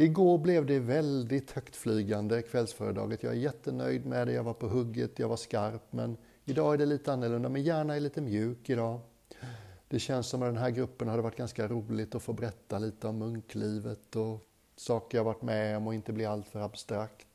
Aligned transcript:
Igår 0.00 0.38
blev 0.38 0.66
det 0.66 0.78
väldigt 0.78 1.50
högtflygande, 1.50 2.42
kvällsföredraget. 2.42 3.22
Jag 3.22 3.32
är 3.32 3.36
jättenöjd 3.36 4.06
med 4.06 4.26
det, 4.26 4.32
jag 4.32 4.44
var 4.44 4.54
på 4.54 4.68
hugget, 4.68 5.18
jag 5.18 5.28
var 5.28 5.36
skarp. 5.36 5.82
Men 5.92 6.16
idag 6.44 6.74
är 6.74 6.78
det 6.78 6.86
lite 6.86 7.12
annorlunda, 7.12 7.48
men 7.48 7.62
hjärnan 7.62 7.96
är 7.96 8.00
lite 8.00 8.20
mjuk 8.20 8.70
idag. 8.70 9.00
Det 9.88 9.98
känns 9.98 10.26
som 10.26 10.42
att 10.42 10.48
den 10.48 10.56
här 10.56 10.70
gruppen 10.70 11.08
hade 11.08 11.22
varit 11.22 11.36
ganska 11.36 11.68
roligt 11.68 12.14
att 12.14 12.22
få 12.22 12.32
berätta 12.32 12.78
lite 12.78 13.08
om 13.08 13.18
munklivet 13.18 14.16
och 14.16 14.48
saker 14.76 15.18
jag 15.18 15.24
varit 15.24 15.42
med 15.42 15.76
om 15.76 15.86
och 15.86 15.94
inte 15.94 16.12
bli 16.12 16.24
alltför 16.24 16.60
abstrakt. 16.60 17.28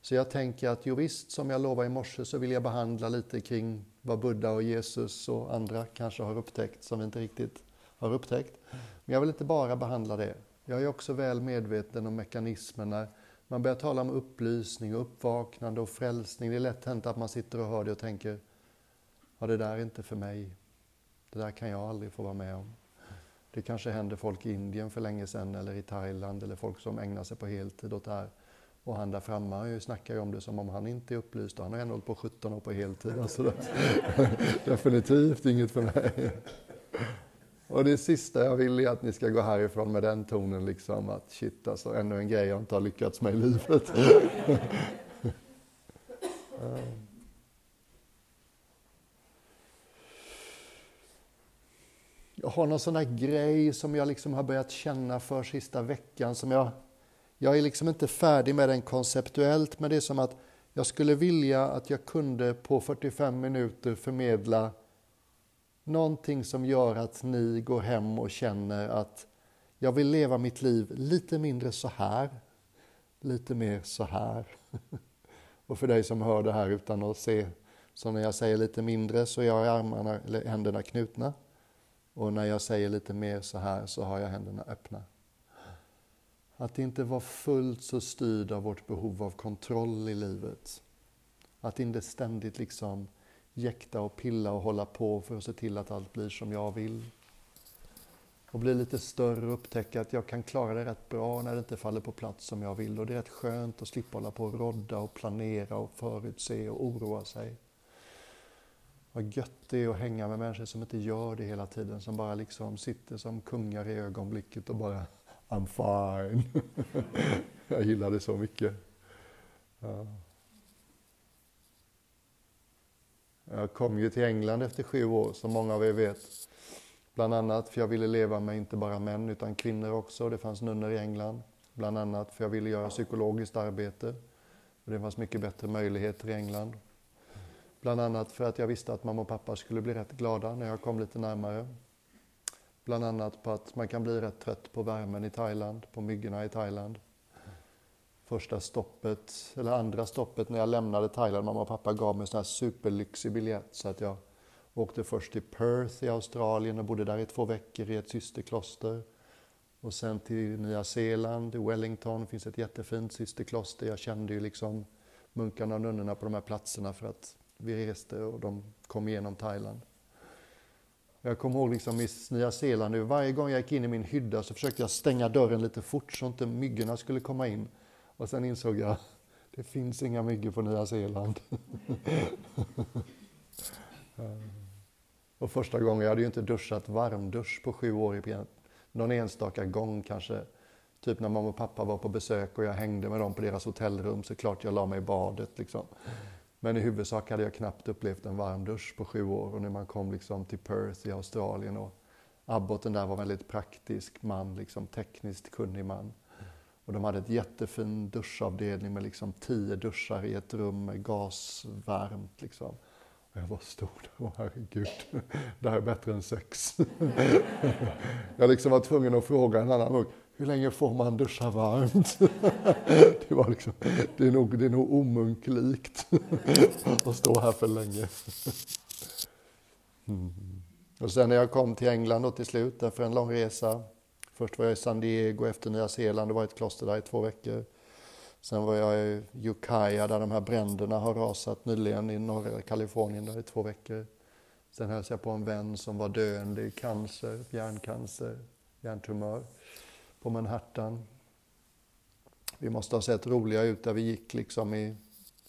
Så 0.00 0.14
jag 0.14 0.30
tänker 0.30 0.68
att 0.68 0.86
jo 0.86 0.94
visst, 0.94 1.30
som 1.30 1.50
jag 1.50 1.60
lovade 1.60 1.86
i 1.86 1.90
morse 1.90 2.24
så 2.24 2.38
vill 2.38 2.50
jag 2.50 2.62
behandla 2.62 3.08
lite 3.08 3.40
kring 3.40 3.84
vad 4.02 4.18
Buddha 4.18 4.50
och 4.50 4.62
Jesus 4.62 5.28
och 5.28 5.54
andra 5.54 5.86
kanske 5.86 6.22
har 6.22 6.38
upptäckt 6.38 6.84
som 6.84 6.98
vi 6.98 7.04
inte 7.04 7.20
riktigt 7.20 7.62
har 7.98 8.12
upptäckt. 8.12 8.56
Men 9.04 9.12
jag 9.14 9.20
vill 9.20 9.30
inte 9.30 9.44
bara 9.44 9.76
behandla 9.76 10.16
det. 10.16 10.34
Jag 10.68 10.82
är 10.82 10.86
också 10.86 11.12
väl 11.12 11.40
medveten 11.40 12.06
om 12.06 12.16
mekanismerna. 12.16 13.06
Man 13.48 13.62
börjar 13.62 13.76
tala 13.76 14.00
om 14.00 14.10
upplysning, 14.10 14.94
och 14.94 15.00
uppvaknande 15.00 15.80
och 15.80 15.88
frälsning. 15.88 16.50
Det 16.50 16.56
är 16.56 16.60
lätt 16.60 16.84
hänt 16.84 17.06
att 17.06 17.16
man 17.16 17.28
sitter 17.28 17.60
och 17.60 17.66
hör 17.66 17.84
det 17.84 17.92
och 17.92 17.98
tänker, 17.98 18.40
ja 19.38 19.46
det 19.46 19.56
där 19.56 19.72
är 19.72 19.82
inte 19.82 20.02
för 20.02 20.16
mig. 20.16 20.50
Det 21.30 21.38
där 21.38 21.50
kan 21.50 21.68
jag 21.68 21.80
aldrig 21.80 22.12
få 22.12 22.22
vara 22.22 22.34
med 22.34 22.56
om. 22.56 22.74
Det 23.50 23.62
kanske 23.62 23.90
händer 23.90 24.16
folk 24.16 24.46
i 24.46 24.52
Indien 24.52 24.90
för 24.90 25.00
länge 25.00 25.26
sedan 25.26 25.54
eller 25.54 25.74
i 25.74 25.82
Thailand 25.82 26.42
eller 26.42 26.56
folk 26.56 26.80
som 26.80 26.98
ägnar 26.98 27.24
sig 27.24 27.36
på 27.36 27.46
heltid 27.46 27.92
åt 27.92 28.04
det 28.04 28.10
här. 28.10 28.30
Och 28.84 28.96
han 28.96 29.10
där 29.10 29.20
framme 29.20 29.56
han 29.56 29.80
snackar 29.80 30.14
ju 30.14 30.20
om 30.20 30.32
det 30.32 30.40
som 30.40 30.58
om 30.58 30.68
han 30.68 30.86
inte 30.86 31.14
är 31.14 31.18
upplyst. 31.18 31.58
Han 31.58 31.72
har 31.72 31.80
ändå 31.80 31.94
hållit 31.94 32.06
på 32.06 32.14
17 32.14 32.52
år 32.52 32.60
på 32.60 32.72
heltid. 32.72 33.18
Alltså 33.18 33.42
definitivt 34.64 35.46
inget 35.46 35.70
för 35.70 35.82
mig. 35.82 36.32
Och 37.66 37.84
det 37.84 37.98
sista 37.98 38.44
jag 38.44 38.56
vill 38.56 38.78
är 38.78 38.88
att 38.88 39.02
ni 39.02 39.12
ska 39.12 39.28
gå 39.28 39.40
härifrån 39.40 39.92
med 39.92 40.02
den 40.02 40.24
tonen 40.24 40.64
liksom 40.64 41.08
att 41.08 41.30
shit 41.30 41.68
alltså, 41.68 41.94
ännu 41.94 42.18
en 42.18 42.28
grej 42.28 42.46
jag 42.46 42.60
inte 42.60 42.74
har 42.74 42.80
lyckats 42.80 43.20
med 43.20 43.34
i 43.34 43.36
livet. 43.36 43.92
Jag 52.38 52.48
har 52.48 52.66
någon 52.66 52.78
sån 52.78 52.96
här 52.96 53.04
grej 53.04 53.72
som 53.72 53.94
jag 53.94 54.08
liksom 54.08 54.34
har 54.34 54.42
börjat 54.42 54.70
känna 54.70 55.20
för 55.20 55.42
sista 55.42 55.82
veckan 55.82 56.34
som 56.34 56.50
jag 56.50 56.70
jag 57.38 57.58
är 57.58 57.62
liksom 57.62 57.88
inte 57.88 58.06
färdig 58.06 58.54
med 58.54 58.68
den 58.68 58.82
konceptuellt, 58.82 59.80
men 59.80 59.90
det 59.90 59.96
är 59.96 60.00
som 60.00 60.18
att 60.18 60.36
jag 60.72 60.86
skulle 60.86 61.14
vilja 61.14 61.68
att 61.68 61.90
jag 61.90 62.04
kunde 62.04 62.54
på 62.54 62.80
45 62.80 63.40
minuter 63.40 63.94
förmedla 63.94 64.70
någonting 65.86 66.44
som 66.44 66.64
gör 66.64 66.96
att 66.96 67.22
ni 67.22 67.60
går 67.60 67.80
hem 67.80 68.18
och 68.18 68.30
känner 68.30 68.88
att 68.88 69.26
jag 69.78 69.92
vill 69.92 70.10
leva 70.10 70.38
mitt 70.38 70.62
liv 70.62 70.90
lite 70.90 71.38
mindre 71.38 71.72
så 71.72 71.88
här, 71.88 72.30
lite 73.20 73.54
mer 73.54 73.80
så 73.82 74.04
här. 74.04 74.46
Och 75.66 75.78
för 75.78 75.86
dig 75.86 76.04
som 76.04 76.22
hör 76.22 76.42
det 76.42 76.52
här 76.52 76.70
utan 76.70 77.02
att 77.02 77.16
se, 77.16 77.48
så 77.94 78.12
när 78.12 78.20
jag 78.20 78.34
säger 78.34 78.56
lite 78.56 78.82
mindre 78.82 79.26
så 79.26 79.40
har 79.40 79.64
jag 79.64 79.78
armarna, 79.78 80.20
eller 80.20 80.44
händerna 80.44 80.82
knutna. 80.82 81.34
Och 82.14 82.32
när 82.32 82.44
jag 82.44 82.60
säger 82.60 82.88
lite 82.88 83.14
mer 83.14 83.40
så 83.40 83.58
här 83.58 83.86
så 83.86 84.04
har 84.04 84.18
jag 84.18 84.28
händerna 84.28 84.62
öppna. 84.62 85.02
Att 86.56 86.78
inte 86.78 87.04
vara 87.04 87.20
fullt 87.20 87.82
så 87.82 88.00
styrd 88.00 88.52
av 88.52 88.62
vårt 88.62 88.86
behov 88.86 89.22
av 89.22 89.30
kontroll 89.30 90.08
i 90.08 90.14
livet. 90.14 90.82
Att 91.60 91.80
inte 91.80 92.02
ständigt 92.02 92.58
liksom 92.58 93.08
jäkta 93.56 94.00
och 94.00 94.16
pilla 94.16 94.52
och 94.52 94.62
hålla 94.62 94.84
på 94.84 95.20
för 95.20 95.36
att 95.36 95.44
se 95.44 95.52
till 95.52 95.78
att 95.78 95.90
allt 95.90 96.12
blir 96.12 96.28
som 96.28 96.52
jag 96.52 96.72
vill. 96.72 97.04
Och 98.50 98.60
bli 98.60 98.74
lite 98.74 98.98
större 98.98 99.46
och 99.46 99.54
upptäcka 99.54 100.00
att 100.00 100.12
jag 100.12 100.26
kan 100.26 100.42
klara 100.42 100.74
det 100.74 100.84
rätt 100.84 101.08
bra 101.08 101.42
när 101.42 101.52
det 101.52 101.58
inte 101.58 101.76
faller 101.76 102.00
på 102.00 102.12
plats 102.12 102.44
som 102.44 102.62
jag 102.62 102.74
vill. 102.74 102.98
Och 102.98 103.06
det 103.06 103.12
är 103.12 103.16
rätt 103.16 103.28
skönt 103.28 103.82
att 103.82 103.88
slippa 103.88 104.18
hålla 104.18 104.30
på 104.30 104.44
och 104.44 104.60
rodda 104.60 104.98
och 104.98 105.14
planera 105.14 105.76
och 105.76 105.90
förutse 105.94 106.68
och 106.68 106.84
oroa 106.84 107.24
sig. 107.24 107.56
Vad 109.12 109.36
gött 109.36 109.68
det 109.68 109.84
är 109.84 109.88
att 109.88 109.98
hänga 109.98 110.28
med 110.28 110.38
människor 110.38 110.64
som 110.64 110.80
inte 110.80 110.98
gör 110.98 111.36
det 111.36 111.44
hela 111.44 111.66
tiden, 111.66 112.00
som 112.00 112.16
bara 112.16 112.34
liksom 112.34 112.78
sitter 112.78 113.16
som 113.16 113.40
kungar 113.40 113.88
i 113.88 113.94
ögonblicket 113.94 114.70
och 114.70 114.76
bara 114.76 115.06
I'm 115.48 115.66
fine. 115.66 116.42
jag 117.68 117.82
gillar 117.82 118.10
det 118.10 118.20
så 118.20 118.36
mycket. 118.36 118.74
Ja. 119.78 120.06
Jag 123.50 123.72
kom 123.72 123.98
ju 123.98 124.10
till 124.10 124.24
England 124.24 124.62
efter 124.62 124.82
sju 124.82 125.04
år, 125.04 125.32
som 125.32 125.52
många 125.52 125.74
av 125.74 125.84
er 125.84 125.92
vet. 125.92 126.18
Bland 127.14 127.34
annat 127.34 127.68
för 127.68 127.80
jag 127.80 127.88
ville 127.88 128.06
leva 128.06 128.40
med 128.40 128.56
inte 128.56 128.76
bara 128.76 128.98
män 128.98 129.28
utan 129.28 129.54
kvinnor 129.54 129.90
också. 129.90 130.28
Det 130.28 130.38
fanns 130.38 130.62
nunnor 130.62 130.90
i 130.90 130.98
England. 130.98 131.42
Bland 131.72 131.98
annat 131.98 132.34
för 132.34 132.44
jag 132.44 132.48
ville 132.48 132.70
göra 132.70 132.88
psykologiskt 132.88 133.56
arbete. 133.56 134.14
Och 134.84 134.92
det 134.92 135.00
fanns 135.00 135.16
mycket 135.16 135.40
bättre 135.40 135.68
möjligheter 135.68 136.30
i 136.30 136.34
England. 136.34 136.76
Bland 137.80 138.00
annat 138.00 138.32
för 138.32 138.44
att 138.44 138.58
jag 138.58 138.66
visste 138.66 138.92
att 138.92 139.04
mamma 139.04 139.22
och 139.22 139.28
pappa 139.28 139.56
skulle 139.56 139.80
bli 139.80 139.94
rätt 139.94 140.12
glada 140.12 140.54
när 140.54 140.66
jag 140.66 140.80
kom 140.80 141.00
lite 141.00 141.18
närmare. 141.18 141.66
Bland 142.84 143.04
annat 143.04 143.42
på 143.42 143.50
att 143.50 143.76
man 143.76 143.88
kan 143.88 144.02
bli 144.02 144.20
rätt 144.20 144.40
trött 144.40 144.72
på 144.72 144.82
värmen 144.82 145.24
i 145.24 145.30
Thailand, 145.30 145.86
på 145.92 146.00
myggorna 146.00 146.44
i 146.44 146.48
Thailand. 146.48 146.98
Första 148.28 148.60
stoppet, 148.60 149.54
eller 149.56 149.72
andra 149.72 150.06
stoppet 150.06 150.48
när 150.48 150.58
jag 150.58 150.68
lämnade 150.68 151.08
Thailand, 151.08 151.44
mamma 151.44 151.60
och 151.60 151.68
pappa 151.68 151.92
gav 151.92 152.16
mig 152.16 152.20
en 152.20 152.26
sån 152.26 152.38
här 152.38 152.44
superlyxig 152.44 153.32
biljett 153.32 153.68
så 153.70 153.88
att 153.88 154.00
jag 154.00 154.16
åkte 154.74 155.04
först 155.04 155.32
till 155.32 155.42
Perth 155.42 156.04
i 156.04 156.08
Australien 156.08 156.78
och 156.78 156.84
bodde 156.84 157.04
där 157.04 157.18
i 157.18 157.26
två 157.26 157.44
veckor 157.44 157.90
i 157.90 157.96
ett 157.96 158.10
systerkloster. 158.10 159.02
Och 159.80 159.94
sen 159.94 160.20
till 160.20 160.60
Nya 160.60 160.84
Zeeland, 160.84 161.54
i 161.54 161.58
Wellington 161.58 162.26
finns 162.26 162.46
ett 162.46 162.58
jättefint 162.58 163.12
systerkloster. 163.12 163.86
Jag 163.86 163.98
kände 163.98 164.34
ju 164.34 164.40
liksom 164.40 164.84
munkarna 165.32 165.74
och 165.74 165.80
nunnorna 165.80 166.14
på 166.14 166.24
de 166.24 166.34
här 166.34 166.40
platserna 166.40 166.92
för 166.92 167.08
att 167.08 167.36
vi 167.56 167.86
reste 167.86 168.22
och 168.22 168.40
de 168.40 168.64
kom 168.86 169.08
igenom 169.08 169.34
Thailand. 169.36 169.80
Jag 171.20 171.38
kommer 171.38 171.56
ihåg 171.56 171.72
liksom 171.72 172.00
i 172.00 172.08
Nya 172.30 172.50
Zeeland, 172.50 172.96
varje 172.96 173.32
gång 173.32 173.50
jag 173.50 173.60
gick 173.60 173.72
in 173.72 173.84
i 173.84 173.88
min 173.88 174.04
hydda 174.04 174.42
så 174.42 174.54
försökte 174.54 174.82
jag 174.82 174.90
stänga 174.90 175.28
dörren 175.28 175.62
lite 175.62 175.82
fort 175.82 176.12
så 176.12 176.26
inte 176.26 176.46
myggorna 176.46 176.96
skulle 176.96 177.20
komma 177.20 177.48
in. 177.48 177.68
Och 178.16 178.28
sen 178.28 178.44
insåg 178.44 178.78
jag, 178.78 178.96
det 179.50 179.62
finns 179.62 180.02
inga 180.02 180.22
myggor 180.22 180.50
på 180.50 180.62
Nya 180.62 180.86
Zeeland. 180.86 181.40
och 185.38 185.50
första 185.50 185.80
gången, 185.80 186.02
jag 186.02 186.08
hade 186.08 186.20
ju 186.20 186.26
inte 186.26 186.42
duschat 186.42 186.88
varmdusch 186.88 187.60
på 187.64 187.72
sju 187.72 187.92
år 187.92 188.46
någon 188.92 189.12
enstaka 189.12 189.64
gång 189.64 190.02
kanske. 190.02 190.42
Typ 191.00 191.20
när 191.20 191.28
mamma 191.28 191.48
och 191.48 191.56
pappa 191.56 191.84
var 191.84 191.98
på 191.98 192.08
besök 192.08 192.58
och 192.58 192.64
jag 192.64 192.72
hängde 192.72 193.08
med 193.08 193.20
dem 193.20 193.34
på 193.34 193.42
deras 193.42 193.64
hotellrum 193.64 194.22
så 194.22 194.34
klart 194.34 194.64
jag 194.64 194.74
la 194.74 194.86
mig 194.86 194.98
i 194.98 195.02
badet 195.02 195.50
liksom. 195.58 195.86
Men 196.60 196.76
i 196.76 196.80
huvudsak 196.80 197.30
hade 197.30 197.42
jag 197.42 197.54
knappt 197.54 197.88
upplevt 197.88 198.26
en 198.26 198.36
varm 198.36 198.64
dusch 198.64 198.94
på 198.96 199.04
sju 199.04 199.22
år 199.22 199.54
och 199.54 199.62
när 199.62 199.70
man 199.70 199.86
kom 199.86 200.12
liksom 200.12 200.44
till 200.44 200.58
Perth 200.58 201.06
i 201.06 201.12
Australien 201.12 201.76
och 201.76 202.02
abboten 202.44 202.92
där 202.92 203.06
var 203.06 203.12
en 203.12 203.18
väldigt 203.18 203.48
praktisk 203.48 204.22
man, 204.22 204.56
liksom 204.56 204.86
tekniskt 204.86 205.50
kunnig 205.50 205.84
man. 205.84 206.12
Och 206.86 206.92
de 206.92 207.04
hade 207.04 207.18
ett 207.18 207.28
jättefin 207.28 208.10
duschavdelning 208.10 208.94
med 208.94 209.02
liksom 209.02 209.32
tio 209.32 209.76
duschar 209.76 210.24
i 210.24 210.34
ett 210.34 210.54
rum 210.54 210.84
med 210.84 211.04
gasvarmt. 211.04 212.42
Liksom. 212.42 212.68
Och 213.32 213.40
jag 213.40 213.48
bara 213.48 213.60
stod 213.60 213.88
där, 214.02 214.26
och 214.26 214.34
herregud, 214.36 214.88
det 215.60 215.70
här 215.70 215.76
är 215.76 215.80
bättre 215.80 216.12
än 216.12 216.22
sex. 216.22 216.76
jag 218.36 218.50
liksom 218.50 218.72
var 218.72 218.80
tvungen 218.80 219.14
att 219.14 219.24
fråga 219.24 219.60
en 219.60 219.70
annan 219.70 219.92
munk, 219.92 220.08
hur 220.36 220.46
länge 220.46 220.70
får 220.70 220.94
man 220.94 221.16
duscha 221.16 221.50
varmt? 221.50 222.18
det, 223.28 223.34
var 223.34 223.48
liksom, 223.48 223.72
det, 224.16 224.26
är 224.26 224.32
nog, 224.32 224.58
det 224.58 224.64
är 224.64 224.70
nog 224.70 224.92
omunklikt 224.92 226.06
att 227.04 227.16
stå 227.16 227.40
här 227.40 227.52
för 227.52 227.68
länge. 227.68 228.08
Mm. 230.08 230.32
Och 231.00 231.10
sen 231.10 231.28
när 231.28 231.36
jag 231.36 231.50
kom 231.50 231.74
till 231.74 231.88
England 231.88 232.24
och 232.24 232.36
till 232.36 232.46
slut, 232.46 232.82
efter 232.82 233.04
en 233.04 233.14
lång 233.14 233.32
resa. 233.32 233.82
Först 234.36 234.58
var 234.58 234.64
jag 234.64 234.72
i 234.72 234.76
San 234.76 235.00
Diego, 235.00 235.44
efter 235.44 235.70
Nya 235.70 235.88
Zeeland, 235.88 236.30
det 236.30 236.34
var 236.34 236.44
ett 236.44 236.54
kloster 236.54 236.86
där 236.86 236.96
i 236.96 237.02
två 237.02 237.20
veckor. 237.20 237.64
Sen 238.40 238.62
var 238.62 238.74
jag 238.74 239.06
i 239.06 239.22
Ukiah 239.32 240.08
där 240.08 240.20
de 240.20 240.30
här 240.30 240.40
bränderna 240.40 240.98
har 240.98 241.14
rasat 241.14 241.64
nyligen 241.64 242.10
i 242.10 242.18
norra 242.18 242.62
Kalifornien 242.62 243.24
där 243.24 243.38
i 243.38 243.42
två 243.42 243.62
veckor. 243.62 244.06
Sen 244.70 244.90
hälsade 244.90 245.12
jag 245.12 245.22
på 245.22 245.30
en 245.30 245.44
vän 245.44 245.76
som 245.76 245.98
var 245.98 246.08
döende 246.08 246.62
i 246.62 246.70
cancer, 246.70 247.44
hjärncancer, 247.50 248.38
hjärntumör 248.80 249.46
på 250.20 250.30
Manhattan. 250.30 251.06
Vi 252.58 252.70
måste 252.70 252.96
ha 252.96 253.02
sett 253.02 253.26
roliga 253.26 253.62
ut 253.62 253.84
där 253.84 253.92
vi 253.92 254.02
gick 254.02 254.34
liksom 254.34 254.74
i 254.74 254.96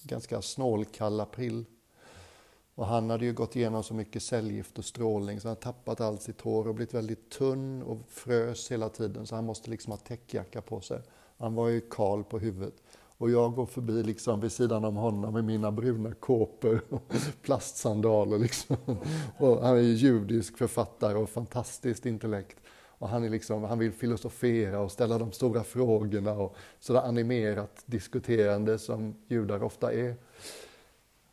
ganska 0.04 0.42
snålkall 0.42 1.20
april. 1.20 1.66
Och 2.78 2.88
han 2.88 3.10
hade 3.10 3.26
ju 3.26 3.34
gått 3.34 3.56
igenom 3.56 3.84
så 3.84 3.94
mycket 3.94 4.24
cellgift 4.24 4.78
och 4.78 4.86
strålning 4.86 5.40
så 5.40 5.48
han 5.48 5.58
tappat 5.58 6.02
allt 6.02 6.22
sitt 6.22 6.42
hår 6.42 6.68
och 6.68 6.76
blivit 6.76 6.94
väldigt 6.94 7.30
tunn 7.30 7.82
och 7.82 7.98
frös 8.08 8.72
hela 8.72 8.90
tiden 8.90 9.28
så 9.28 9.36
han 9.36 9.46
måste 9.46 9.70
liksom 9.70 9.92
ha 9.92 9.98
täckjacka 9.98 10.62
på 10.62 10.82
sig. 10.82 11.02
Han 11.38 11.56
var 11.56 11.68
ju 11.68 11.82
kal 11.82 12.24
på 12.24 12.40
huvudet. 12.40 12.74
Och 13.18 13.30
jag 13.30 13.54
går 13.54 13.66
förbi 13.66 14.04
liksom 14.04 14.40
vid 14.42 14.52
sidan 14.52 14.86
om 14.86 14.96
honom 14.96 15.34
med 15.34 15.44
mina 15.44 15.72
bruna 15.72 16.14
kåpor 16.14 16.82
och 16.90 17.14
plastsandaler. 17.42 18.38
Liksom. 18.38 18.78
Och 19.38 19.62
han 19.62 19.78
är 19.78 19.82
ju 19.82 19.94
judisk 19.94 20.58
författare 20.58 21.18
och 21.18 21.30
fantastiskt 21.30 22.06
intellekt. 22.06 22.58
Och 23.00 23.10
han, 23.10 23.24
är 23.24 23.30
liksom, 23.30 23.64
han 23.64 23.80
vill 23.80 23.92
filosofera 23.92 24.80
och 24.80 24.92
ställa 24.92 25.18
de 25.18 25.32
stora 25.32 25.64
frågorna 25.64 26.32
och 26.32 26.56
sådär 26.80 27.02
animerat 27.02 27.84
diskuterande 27.86 28.80
som 28.80 29.16
judar 29.28 29.64
ofta 29.64 29.94
är. 29.94 30.16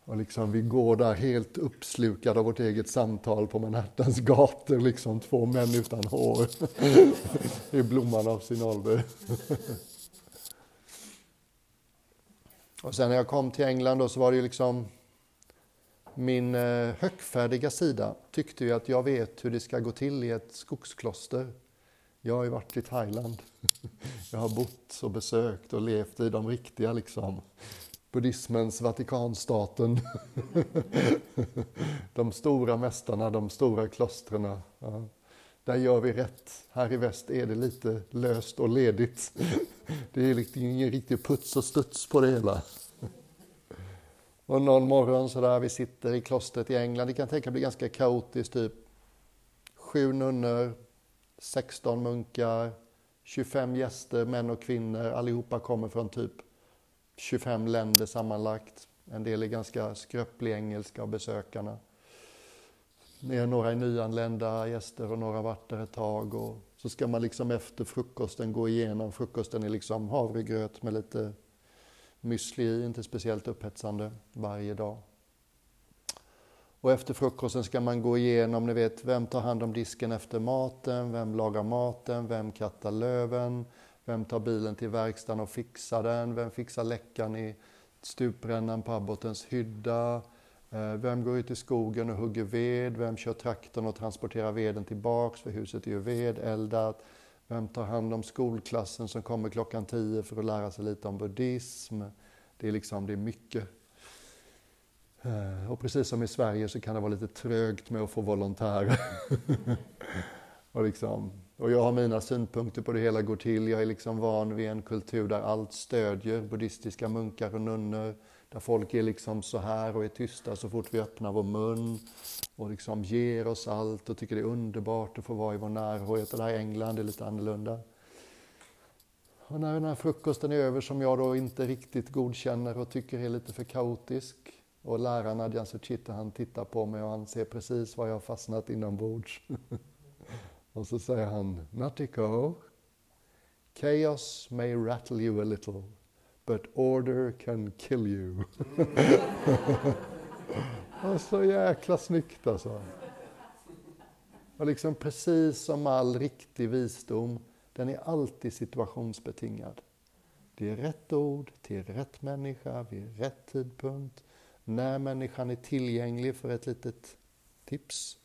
Och 0.06 0.16
liksom, 0.16 0.52
vi 0.52 0.62
går 0.62 0.96
där 0.96 1.14
helt 1.14 1.58
uppslukade 1.58 2.38
av 2.38 2.44
vårt 2.44 2.60
eget 2.60 2.88
samtal 2.88 3.46
på 3.46 3.58
Manhattans 3.58 4.20
gator, 4.20 4.80
liksom 4.80 5.20
två 5.20 5.46
män 5.46 5.74
utan 5.74 6.04
hår 6.04 6.46
i 7.76 7.82
blomman 7.82 8.28
av 8.28 8.38
sin 8.38 8.62
ålder. 8.62 9.02
och 12.82 12.94
sen 12.94 13.08
när 13.08 13.16
jag 13.16 13.26
kom 13.26 13.50
till 13.50 13.64
England 13.64 13.98
då 13.98 14.08
så 14.08 14.20
var 14.20 14.30
det 14.30 14.36
ju 14.36 14.42
liksom 14.42 14.86
min 16.14 16.54
eh, 16.54 16.94
högfärdiga 16.98 17.70
sida 17.70 18.14
tyckte 18.30 18.64
ju 18.64 18.72
att 18.72 18.88
jag 18.88 19.02
vet 19.02 19.44
hur 19.44 19.50
det 19.50 19.60
ska 19.60 19.78
gå 19.78 19.92
till 19.92 20.24
i 20.24 20.30
ett 20.30 20.52
skogskloster. 20.52 21.52
Jag 22.20 22.36
har 22.36 22.44
ju 22.44 22.50
varit 22.50 22.76
i 22.76 22.82
Thailand. 22.82 23.42
Jag 24.32 24.38
har 24.38 24.48
bott 24.48 25.00
och 25.02 25.10
besökt 25.10 25.72
och 25.72 25.82
levt 25.82 26.20
i 26.20 26.30
de 26.30 26.48
riktiga 26.48 26.92
liksom 26.92 27.40
buddhismens 28.14 28.80
Vatikanstaten. 28.80 30.00
De 32.14 32.32
stora 32.32 32.76
mästarna, 32.76 33.30
de 33.30 33.50
stora 33.50 33.88
klostren. 33.88 34.60
Ja. 34.78 35.04
Där 35.64 35.76
gör 35.76 36.00
vi 36.00 36.12
rätt. 36.12 36.50
Här 36.72 36.92
i 36.92 36.96
väst 36.96 37.30
är 37.30 37.46
det 37.46 37.54
lite 37.54 38.02
löst 38.10 38.60
och 38.60 38.68
ledigt. 38.68 39.32
Det 40.12 40.30
är 40.30 40.34
liksom 40.34 40.62
ingen 40.62 40.90
riktig 40.90 41.24
puts 41.24 41.56
och 41.56 41.64
studs 41.64 42.08
på 42.08 42.20
det 42.20 42.30
hela. 42.30 42.62
Och 44.46 44.62
någon 44.62 44.88
morgon 44.88 45.28
så 45.28 45.40
där 45.40 45.60
vi 45.60 45.68
sitter 45.68 46.14
i 46.14 46.20
klostret 46.20 46.70
i 46.70 46.76
England, 46.76 47.06
det 47.06 47.14
kan 47.14 47.28
tänka 47.28 47.50
bli 47.50 47.60
ganska 47.60 47.88
kaotiskt, 47.88 48.52
typ 48.52 48.72
sju 49.76 50.12
nunnor, 50.12 50.72
16 51.38 52.02
munkar, 52.02 52.70
25 53.24 53.76
gäster, 53.76 54.24
män 54.24 54.50
och 54.50 54.62
kvinnor, 54.62 55.04
allihopa 55.06 55.60
kommer 55.60 55.88
från 55.88 56.08
typ 56.08 56.32
25 57.16 57.66
länder 57.66 58.06
sammanlagt. 58.06 58.88
En 59.10 59.24
del 59.24 59.42
är 59.42 59.46
ganska 59.46 59.94
skröplig 59.94 60.52
engelska 60.52 61.02
av 61.02 61.08
besökarna. 61.08 61.78
Det 63.20 63.36
är 63.36 63.46
några 63.46 63.70
nyanlända 63.70 64.68
gäster 64.68 65.12
och 65.12 65.18
några 65.18 65.36
har 65.36 65.42
varit 65.42 65.68
där 65.68 65.82
ett 65.82 65.92
tag. 65.92 66.34
Och 66.34 66.58
så 66.76 66.88
ska 66.88 67.06
man 67.06 67.22
liksom 67.22 67.50
efter 67.50 67.84
frukosten 67.84 68.52
gå 68.52 68.68
igenom. 68.68 69.12
Frukosten 69.12 69.62
är 69.62 69.68
liksom 69.68 70.08
havregröt 70.08 70.82
med 70.82 70.94
lite 70.94 71.32
müsli 72.20 72.62
i, 72.62 72.84
inte 72.84 73.02
speciellt 73.02 73.48
upphetsande, 73.48 74.10
varje 74.32 74.74
dag. 74.74 74.98
Och 76.80 76.92
efter 76.92 77.14
frukosten 77.14 77.64
ska 77.64 77.80
man 77.80 78.02
gå 78.02 78.18
igenom, 78.18 78.66
ni 78.66 78.72
vet, 78.72 79.04
vem 79.04 79.26
tar 79.26 79.40
hand 79.40 79.62
om 79.62 79.72
disken 79.72 80.12
efter 80.12 80.40
maten, 80.40 81.12
vem 81.12 81.34
lagar 81.34 81.62
maten, 81.62 82.26
vem 82.26 82.52
kattar 82.52 82.90
löven, 82.90 83.64
vem 84.04 84.24
tar 84.24 84.40
bilen 84.40 84.74
till 84.74 84.88
verkstaden 84.88 85.40
och 85.40 85.50
fixar 85.50 86.02
den? 86.02 86.34
Vem 86.34 86.50
fixar 86.50 86.84
läckan 86.84 87.36
i 87.36 87.56
stuprännan 88.02 88.82
på 88.82 88.92
abbotens 88.92 89.44
hydda? 89.44 90.22
Eh, 90.70 90.94
vem 90.94 91.24
går 91.24 91.38
ut 91.38 91.50
i 91.50 91.56
skogen 91.56 92.10
och 92.10 92.16
hugger 92.16 92.44
ved? 92.44 92.96
Vem 92.96 93.16
kör 93.16 93.32
traktorn 93.32 93.86
och 93.86 93.96
transporterar 93.96 94.52
veden 94.52 94.84
tillbaks 94.84 95.40
för 95.40 95.50
huset 95.50 95.86
är 95.86 95.90
ju 95.90 95.98
vedeldat? 95.98 97.02
Vem 97.46 97.68
tar 97.68 97.84
hand 97.84 98.14
om 98.14 98.22
skolklassen 98.22 99.08
som 99.08 99.22
kommer 99.22 99.48
klockan 99.48 99.84
tio 99.84 100.22
för 100.22 100.36
att 100.36 100.44
lära 100.44 100.70
sig 100.70 100.84
lite 100.84 101.08
om 101.08 101.18
buddhism? 101.18 102.02
Det 102.56 102.68
är 102.68 102.72
liksom, 102.72 103.06
det 103.06 103.12
är 103.12 103.16
mycket. 103.16 103.68
Eh, 105.22 105.72
och 105.72 105.80
precis 105.80 106.08
som 106.08 106.22
i 106.22 106.28
Sverige 106.28 106.68
så 106.68 106.80
kan 106.80 106.94
det 106.94 107.00
vara 107.00 107.12
lite 107.12 107.28
trögt 107.28 107.90
med 107.90 108.02
att 108.02 108.10
få 108.10 108.20
volontärer. 108.20 109.00
och 110.72 110.84
liksom, 110.84 111.43
och 111.56 111.70
jag 111.70 111.82
har 111.82 111.92
mina 111.92 112.20
synpunkter 112.20 112.82
på 112.82 112.92
det 112.92 113.00
hela 113.00 113.22
går 113.22 113.36
till. 113.36 113.68
Jag 113.68 113.82
är 113.82 113.86
liksom 113.86 114.18
van 114.18 114.56
vid 114.56 114.68
en 114.68 114.82
kultur 114.82 115.28
där 115.28 115.40
allt 115.40 115.72
stödjer 115.72 116.40
buddhistiska 116.40 117.08
munkar 117.08 117.54
och 117.54 117.60
nunnor. 117.60 118.14
Där 118.48 118.60
folk 118.60 118.94
är 118.94 119.02
liksom 119.02 119.42
så 119.42 119.58
här 119.58 119.96
och 119.96 120.04
är 120.04 120.08
tysta 120.08 120.56
så 120.56 120.70
fort 120.70 120.86
vi 120.90 121.00
öppnar 121.00 121.32
vår 121.32 121.42
mun. 121.42 121.98
Och 122.56 122.70
liksom 122.70 123.02
ger 123.02 123.46
oss 123.46 123.68
allt 123.68 124.10
och 124.10 124.18
tycker 124.18 124.36
det 124.36 124.42
är 124.42 124.46
underbart 124.46 125.18
att 125.18 125.24
få 125.24 125.34
vara 125.34 125.54
i 125.54 125.58
vår 125.58 125.68
närhet. 125.68 126.30
Det 126.30 126.36
där 126.36 126.48
i 126.48 126.56
England 126.56 126.98
är 126.98 127.02
lite 127.02 127.26
annorlunda. 127.26 127.78
Och 129.38 129.60
när 129.60 129.74
den 129.74 129.84
här 129.84 129.94
frukosten 129.94 130.52
är 130.52 130.56
över 130.56 130.80
som 130.80 131.00
jag 131.00 131.18
då 131.18 131.36
inte 131.36 131.66
riktigt 131.66 132.08
godkänner 132.08 132.78
och 132.78 132.90
tycker 132.90 133.18
är 133.18 133.28
lite 133.28 133.52
för 133.52 133.64
kaotisk. 133.64 134.36
Och 134.82 134.98
läraren 134.98 135.40
Adjan 135.40 135.66
Suchita 135.66 136.12
han 136.12 136.30
tittar 136.30 136.64
på 136.64 136.86
mig 136.86 137.02
och 137.02 137.10
han 137.10 137.26
ser 137.26 137.44
precis 137.44 137.96
var 137.96 138.06
jag 138.06 138.14
har 138.14 138.20
fastnat 138.20 138.70
inombords. 138.70 139.40
Och 140.74 140.86
så 140.86 140.98
säger 140.98 141.26
han, 141.26 141.66
Natiko, 141.70 142.54
chaos 143.74 144.50
may 144.50 144.74
rattle 144.74 145.20
you 145.20 145.40
a 145.40 145.44
little, 145.44 145.82
but 146.46 146.62
order 146.74 147.32
can 147.32 147.72
kill 147.78 148.06
you. 148.06 148.44
och 151.14 151.20
så 151.20 151.44
jäkla 151.44 151.98
snyggt 151.98 152.46
alltså. 152.46 152.82
Och 154.56 154.66
liksom 154.66 154.94
precis 154.94 155.58
som 155.58 155.86
all 155.86 156.18
riktig 156.18 156.68
visdom, 156.68 157.38
den 157.72 157.88
är 157.88 157.98
alltid 157.98 158.52
situationsbetingad. 158.52 159.80
Det 160.54 160.70
är 160.70 160.76
rätt 160.76 161.12
ord 161.12 161.52
till 161.62 161.84
rätt 161.84 162.22
människa 162.22 162.82
vid 162.82 163.18
rätt 163.18 163.46
tidpunkt. 163.46 164.24
När 164.64 164.98
människan 164.98 165.50
är 165.50 165.56
tillgänglig 165.56 166.36
för 166.36 166.48
ett 166.48 166.66
litet 166.66 167.16
tips 167.64 168.18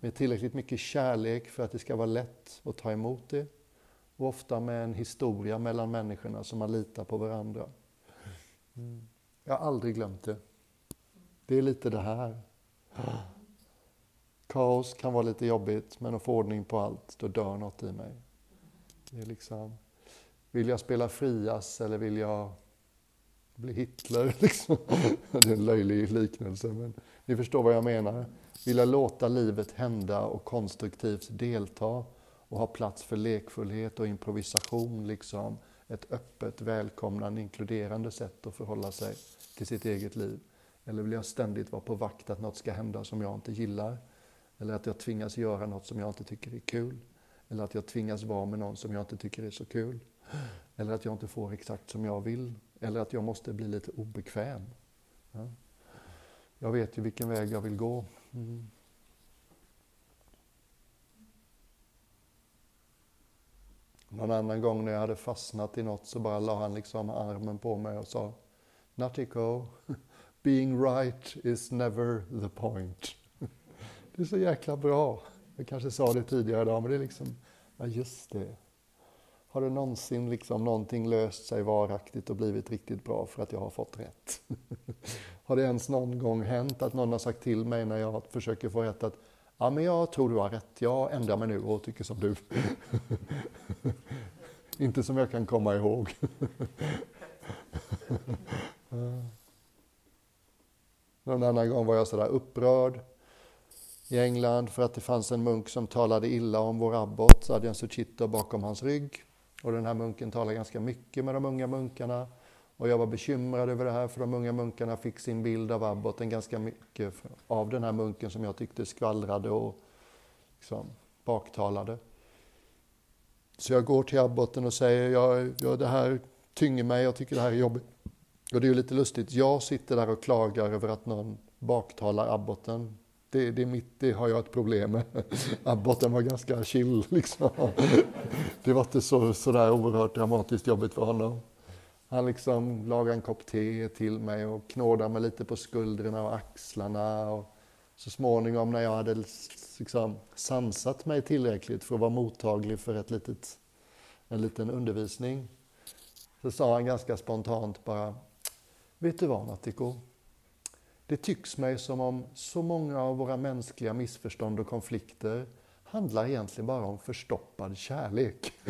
med 0.00 0.14
tillräckligt 0.14 0.54
mycket 0.54 0.80
kärlek 0.80 1.48
för 1.48 1.62
att 1.62 1.72
det 1.72 1.78
ska 1.78 1.96
vara 1.96 2.06
lätt 2.06 2.60
att 2.64 2.76
ta 2.76 2.92
emot 2.92 3.28
det. 3.28 3.46
Och 4.16 4.28
ofta 4.28 4.60
med 4.60 4.84
en 4.84 4.94
historia 4.94 5.58
mellan 5.58 5.90
människorna 5.90 6.44
som 6.44 6.58
man 6.58 6.72
litar 6.72 7.04
på 7.04 7.16
varandra. 7.16 7.68
Mm. 8.74 9.08
Jag 9.44 9.58
har 9.58 9.66
aldrig 9.66 9.94
glömt 9.94 10.22
det. 10.22 10.36
Det 11.46 11.54
är 11.54 11.62
lite 11.62 11.90
det 11.90 12.00
här. 12.00 12.40
Kaos 14.46 14.94
kan 14.94 15.12
vara 15.12 15.22
lite 15.22 15.46
jobbigt, 15.46 16.00
men 16.00 16.14
att 16.14 16.22
få 16.22 16.36
ordning 16.36 16.64
på 16.64 16.78
allt, 16.78 17.18
då 17.18 17.28
dör 17.28 17.56
något 17.56 17.82
i 17.82 17.92
mig. 17.92 18.12
Det 19.10 19.20
är 19.20 19.26
liksom, 19.26 19.74
vill 20.50 20.68
jag 20.68 20.80
spela 20.80 21.08
Frias 21.08 21.80
eller 21.80 21.98
vill 21.98 22.16
jag 22.16 22.52
bli 23.54 23.72
Hitler? 23.72 24.36
Liksom. 24.38 24.76
Det 25.30 25.48
är 25.48 25.52
en 25.52 25.64
löjlig 25.64 26.12
liknelse, 26.12 26.68
men 26.68 26.94
ni 27.24 27.36
förstår 27.36 27.62
vad 27.62 27.74
jag 27.74 27.84
menar 27.84 28.24
vilja 28.66 28.84
låta 28.84 29.28
livet 29.28 29.72
hända 29.72 30.20
och 30.20 30.44
konstruktivt 30.44 31.28
delta 31.30 32.04
och 32.48 32.58
ha 32.58 32.66
plats 32.66 33.02
för 33.02 33.16
lekfullhet 33.16 34.00
och 34.00 34.06
improvisation, 34.06 35.06
liksom 35.06 35.58
ett 35.88 36.12
öppet, 36.12 36.60
välkomnande, 36.60 37.40
inkluderande 37.40 38.10
sätt 38.10 38.46
att 38.46 38.54
förhålla 38.54 38.92
sig 38.92 39.14
till 39.56 39.66
sitt 39.66 39.84
eget 39.84 40.16
liv. 40.16 40.40
Eller 40.84 41.02
vill 41.02 41.12
jag 41.12 41.24
ständigt 41.24 41.72
vara 41.72 41.82
på 41.82 41.94
vakt 41.94 42.30
att 42.30 42.40
något 42.40 42.56
ska 42.56 42.72
hända 42.72 43.04
som 43.04 43.20
jag 43.20 43.34
inte 43.34 43.52
gillar? 43.52 43.98
Eller 44.58 44.74
att 44.74 44.86
jag 44.86 44.98
tvingas 44.98 45.36
göra 45.36 45.66
något 45.66 45.86
som 45.86 45.98
jag 45.98 46.08
inte 46.08 46.24
tycker 46.24 46.54
är 46.54 46.60
kul? 46.60 46.98
Eller 47.48 47.64
att 47.64 47.74
jag 47.74 47.86
tvingas 47.86 48.22
vara 48.22 48.46
med 48.46 48.58
någon 48.58 48.76
som 48.76 48.92
jag 48.92 49.02
inte 49.02 49.16
tycker 49.16 49.42
är 49.42 49.50
så 49.50 49.64
kul? 49.64 50.00
Eller 50.76 50.92
att 50.92 51.04
jag 51.04 51.14
inte 51.14 51.28
får 51.28 51.52
exakt 51.52 51.90
som 51.90 52.04
jag 52.04 52.20
vill? 52.20 52.54
Eller 52.80 53.00
att 53.00 53.12
jag 53.12 53.24
måste 53.24 53.52
bli 53.52 53.68
lite 53.68 53.90
obekväm? 53.90 54.62
Ja. 55.32 55.48
Jag 56.58 56.72
vet 56.72 56.98
ju 56.98 57.02
vilken 57.02 57.28
väg 57.28 57.48
jag 57.48 57.60
vill 57.60 57.76
gå. 57.76 58.04
Mm. 58.32 58.70
Någon 64.08 64.30
annan 64.30 64.60
gång 64.60 64.84
när 64.84 64.92
jag 64.92 65.00
hade 65.00 65.16
fastnat 65.16 65.78
i 65.78 65.82
något 65.82 66.06
så 66.06 66.18
bara 66.18 66.38
la 66.38 66.60
han 66.60 66.74
liksom 66.74 67.10
armen 67.10 67.58
på 67.58 67.76
mig 67.76 67.98
och 67.98 68.06
sa 68.06 68.32
Natiko, 68.94 69.66
being 70.42 70.82
right 70.82 71.36
is 71.44 71.70
never 71.70 72.40
the 72.42 72.48
point. 72.48 73.14
Det 74.16 74.22
är 74.22 74.26
så 74.26 74.38
jäkla 74.38 74.76
bra. 74.76 75.22
Jag 75.56 75.68
kanske 75.68 75.90
sa 75.90 76.12
det 76.12 76.22
tidigare 76.22 76.62
idag, 76.62 76.82
men 76.82 76.90
det 76.90 76.96
är 76.96 77.00
liksom, 77.00 77.26
ja 77.76 77.86
just 77.86 78.30
det. 78.30 78.56
Har 79.58 79.62
det 79.62 79.70
någonsin 79.70 80.30
liksom 80.30 80.64
någonting 80.64 81.08
löst 81.08 81.46
sig 81.46 81.62
varaktigt 81.62 82.30
och 82.30 82.36
blivit 82.36 82.70
riktigt 82.70 83.04
bra 83.04 83.26
för 83.26 83.42
att 83.42 83.52
jag 83.52 83.60
har 83.60 83.70
fått 83.70 83.98
rätt? 83.98 84.40
har 85.44 85.56
det 85.56 85.62
ens 85.62 85.88
någon 85.88 86.18
gång 86.18 86.42
hänt 86.42 86.82
att 86.82 86.94
någon 86.94 87.12
har 87.12 87.18
sagt 87.18 87.42
till 87.42 87.64
mig 87.64 87.84
när 87.84 87.96
jag 87.96 88.22
försöker 88.30 88.68
få 88.68 88.82
rätt 88.82 89.02
att 89.02 89.14
ja, 89.56 89.70
men 89.70 89.84
jag 89.84 90.12
tror 90.12 90.28
du 90.28 90.36
har 90.36 90.50
rätt, 90.50 90.66
jag 90.78 91.12
ändrar 91.12 91.36
mig 91.36 91.48
nu 91.48 91.62
och 91.62 91.82
tycker 91.82 92.04
som 92.04 92.20
du. 92.20 92.34
Inte 94.84 95.02
som 95.02 95.16
jag 95.16 95.30
kan 95.30 95.46
komma 95.46 95.74
ihåg. 95.74 96.14
Någon 101.24 101.42
annan 101.42 101.70
gång 101.70 101.86
var 101.86 101.94
jag 101.94 102.06
sådär 102.08 102.28
upprörd 102.28 103.00
i 104.08 104.18
England 104.18 104.70
för 104.70 104.82
att 104.82 104.94
det 104.94 105.00
fanns 105.00 105.32
en 105.32 105.42
munk 105.42 105.68
som 105.68 105.86
talade 105.86 106.28
illa 106.28 106.60
om 106.60 106.78
vår 106.78 107.02
abbot, 107.02 107.50
Adjan 107.50 107.74
Suchito, 107.74 108.26
bakom 108.26 108.62
hans 108.62 108.82
rygg. 108.82 109.24
Och 109.62 109.72
den 109.72 109.86
här 109.86 109.94
munken 109.94 110.30
talade 110.30 110.54
ganska 110.54 110.80
mycket 110.80 111.24
med 111.24 111.34
de 111.34 111.44
unga 111.44 111.66
munkarna. 111.66 112.26
Och 112.76 112.88
jag 112.88 112.98
var 112.98 113.06
bekymrad 113.06 113.68
över 113.68 113.84
det 113.84 113.90
här 113.90 114.08
för 114.08 114.20
de 114.20 114.34
unga 114.34 114.52
munkarna 114.52 114.96
fick 114.96 115.18
sin 115.18 115.42
bild 115.42 115.72
av 115.72 115.84
abboten 115.84 116.28
ganska 116.28 116.58
mycket 116.58 117.14
av 117.46 117.70
den 117.70 117.84
här 117.84 117.92
munken 117.92 118.30
som 118.30 118.44
jag 118.44 118.56
tyckte 118.56 118.86
skvallrade 118.86 119.50
och 119.50 119.78
liksom 120.58 120.86
baktalade. 121.24 121.98
Så 123.58 123.72
jag 123.72 123.84
går 123.84 124.02
till 124.02 124.18
abboten 124.18 124.64
och 124.64 124.74
säger, 124.74 125.10
ja, 125.10 125.46
ja, 125.58 125.76
det 125.76 125.86
här 125.86 126.20
tynger 126.54 126.84
mig, 126.84 127.04
jag 127.04 127.16
tycker 127.16 127.36
det 127.36 127.42
här 127.42 127.52
är 127.52 127.56
jobbigt. 127.56 127.84
Och 128.54 128.60
det 128.60 128.66
är 128.66 128.68
ju 128.68 128.74
lite 128.74 128.94
lustigt, 128.94 129.32
jag 129.32 129.62
sitter 129.62 129.96
där 129.96 130.10
och 130.10 130.22
klagar 130.22 130.70
över 130.70 130.88
att 130.88 131.06
någon 131.06 131.38
baktalar 131.58 132.34
abboten. 132.34 132.98
Det, 133.30 133.50
det, 133.50 133.66
mitt, 133.66 133.84
det 133.98 134.12
har 134.12 134.28
jag 134.28 134.38
ett 134.38 134.52
problem 134.52 134.90
med. 134.92 135.04
Abboten 135.64 136.12
var 136.12 136.22
ganska 136.22 136.64
chill 136.64 137.04
liksom. 137.08 137.50
Det 138.64 138.72
var 138.72 138.80
inte 138.80 139.00
så, 139.00 139.34
så 139.34 139.52
där 139.52 139.70
oerhört 139.70 140.14
dramatiskt 140.14 140.66
jobbigt 140.66 140.94
för 140.94 141.04
honom. 141.04 141.40
Han 142.08 142.26
liksom 142.26 142.88
lagade 142.88 143.14
en 143.14 143.22
kopp 143.22 143.46
te 143.46 143.88
till 143.88 144.18
mig 144.18 144.46
och 144.46 144.70
knådade 144.70 145.10
mig 145.10 145.22
lite 145.22 145.44
på 145.44 145.56
skuldrorna 145.56 146.22
och 146.22 146.34
axlarna. 146.34 147.30
Och 147.30 147.54
så 147.96 148.10
småningom 148.10 148.70
när 148.70 148.80
jag 148.80 148.96
hade 148.96 149.24
liksom 149.78 150.16
sansat 150.34 151.06
mig 151.06 151.22
tillräckligt 151.22 151.84
för 151.84 151.94
att 151.94 152.00
vara 152.00 152.10
mottaglig 152.10 152.78
för 152.78 152.94
ett 152.94 153.10
litet, 153.10 153.58
en 154.28 154.42
liten 154.42 154.70
undervisning 154.70 155.48
så 156.42 156.50
sa 156.50 156.74
han 156.74 156.84
ganska 156.84 157.16
spontant 157.16 157.84
bara 157.84 158.14
Vet 158.98 159.18
du 159.18 159.26
vad 159.26 159.46
Natthiko? 159.46 159.94
Det 161.08 161.16
tycks 161.16 161.56
mig 161.58 161.78
som 161.78 162.00
om 162.00 162.24
så 162.34 162.62
många 162.62 163.02
av 163.02 163.16
våra 163.16 163.36
mänskliga 163.36 163.92
missförstånd 163.92 164.60
och 164.60 164.66
konflikter 164.66 165.46
handlar 165.84 166.26
egentligen 166.26 166.66
bara 166.66 166.84
om 166.84 166.98
förstoppad 166.98 167.76
kärlek. 167.76 168.52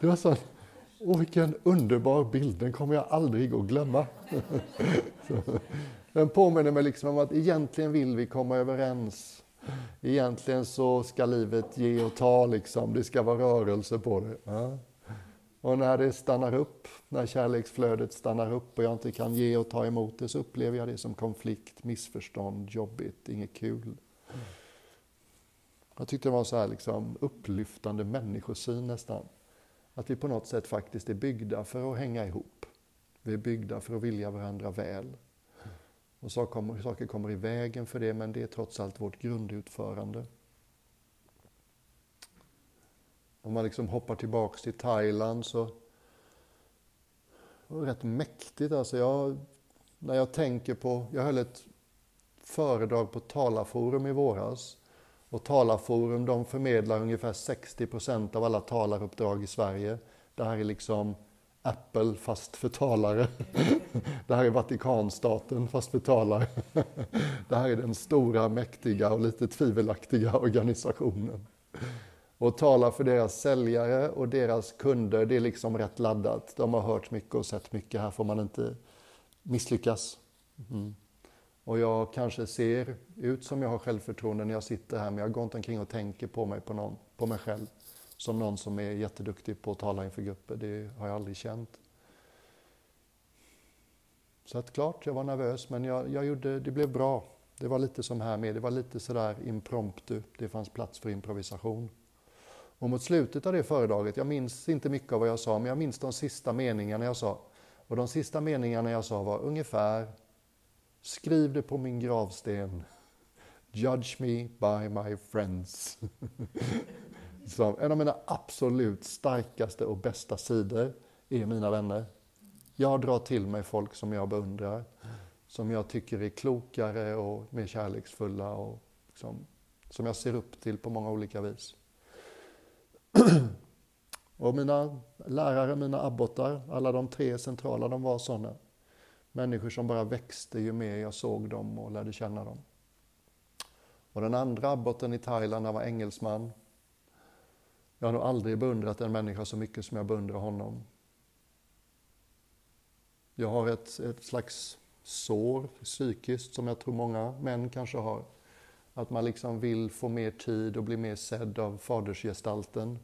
det 0.00 0.06
var 0.06 0.16
så 0.16 0.36
Åh, 1.02 1.18
vilken 1.18 1.54
underbar 1.62 2.24
bild, 2.24 2.56
den 2.56 2.72
kommer 2.72 2.94
jag 2.94 3.06
aldrig 3.10 3.54
att 3.54 3.66
glömma. 3.66 4.06
Den 6.12 6.28
påminner 6.28 6.70
mig 6.70 6.82
liksom 6.82 7.08
om 7.08 7.18
att 7.18 7.32
egentligen 7.32 7.92
vill 7.92 8.16
vi 8.16 8.26
komma 8.26 8.56
överens. 8.56 9.42
Egentligen 10.00 10.64
så 10.64 11.02
ska 11.02 11.26
livet 11.26 11.78
ge 11.78 12.04
och 12.04 12.14
ta, 12.14 12.46
liksom. 12.46 12.94
det 12.94 13.04
ska 13.04 13.22
vara 13.22 13.38
rörelse 13.38 13.98
på 13.98 14.20
det. 14.20 14.36
Och 15.60 15.78
när 15.78 15.98
det 15.98 16.12
stannar 16.12 16.54
upp, 16.54 16.88
när 17.08 17.26
kärleksflödet 17.26 18.12
stannar 18.12 18.52
upp 18.52 18.78
och 18.78 18.84
jag 18.84 18.92
inte 18.92 19.12
kan 19.12 19.34
ge 19.34 19.56
och 19.56 19.70
ta 19.70 19.86
emot 19.86 20.18
det, 20.18 20.28
så 20.28 20.38
upplever 20.38 20.78
jag 20.78 20.88
det 20.88 20.98
som 20.98 21.14
konflikt, 21.14 21.84
missförstånd, 21.84 22.70
jobbigt, 22.70 23.28
inget 23.28 23.52
kul. 23.52 23.96
Jag 25.98 26.08
tyckte 26.08 26.28
det 26.28 26.32
var 26.32 26.44
så 26.44 26.56
här 26.56 26.68
liksom 26.68 27.16
upplyftande 27.20 28.04
människosyn 28.04 28.86
nästan. 28.86 29.28
Att 29.94 30.10
vi 30.10 30.16
på 30.16 30.28
något 30.28 30.46
sätt 30.46 30.66
faktiskt 30.66 31.08
är 31.08 31.14
byggda 31.14 31.64
för 31.64 31.92
att 31.92 31.98
hänga 31.98 32.26
ihop. 32.26 32.66
Vi 33.22 33.32
är 33.32 33.36
byggda 33.36 33.80
för 33.80 33.96
att 33.96 34.02
vilja 34.02 34.30
varandra 34.30 34.70
väl. 34.70 35.16
Och 36.20 36.32
saker 36.32 37.06
kommer 37.06 37.30
i 37.30 37.34
vägen 37.34 37.86
för 37.86 38.00
det, 38.00 38.14
men 38.14 38.32
det 38.32 38.42
är 38.42 38.46
trots 38.46 38.80
allt 38.80 39.00
vårt 39.00 39.18
grundutförande. 39.18 40.24
Om 43.42 43.52
man 43.52 43.64
liksom 43.64 43.88
hoppar 43.88 44.14
tillbaks 44.14 44.62
till 44.62 44.72
Thailand 44.72 45.46
så 45.46 45.64
det 47.68 47.74
var 47.74 47.82
rätt 47.82 48.02
mäktigt. 48.02 48.72
Alltså 48.72 48.98
jag, 48.98 49.38
när 49.98 50.14
jag 50.14 50.32
tänker 50.32 50.74
på, 50.74 51.06
jag 51.12 51.22
höll 51.22 51.38
ett 51.38 51.64
föredrag 52.44 53.12
på 53.12 53.20
Talarforum 53.20 54.06
i 54.06 54.12
våras. 54.12 54.76
Och 55.28 55.44
Talarforum 55.44 56.26
de 56.26 56.44
förmedlar 56.44 57.00
ungefär 57.00 57.32
60 57.32 57.86
procent 57.86 58.36
av 58.36 58.44
alla 58.44 58.60
talaruppdrag 58.60 59.42
i 59.42 59.46
Sverige. 59.46 59.98
Det 60.34 60.44
här 60.44 60.58
är 60.58 60.64
liksom 60.64 61.14
Apple 61.62 62.14
fast 62.14 62.56
för 62.56 62.68
talare. 62.68 63.28
Det 64.26 64.34
här 64.34 64.44
är 64.44 64.50
Vatikanstaten 64.50 65.68
fast 65.68 65.90
för 65.90 65.98
talare. 65.98 66.46
Det 67.48 67.56
här 67.56 67.68
är 67.68 67.76
den 67.76 67.94
stora, 67.94 68.48
mäktiga 68.48 69.10
och 69.10 69.20
lite 69.20 69.48
tvivelaktiga 69.48 70.36
organisationen 70.36 71.46
och 72.40 72.58
tala 72.58 72.90
för 72.92 73.04
deras 73.04 73.40
säljare 73.40 74.08
och 74.08 74.28
deras 74.28 74.72
kunder, 74.72 75.26
det 75.26 75.36
är 75.36 75.40
liksom 75.40 75.78
rätt 75.78 75.98
laddat. 75.98 76.54
De 76.56 76.74
har 76.74 76.80
hört 76.80 77.10
mycket 77.10 77.34
och 77.34 77.46
sett 77.46 77.72
mycket, 77.72 78.00
här 78.00 78.10
får 78.10 78.24
man 78.24 78.40
inte 78.40 78.76
misslyckas. 79.42 80.18
Mm. 80.70 80.94
Och 81.64 81.78
jag 81.78 82.12
kanske 82.12 82.46
ser 82.46 82.96
ut 83.16 83.44
som 83.44 83.62
jag 83.62 83.68
har 83.68 83.78
självförtroende 83.78 84.44
när 84.44 84.54
jag 84.54 84.62
sitter 84.62 84.98
här, 84.98 85.10
men 85.10 85.18
jag 85.18 85.32
går 85.32 85.44
inte 85.44 85.56
omkring 85.56 85.80
och 85.80 85.88
tänker 85.88 86.26
på 86.26 86.46
mig, 86.46 86.60
på, 86.60 86.74
någon, 86.74 86.96
på 87.16 87.26
mig 87.26 87.38
själv 87.38 87.66
som 88.16 88.38
någon 88.38 88.58
som 88.58 88.78
är 88.78 88.90
jätteduktig 88.90 89.62
på 89.62 89.72
att 89.72 89.78
tala 89.78 90.04
inför 90.04 90.22
grupper. 90.22 90.56
Det 90.56 90.90
har 90.98 91.06
jag 91.06 91.14
aldrig 91.16 91.36
känt. 91.36 91.80
Så 94.44 94.58
att 94.58 94.72
klart, 94.72 95.06
jag 95.06 95.14
var 95.14 95.24
nervös, 95.24 95.70
men 95.70 95.84
jag, 95.84 96.08
jag 96.08 96.24
gjorde, 96.24 96.60
det 96.60 96.70
blev 96.70 96.92
bra. 96.92 97.24
Det 97.58 97.68
var 97.68 97.78
lite 97.78 98.02
som 98.02 98.20
här 98.20 98.36
med, 98.36 98.54
det 98.54 98.60
var 98.60 98.70
lite 98.70 99.00
sådär 99.00 99.36
impromptu. 99.44 100.22
Det 100.38 100.48
fanns 100.48 100.68
plats 100.68 100.98
för 100.98 101.10
improvisation. 101.10 101.90
Och 102.80 102.90
mot 102.90 103.02
slutet 103.02 103.46
av 103.46 103.52
det 103.52 103.62
föredraget, 103.62 104.16
jag 104.16 104.26
minns 104.26 104.68
inte 104.68 104.88
mycket 104.88 105.12
av 105.12 105.20
vad 105.20 105.28
jag 105.28 105.38
sa, 105.38 105.58
men 105.58 105.68
jag 105.68 105.78
minns 105.78 105.98
de 105.98 106.12
sista 106.12 106.52
meningarna 106.52 107.04
jag 107.04 107.16
sa. 107.16 107.38
Och 107.86 107.96
de 107.96 108.08
sista 108.08 108.40
meningarna 108.40 108.90
jag 108.90 109.04
sa 109.04 109.22
var 109.22 109.38
ungefär 109.38 110.08
Skriv 111.02 111.52
det 111.52 111.62
på 111.62 111.78
min 111.78 112.00
gravsten. 112.00 112.82
Judge 113.72 114.20
me 114.20 114.44
by 114.44 114.88
my 114.88 115.16
friends. 115.16 115.98
Som 117.46 117.76
en 117.80 117.92
av 117.92 117.98
mina 117.98 118.16
absolut 118.26 119.04
starkaste 119.04 119.84
och 119.84 119.96
bästa 119.96 120.36
sidor 120.36 120.92
är 121.28 121.46
mina 121.46 121.70
vänner. 121.70 122.04
Jag 122.74 123.00
drar 123.00 123.18
till 123.18 123.46
mig 123.46 123.62
folk 123.62 123.94
som 123.94 124.12
jag 124.12 124.28
beundrar, 124.28 124.84
som 125.46 125.70
jag 125.70 125.88
tycker 125.88 126.22
är 126.22 126.28
klokare 126.28 127.14
och 127.14 127.54
mer 127.54 127.66
kärleksfulla 127.66 128.52
och 128.52 128.82
liksom, 129.06 129.46
som 129.90 130.06
jag 130.06 130.16
ser 130.16 130.34
upp 130.34 130.60
till 130.60 130.78
på 130.78 130.90
många 130.90 131.10
olika 131.10 131.40
vis. 131.40 131.74
och 134.36 134.54
mina 134.54 135.00
lärare, 135.26 135.76
mina 135.76 136.02
abbotar, 136.02 136.62
alla 136.70 136.92
de 136.92 137.08
tre 137.08 137.38
centrala, 137.38 137.88
de 137.88 138.02
var 138.02 138.18
sådana. 138.18 138.54
Människor 139.32 139.70
som 139.70 139.86
bara 139.86 140.04
växte 140.04 140.60
ju 140.60 140.72
mer 140.72 140.96
jag 140.96 141.14
såg 141.14 141.48
dem 141.48 141.78
och 141.78 141.90
lärde 141.90 142.12
känna 142.12 142.44
dem. 142.44 142.58
Och 144.12 144.20
den 144.20 144.34
andra 144.34 144.70
abboten 144.70 145.12
i 145.12 145.18
Thailand, 145.18 145.66
han 145.66 145.74
var 145.74 145.82
engelsman. 145.82 146.52
Jag 147.98 148.08
har 148.08 148.12
nog 148.12 148.22
aldrig 148.22 148.58
beundrat 148.58 149.00
en 149.00 149.12
människa 149.12 149.44
så 149.44 149.56
mycket 149.56 149.84
som 149.84 149.96
jag 149.96 150.06
beundrar 150.06 150.36
honom. 150.36 150.82
Jag 153.34 153.48
har 153.48 153.68
ett, 153.68 153.98
ett 153.98 154.24
slags 154.24 154.78
sår 155.02 155.68
psykiskt 155.82 156.54
som 156.54 156.66
jag 156.66 156.78
tror 156.78 156.94
många 156.94 157.32
män 157.32 157.70
kanske 157.70 157.98
har. 157.98 158.24
Att 159.00 159.10
man 159.10 159.24
liksom 159.24 159.60
vill 159.60 159.90
få 159.90 160.08
mer 160.08 160.30
tid 160.30 160.76
och 160.76 160.84
bli 160.84 160.96
mer 160.96 161.16
sedd 161.16 161.58
av 161.58 161.78
fadersgestalten. 161.78 162.98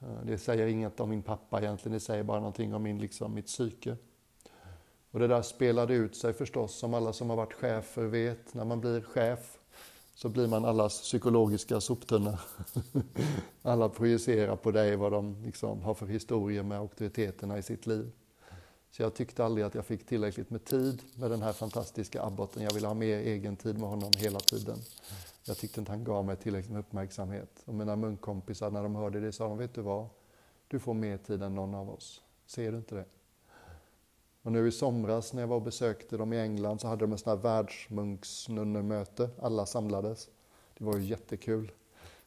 Eh, 0.00 0.26
det 0.26 0.38
säger 0.38 0.66
inget 0.66 1.00
om 1.00 1.10
min 1.10 1.22
pappa 1.22 1.62
egentligen, 1.62 1.92
det 1.94 2.00
säger 2.00 2.22
bara 2.22 2.38
någonting 2.38 2.74
om 2.74 2.82
min, 2.82 2.98
liksom, 2.98 3.34
mitt 3.34 3.46
psyke. 3.46 3.96
Och 5.10 5.20
det 5.20 5.26
där 5.26 5.42
spelade 5.42 5.94
ut 5.94 6.16
sig 6.16 6.32
förstås, 6.32 6.74
som 6.74 6.94
alla 6.94 7.12
som 7.12 7.30
har 7.30 7.36
varit 7.36 7.52
chefer 7.52 8.02
vet. 8.02 8.54
När 8.54 8.64
man 8.64 8.80
blir 8.80 9.00
chef 9.00 9.58
så 10.14 10.28
blir 10.28 10.48
man 10.48 10.64
allas 10.64 11.00
psykologiska 11.00 11.80
soptunna. 11.80 12.38
Alla 13.62 13.88
projicerar 13.88 14.56
på 14.56 14.70
dig 14.70 14.96
vad 14.96 15.12
de 15.12 15.42
liksom 15.44 15.82
har 15.82 15.94
för 15.94 16.06
historier 16.06 16.62
med 16.62 16.78
auktoriteterna 16.78 17.58
i 17.58 17.62
sitt 17.62 17.86
liv. 17.86 18.10
Så 18.96 19.02
jag 19.02 19.14
tyckte 19.14 19.44
aldrig 19.44 19.66
att 19.66 19.74
jag 19.74 19.86
fick 19.86 20.06
tillräckligt 20.06 20.50
med 20.50 20.64
tid 20.64 21.02
med 21.14 21.30
den 21.30 21.42
här 21.42 21.52
fantastiska 21.52 22.22
abboten. 22.22 22.62
Jag 22.62 22.74
ville 22.74 22.86
ha 22.86 22.94
mer 22.94 23.18
egen 23.18 23.56
tid 23.56 23.78
med 23.78 23.88
honom 23.88 24.12
hela 24.16 24.40
tiden. 24.40 24.78
Jag 25.44 25.56
tyckte 25.56 25.80
inte 25.80 25.92
han 25.92 26.04
gav 26.04 26.24
mig 26.24 26.36
tillräckligt 26.36 26.72
med 26.72 26.80
uppmärksamhet. 26.80 27.62
Och 27.64 27.74
mina 27.74 27.96
munkkompisar, 27.96 28.70
när 28.70 28.82
de 28.82 28.94
hörde 28.94 29.20
det, 29.20 29.32
sa 29.32 29.48
de, 29.48 29.58
vet 29.58 29.74
du 29.74 29.80
vad? 29.80 30.06
Du 30.68 30.78
får 30.78 30.94
mer 30.94 31.16
tid 31.16 31.42
än 31.42 31.54
någon 31.54 31.74
av 31.74 31.90
oss. 31.90 32.22
Ser 32.46 32.72
du 32.72 32.78
inte 32.78 32.94
det? 32.94 33.04
Och 34.42 34.52
nu 34.52 34.68
i 34.68 34.72
somras 34.72 35.32
när 35.32 35.42
jag 35.42 35.48
var 35.48 35.56
och 35.56 35.62
besökte 35.62 36.16
dem 36.16 36.32
i 36.32 36.40
England 36.40 36.80
så 36.80 36.88
hade 36.88 37.00
de 37.00 37.12
ett 37.12 37.20
sånt 37.20 37.36
här 37.36 37.50
världsmunksnunnemöte. 37.50 39.30
Alla 39.40 39.66
samlades. 39.66 40.28
Det 40.78 40.84
var 40.84 40.96
ju 40.96 41.04
jättekul. 41.04 41.72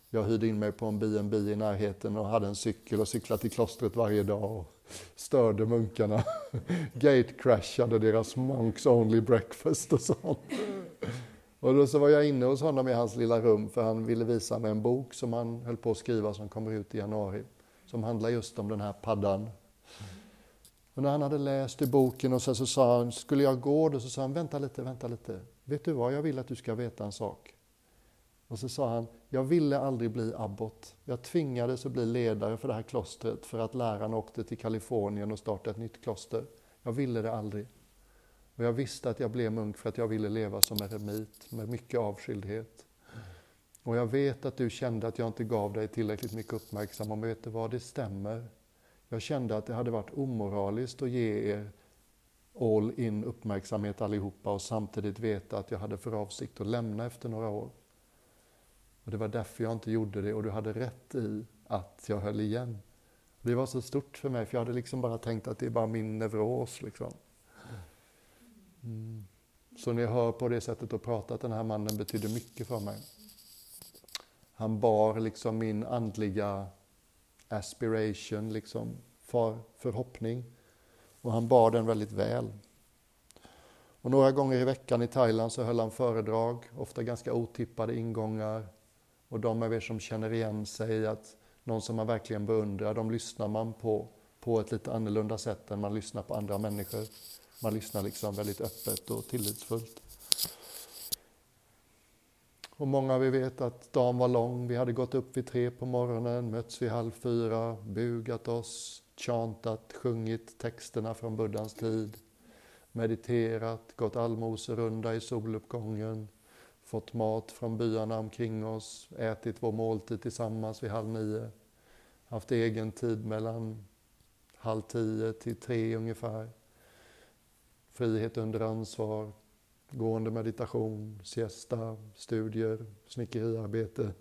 Jag 0.10 0.24
hyrde 0.24 0.48
in 0.48 0.60
mig 0.60 0.72
på 0.72 0.86
en 0.86 1.00
B&B 1.00 1.38
i 1.38 1.56
närheten 1.56 2.18
och 2.18 2.26
hade 2.26 2.48
en 2.48 2.56
cykel 2.56 3.02
och 3.02 3.08
cyklade 3.08 3.42
till 3.42 3.52
klostret 3.52 3.96
varje 3.96 4.24
dag 4.24 4.52
och 4.52 4.77
störde 5.16 5.66
munkarna. 5.66 6.24
Gatecrashade 6.94 8.00
deras 8.00 8.36
monks 8.36 8.86
only 8.86 9.22
breakfast 9.22 9.94
och 9.94 10.02
sånt. 10.02 10.40
Och 11.60 11.74
då 11.74 11.88
så 11.88 12.00
var 12.00 12.10
jag 12.10 12.28
inne 12.28 12.46
hos 12.46 12.62
honom 12.62 12.88
i 12.88 12.94
hans 12.94 13.16
lilla 13.16 13.42
rum 13.42 13.70
för 13.70 13.84
han 13.84 14.06
ville 14.06 14.26
visa 14.26 14.60
mig 14.60 14.72
en 14.72 14.82
bok 14.82 15.14
som 15.14 15.34
han 15.34 15.62
höll 15.62 15.78
på 15.78 15.92
att 15.92 15.98
skriva 15.98 16.34
som 16.34 16.50
kommer 16.50 16.72
ut 16.72 16.96
i 16.96 16.98
januari. 16.98 17.44
Som 17.86 18.04
handlar 18.04 18.30
just 18.30 18.60
om 18.60 18.70
den 18.70 18.82
här 18.82 18.94
paddan. 18.94 19.50
Och 20.94 21.04
när 21.04 21.10
han 21.10 21.22
hade 21.22 21.38
läst 21.38 21.82
i 21.82 21.86
boken 21.86 22.34
och 22.34 22.42
så, 22.42 22.56
så 22.56 22.66
sa 22.66 22.98
han, 22.98 23.12
skulle 23.12 23.44
jag 23.44 23.62
gå 23.62 23.90
då? 23.90 24.00
Så 24.00 24.10
sa 24.10 24.22
han, 24.22 24.34
vänta 24.34 24.60
lite, 24.60 24.82
vänta 24.82 25.08
lite. 25.08 25.40
Vet 25.64 25.86
du 25.86 25.92
vad, 25.92 26.14
jag 26.14 26.22
vill 26.22 26.40
att 26.40 26.48
du 26.48 26.56
ska 26.56 26.76
veta 26.76 27.06
en 27.06 27.12
sak. 27.12 27.57
Och 28.48 28.60
så 28.60 28.70
sa 28.70 28.90
han, 28.90 29.08
jag 29.30 29.44
ville 29.44 29.80
aldrig 29.80 30.12
bli 30.12 30.34
abbot. 30.38 30.96
Jag 31.06 31.22
tvingades 31.22 31.86
att 31.86 31.92
bli 31.92 32.06
ledare 32.06 32.58
för 32.58 32.68
det 32.68 32.74
här 32.74 32.82
klostret 32.82 33.46
för 33.46 33.60
att 33.60 33.76
läraren 33.76 34.14
åkte 34.14 34.44
till 34.44 34.58
Kalifornien 34.58 35.32
och 35.32 35.40
startade 35.40 35.70
ett 35.70 35.78
nytt 35.78 36.04
kloster. 36.04 36.46
Jag 36.84 36.92
ville 36.92 37.22
det 37.22 37.32
aldrig. 37.32 37.68
Och 38.56 38.64
jag 38.64 38.74
visste 38.74 39.10
att 39.10 39.20
jag 39.20 39.32
blev 39.32 39.52
munk 39.52 39.78
för 39.78 39.90
att 39.90 39.98
jag 39.98 40.08
ville 40.08 40.30
leva 40.30 40.62
som 40.62 40.78
eremit 40.78 41.52
med 41.52 41.70
mycket 41.70 42.00
avskildhet. 42.00 42.86
Och 43.84 43.96
jag 43.98 44.06
vet 44.06 44.46
att 44.46 44.58
du 44.58 44.70
kände 44.70 45.08
att 45.08 45.20
jag 45.20 45.28
inte 45.28 45.44
gav 45.44 45.74
dig 45.74 45.88
tillräckligt 45.88 46.34
mycket 46.34 46.54
uppmärksamhet. 46.54 47.20
Men 47.20 47.30
Vet 47.30 47.44
du 47.44 47.50
vad, 47.50 47.72
det 47.72 47.80
stämmer. 47.80 48.48
Jag 49.10 49.22
kände 49.22 49.58
att 49.58 49.66
det 49.66 49.74
hade 49.74 49.92
varit 49.92 50.14
omoraliskt 50.14 51.02
att 51.02 51.10
ge 51.10 51.52
er 51.52 51.72
all 52.60 53.00
in 53.00 53.24
uppmärksamhet 53.24 54.02
allihopa 54.02 54.54
och 54.54 54.62
samtidigt 54.62 55.20
veta 55.20 55.58
att 55.58 55.72
jag 55.72 55.80
hade 55.80 55.98
för 55.98 56.12
avsikt 56.12 56.62
att 56.62 56.68
lämna 56.68 57.06
efter 57.06 57.30
några 57.30 57.50
år. 57.50 57.70
Och 59.08 59.12
Det 59.12 59.18
var 59.18 59.28
därför 59.28 59.64
jag 59.64 59.74
inte 59.74 59.92
gjorde 59.92 60.22
det 60.22 60.34
och 60.34 60.44
du 60.44 60.50
hade 60.50 60.74
rätt 60.74 61.16
i 61.16 61.46
att 61.68 62.06
jag 62.08 62.20
höll 62.20 62.40
igen. 62.40 62.78
Det 63.42 63.56
var 63.56 63.66
så 63.66 63.82
stort 63.82 64.18
för 64.18 64.30
mig 64.30 64.46
för 64.46 64.56
jag 64.58 64.62
hade 64.62 64.74
liksom 64.74 65.02
bara 65.02 65.18
tänkt 65.18 65.48
att 65.48 65.60
det 65.60 65.66
är 65.66 65.70
bara 65.70 65.88
min 65.88 66.20
neuros. 66.20 66.82
Liksom. 66.82 67.14
Mm. 68.84 69.28
Så 69.78 69.94
ni 69.94 70.06
hör 70.06 70.32
på 70.32 70.50
det 70.50 70.62
sättet 70.62 70.94
att 70.94 71.02
prata 71.02 71.34
att 71.34 71.42
den 71.42 71.52
här 71.52 71.64
mannen 71.64 71.98
betydde 71.98 72.30
mycket 72.30 72.68
för 72.68 72.80
mig. 72.80 72.98
Han 74.54 74.80
bar 74.80 75.20
liksom 75.20 75.58
min 75.58 75.84
andliga 75.84 76.68
aspiration, 77.48 78.54
liksom 78.54 78.98
för 79.20 79.58
förhoppning. 79.78 80.44
Och 81.22 81.32
han 81.32 81.48
bar 81.48 81.72
den 81.72 81.86
väldigt 81.86 82.12
väl. 82.12 82.54
Och 84.02 84.12
några 84.12 84.32
gånger 84.32 84.58
i 84.58 84.66
veckan 84.66 85.02
i 85.02 85.08
Thailand 85.08 85.52
så 85.52 85.64
höll 85.64 85.80
han 85.80 85.92
föredrag, 85.92 86.64
ofta 86.78 87.04
ganska 87.04 87.34
otippade 87.34 87.96
ingångar. 87.96 88.77
Och 89.30 89.40
de 89.40 89.64
av 89.64 89.74
er 89.74 89.80
som 89.80 90.00
känner 90.00 90.34
igen 90.34 90.66
sig 90.66 91.08
att 91.08 91.36
någon 91.64 91.82
som 91.82 91.96
man 91.96 92.08
verkligen 92.08 92.46
beundrar, 92.46 92.94
de 92.94 93.12
lyssnar 93.12 93.48
man 93.48 93.74
på 93.74 94.08
på 94.48 94.60
ett 94.60 94.72
lite 94.72 94.94
annorlunda 94.94 95.38
sätt 95.38 95.72
än 95.72 95.80
man 95.80 95.96
lyssnar 95.96 96.24
på 96.24 96.36
andra 96.36 96.58
människor. 96.58 97.08
Man 97.64 97.74
lyssnar 97.74 98.02
liksom 98.02 98.36
väldigt 98.36 98.62
öppet 98.62 99.10
och 99.10 99.28
tillitsfullt. 99.28 100.02
Och 102.70 102.88
många 102.88 103.16
av 103.16 103.26
er 103.26 103.30
vet 103.30 103.62
att 103.62 103.94
dagen 103.94 104.18
var 104.18 104.28
lång. 104.28 104.68
Vi 104.68 104.76
hade 104.76 104.94
gått 104.94 105.16
upp 105.16 105.38
vid 105.38 105.48
tre 105.48 105.72
på 105.72 105.86
morgonen, 105.86 106.52
mötts 106.52 106.82
vid 106.82 106.90
halv 106.90 107.12
fyra, 107.12 107.78
bugat 107.86 108.48
oss, 108.48 109.04
chantat, 109.18 109.94
sjungit 109.94 110.58
texterna 110.58 111.14
från 111.14 111.36
Buddhas 111.36 111.74
tid, 111.74 112.18
mediterat, 112.92 113.94
gått 113.96 114.16
allmoserunda 114.16 115.16
i 115.16 115.22
soluppgången, 115.22 116.28
fått 116.88 117.14
mat 117.14 117.52
från 117.52 117.78
byarna 117.78 118.20
omkring 118.20 118.66
oss, 118.66 119.10
ätit 119.18 119.56
vår 119.60 119.72
måltid 119.72 120.22
tillsammans 120.22 120.84
vid 120.84 120.92
halv 120.92 121.08
nio, 121.10 121.50
haft 122.26 122.52
egen 122.52 122.92
tid 122.92 123.26
mellan 123.26 123.86
halv 124.56 124.82
tio 124.82 125.34
till 125.34 125.56
tre 125.56 125.96
ungefär. 125.96 126.50
Frihet 127.92 128.38
under 128.38 128.60
ansvar, 128.60 129.32
gående 129.90 130.32
meditation, 130.32 131.20
siesta, 131.24 131.98
studier, 132.16 132.86
snickeriarbete, 133.08 134.14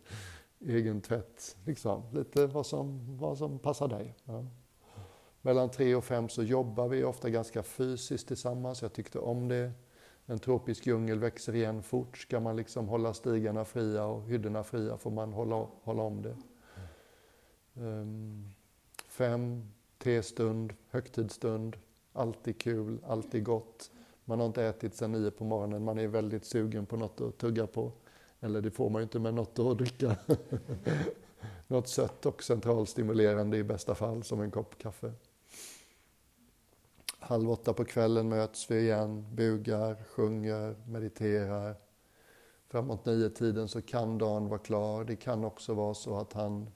egen 0.60 1.00
tvätt. 1.00 1.56
Liksom. 1.64 2.02
Lite 2.12 2.46
vad 2.46 2.66
som, 2.66 3.16
vad 3.18 3.38
som 3.38 3.58
passar 3.58 3.88
dig. 3.88 4.14
Ja. 4.24 4.46
Mellan 5.42 5.70
tre 5.70 5.94
och 5.94 6.04
fem 6.04 6.28
så 6.28 6.42
jobbar 6.42 6.88
vi 6.88 7.04
ofta 7.04 7.30
ganska 7.30 7.62
fysiskt 7.62 8.28
tillsammans. 8.28 8.82
Jag 8.82 8.92
tyckte 8.92 9.18
om 9.18 9.48
det. 9.48 9.72
En 10.26 10.38
tropisk 10.38 10.86
djungel 10.86 11.18
växer 11.18 11.54
igen 11.54 11.82
fort. 11.82 12.18
Ska 12.18 12.40
man 12.40 12.56
liksom 12.56 12.88
hålla 12.88 13.14
stigarna 13.14 13.64
fria 13.64 14.04
och 14.04 14.22
hyddorna 14.22 14.64
fria 14.64 14.96
får 14.96 15.10
man 15.10 15.32
hålla, 15.32 15.66
hålla 15.82 16.02
om 16.02 16.22
det. 16.22 16.36
Um, 17.74 18.54
fem, 19.08 19.72
testund, 19.98 20.72
högtidsstund. 20.90 21.76
Alltid 22.12 22.60
kul, 22.60 22.98
alltid 23.06 23.44
gott. 23.44 23.90
Man 24.24 24.40
har 24.40 24.46
inte 24.46 24.64
ätit 24.64 24.94
sedan 24.94 25.12
nio 25.12 25.30
på 25.30 25.44
morgonen, 25.44 25.84
man 25.84 25.98
är 25.98 26.08
väldigt 26.08 26.44
sugen 26.44 26.86
på 26.86 26.96
något 26.96 27.20
att 27.20 27.38
tugga 27.38 27.66
på. 27.66 27.92
Eller 28.40 28.60
det 28.60 28.70
får 28.70 28.90
man 28.90 29.00
ju 29.00 29.02
inte 29.02 29.18
med 29.18 29.34
något 29.34 29.58
att 29.58 29.78
dricka. 29.78 30.16
något 31.66 31.88
sött 31.88 32.26
och 32.26 32.42
centralstimulerande 32.42 33.56
i 33.56 33.64
bästa 33.64 33.94
fall, 33.94 34.22
som 34.22 34.40
en 34.40 34.50
kopp 34.50 34.78
kaffe. 34.78 35.12
Halv 37.26 37.50
åtta 37.50 37.72
på 37.72 37.84
kvällen 37.84 38.28
möts 38.28 38.70
vi 38.70 38.80
igen, 38.80 39.26
bugar, 39.34 40.04
sjunger, 40.08 40.76
mediterar. 40.86 41.76
Framåt 42.68 43.06
nio 43.06 43.30
tiden 43.30 43.68
så 43.68 43.82
kan 43.82 44.18
dagen 44.18 44.48
vara 44.48 44.58
klar. 44.58 45.04
Det 45.04 45.16
kan 45.16 45.44
också 45.44 45.74
vara 45.74 45.94
så 45.94 46.16
att 46.16 46.32
han 46.32 46.70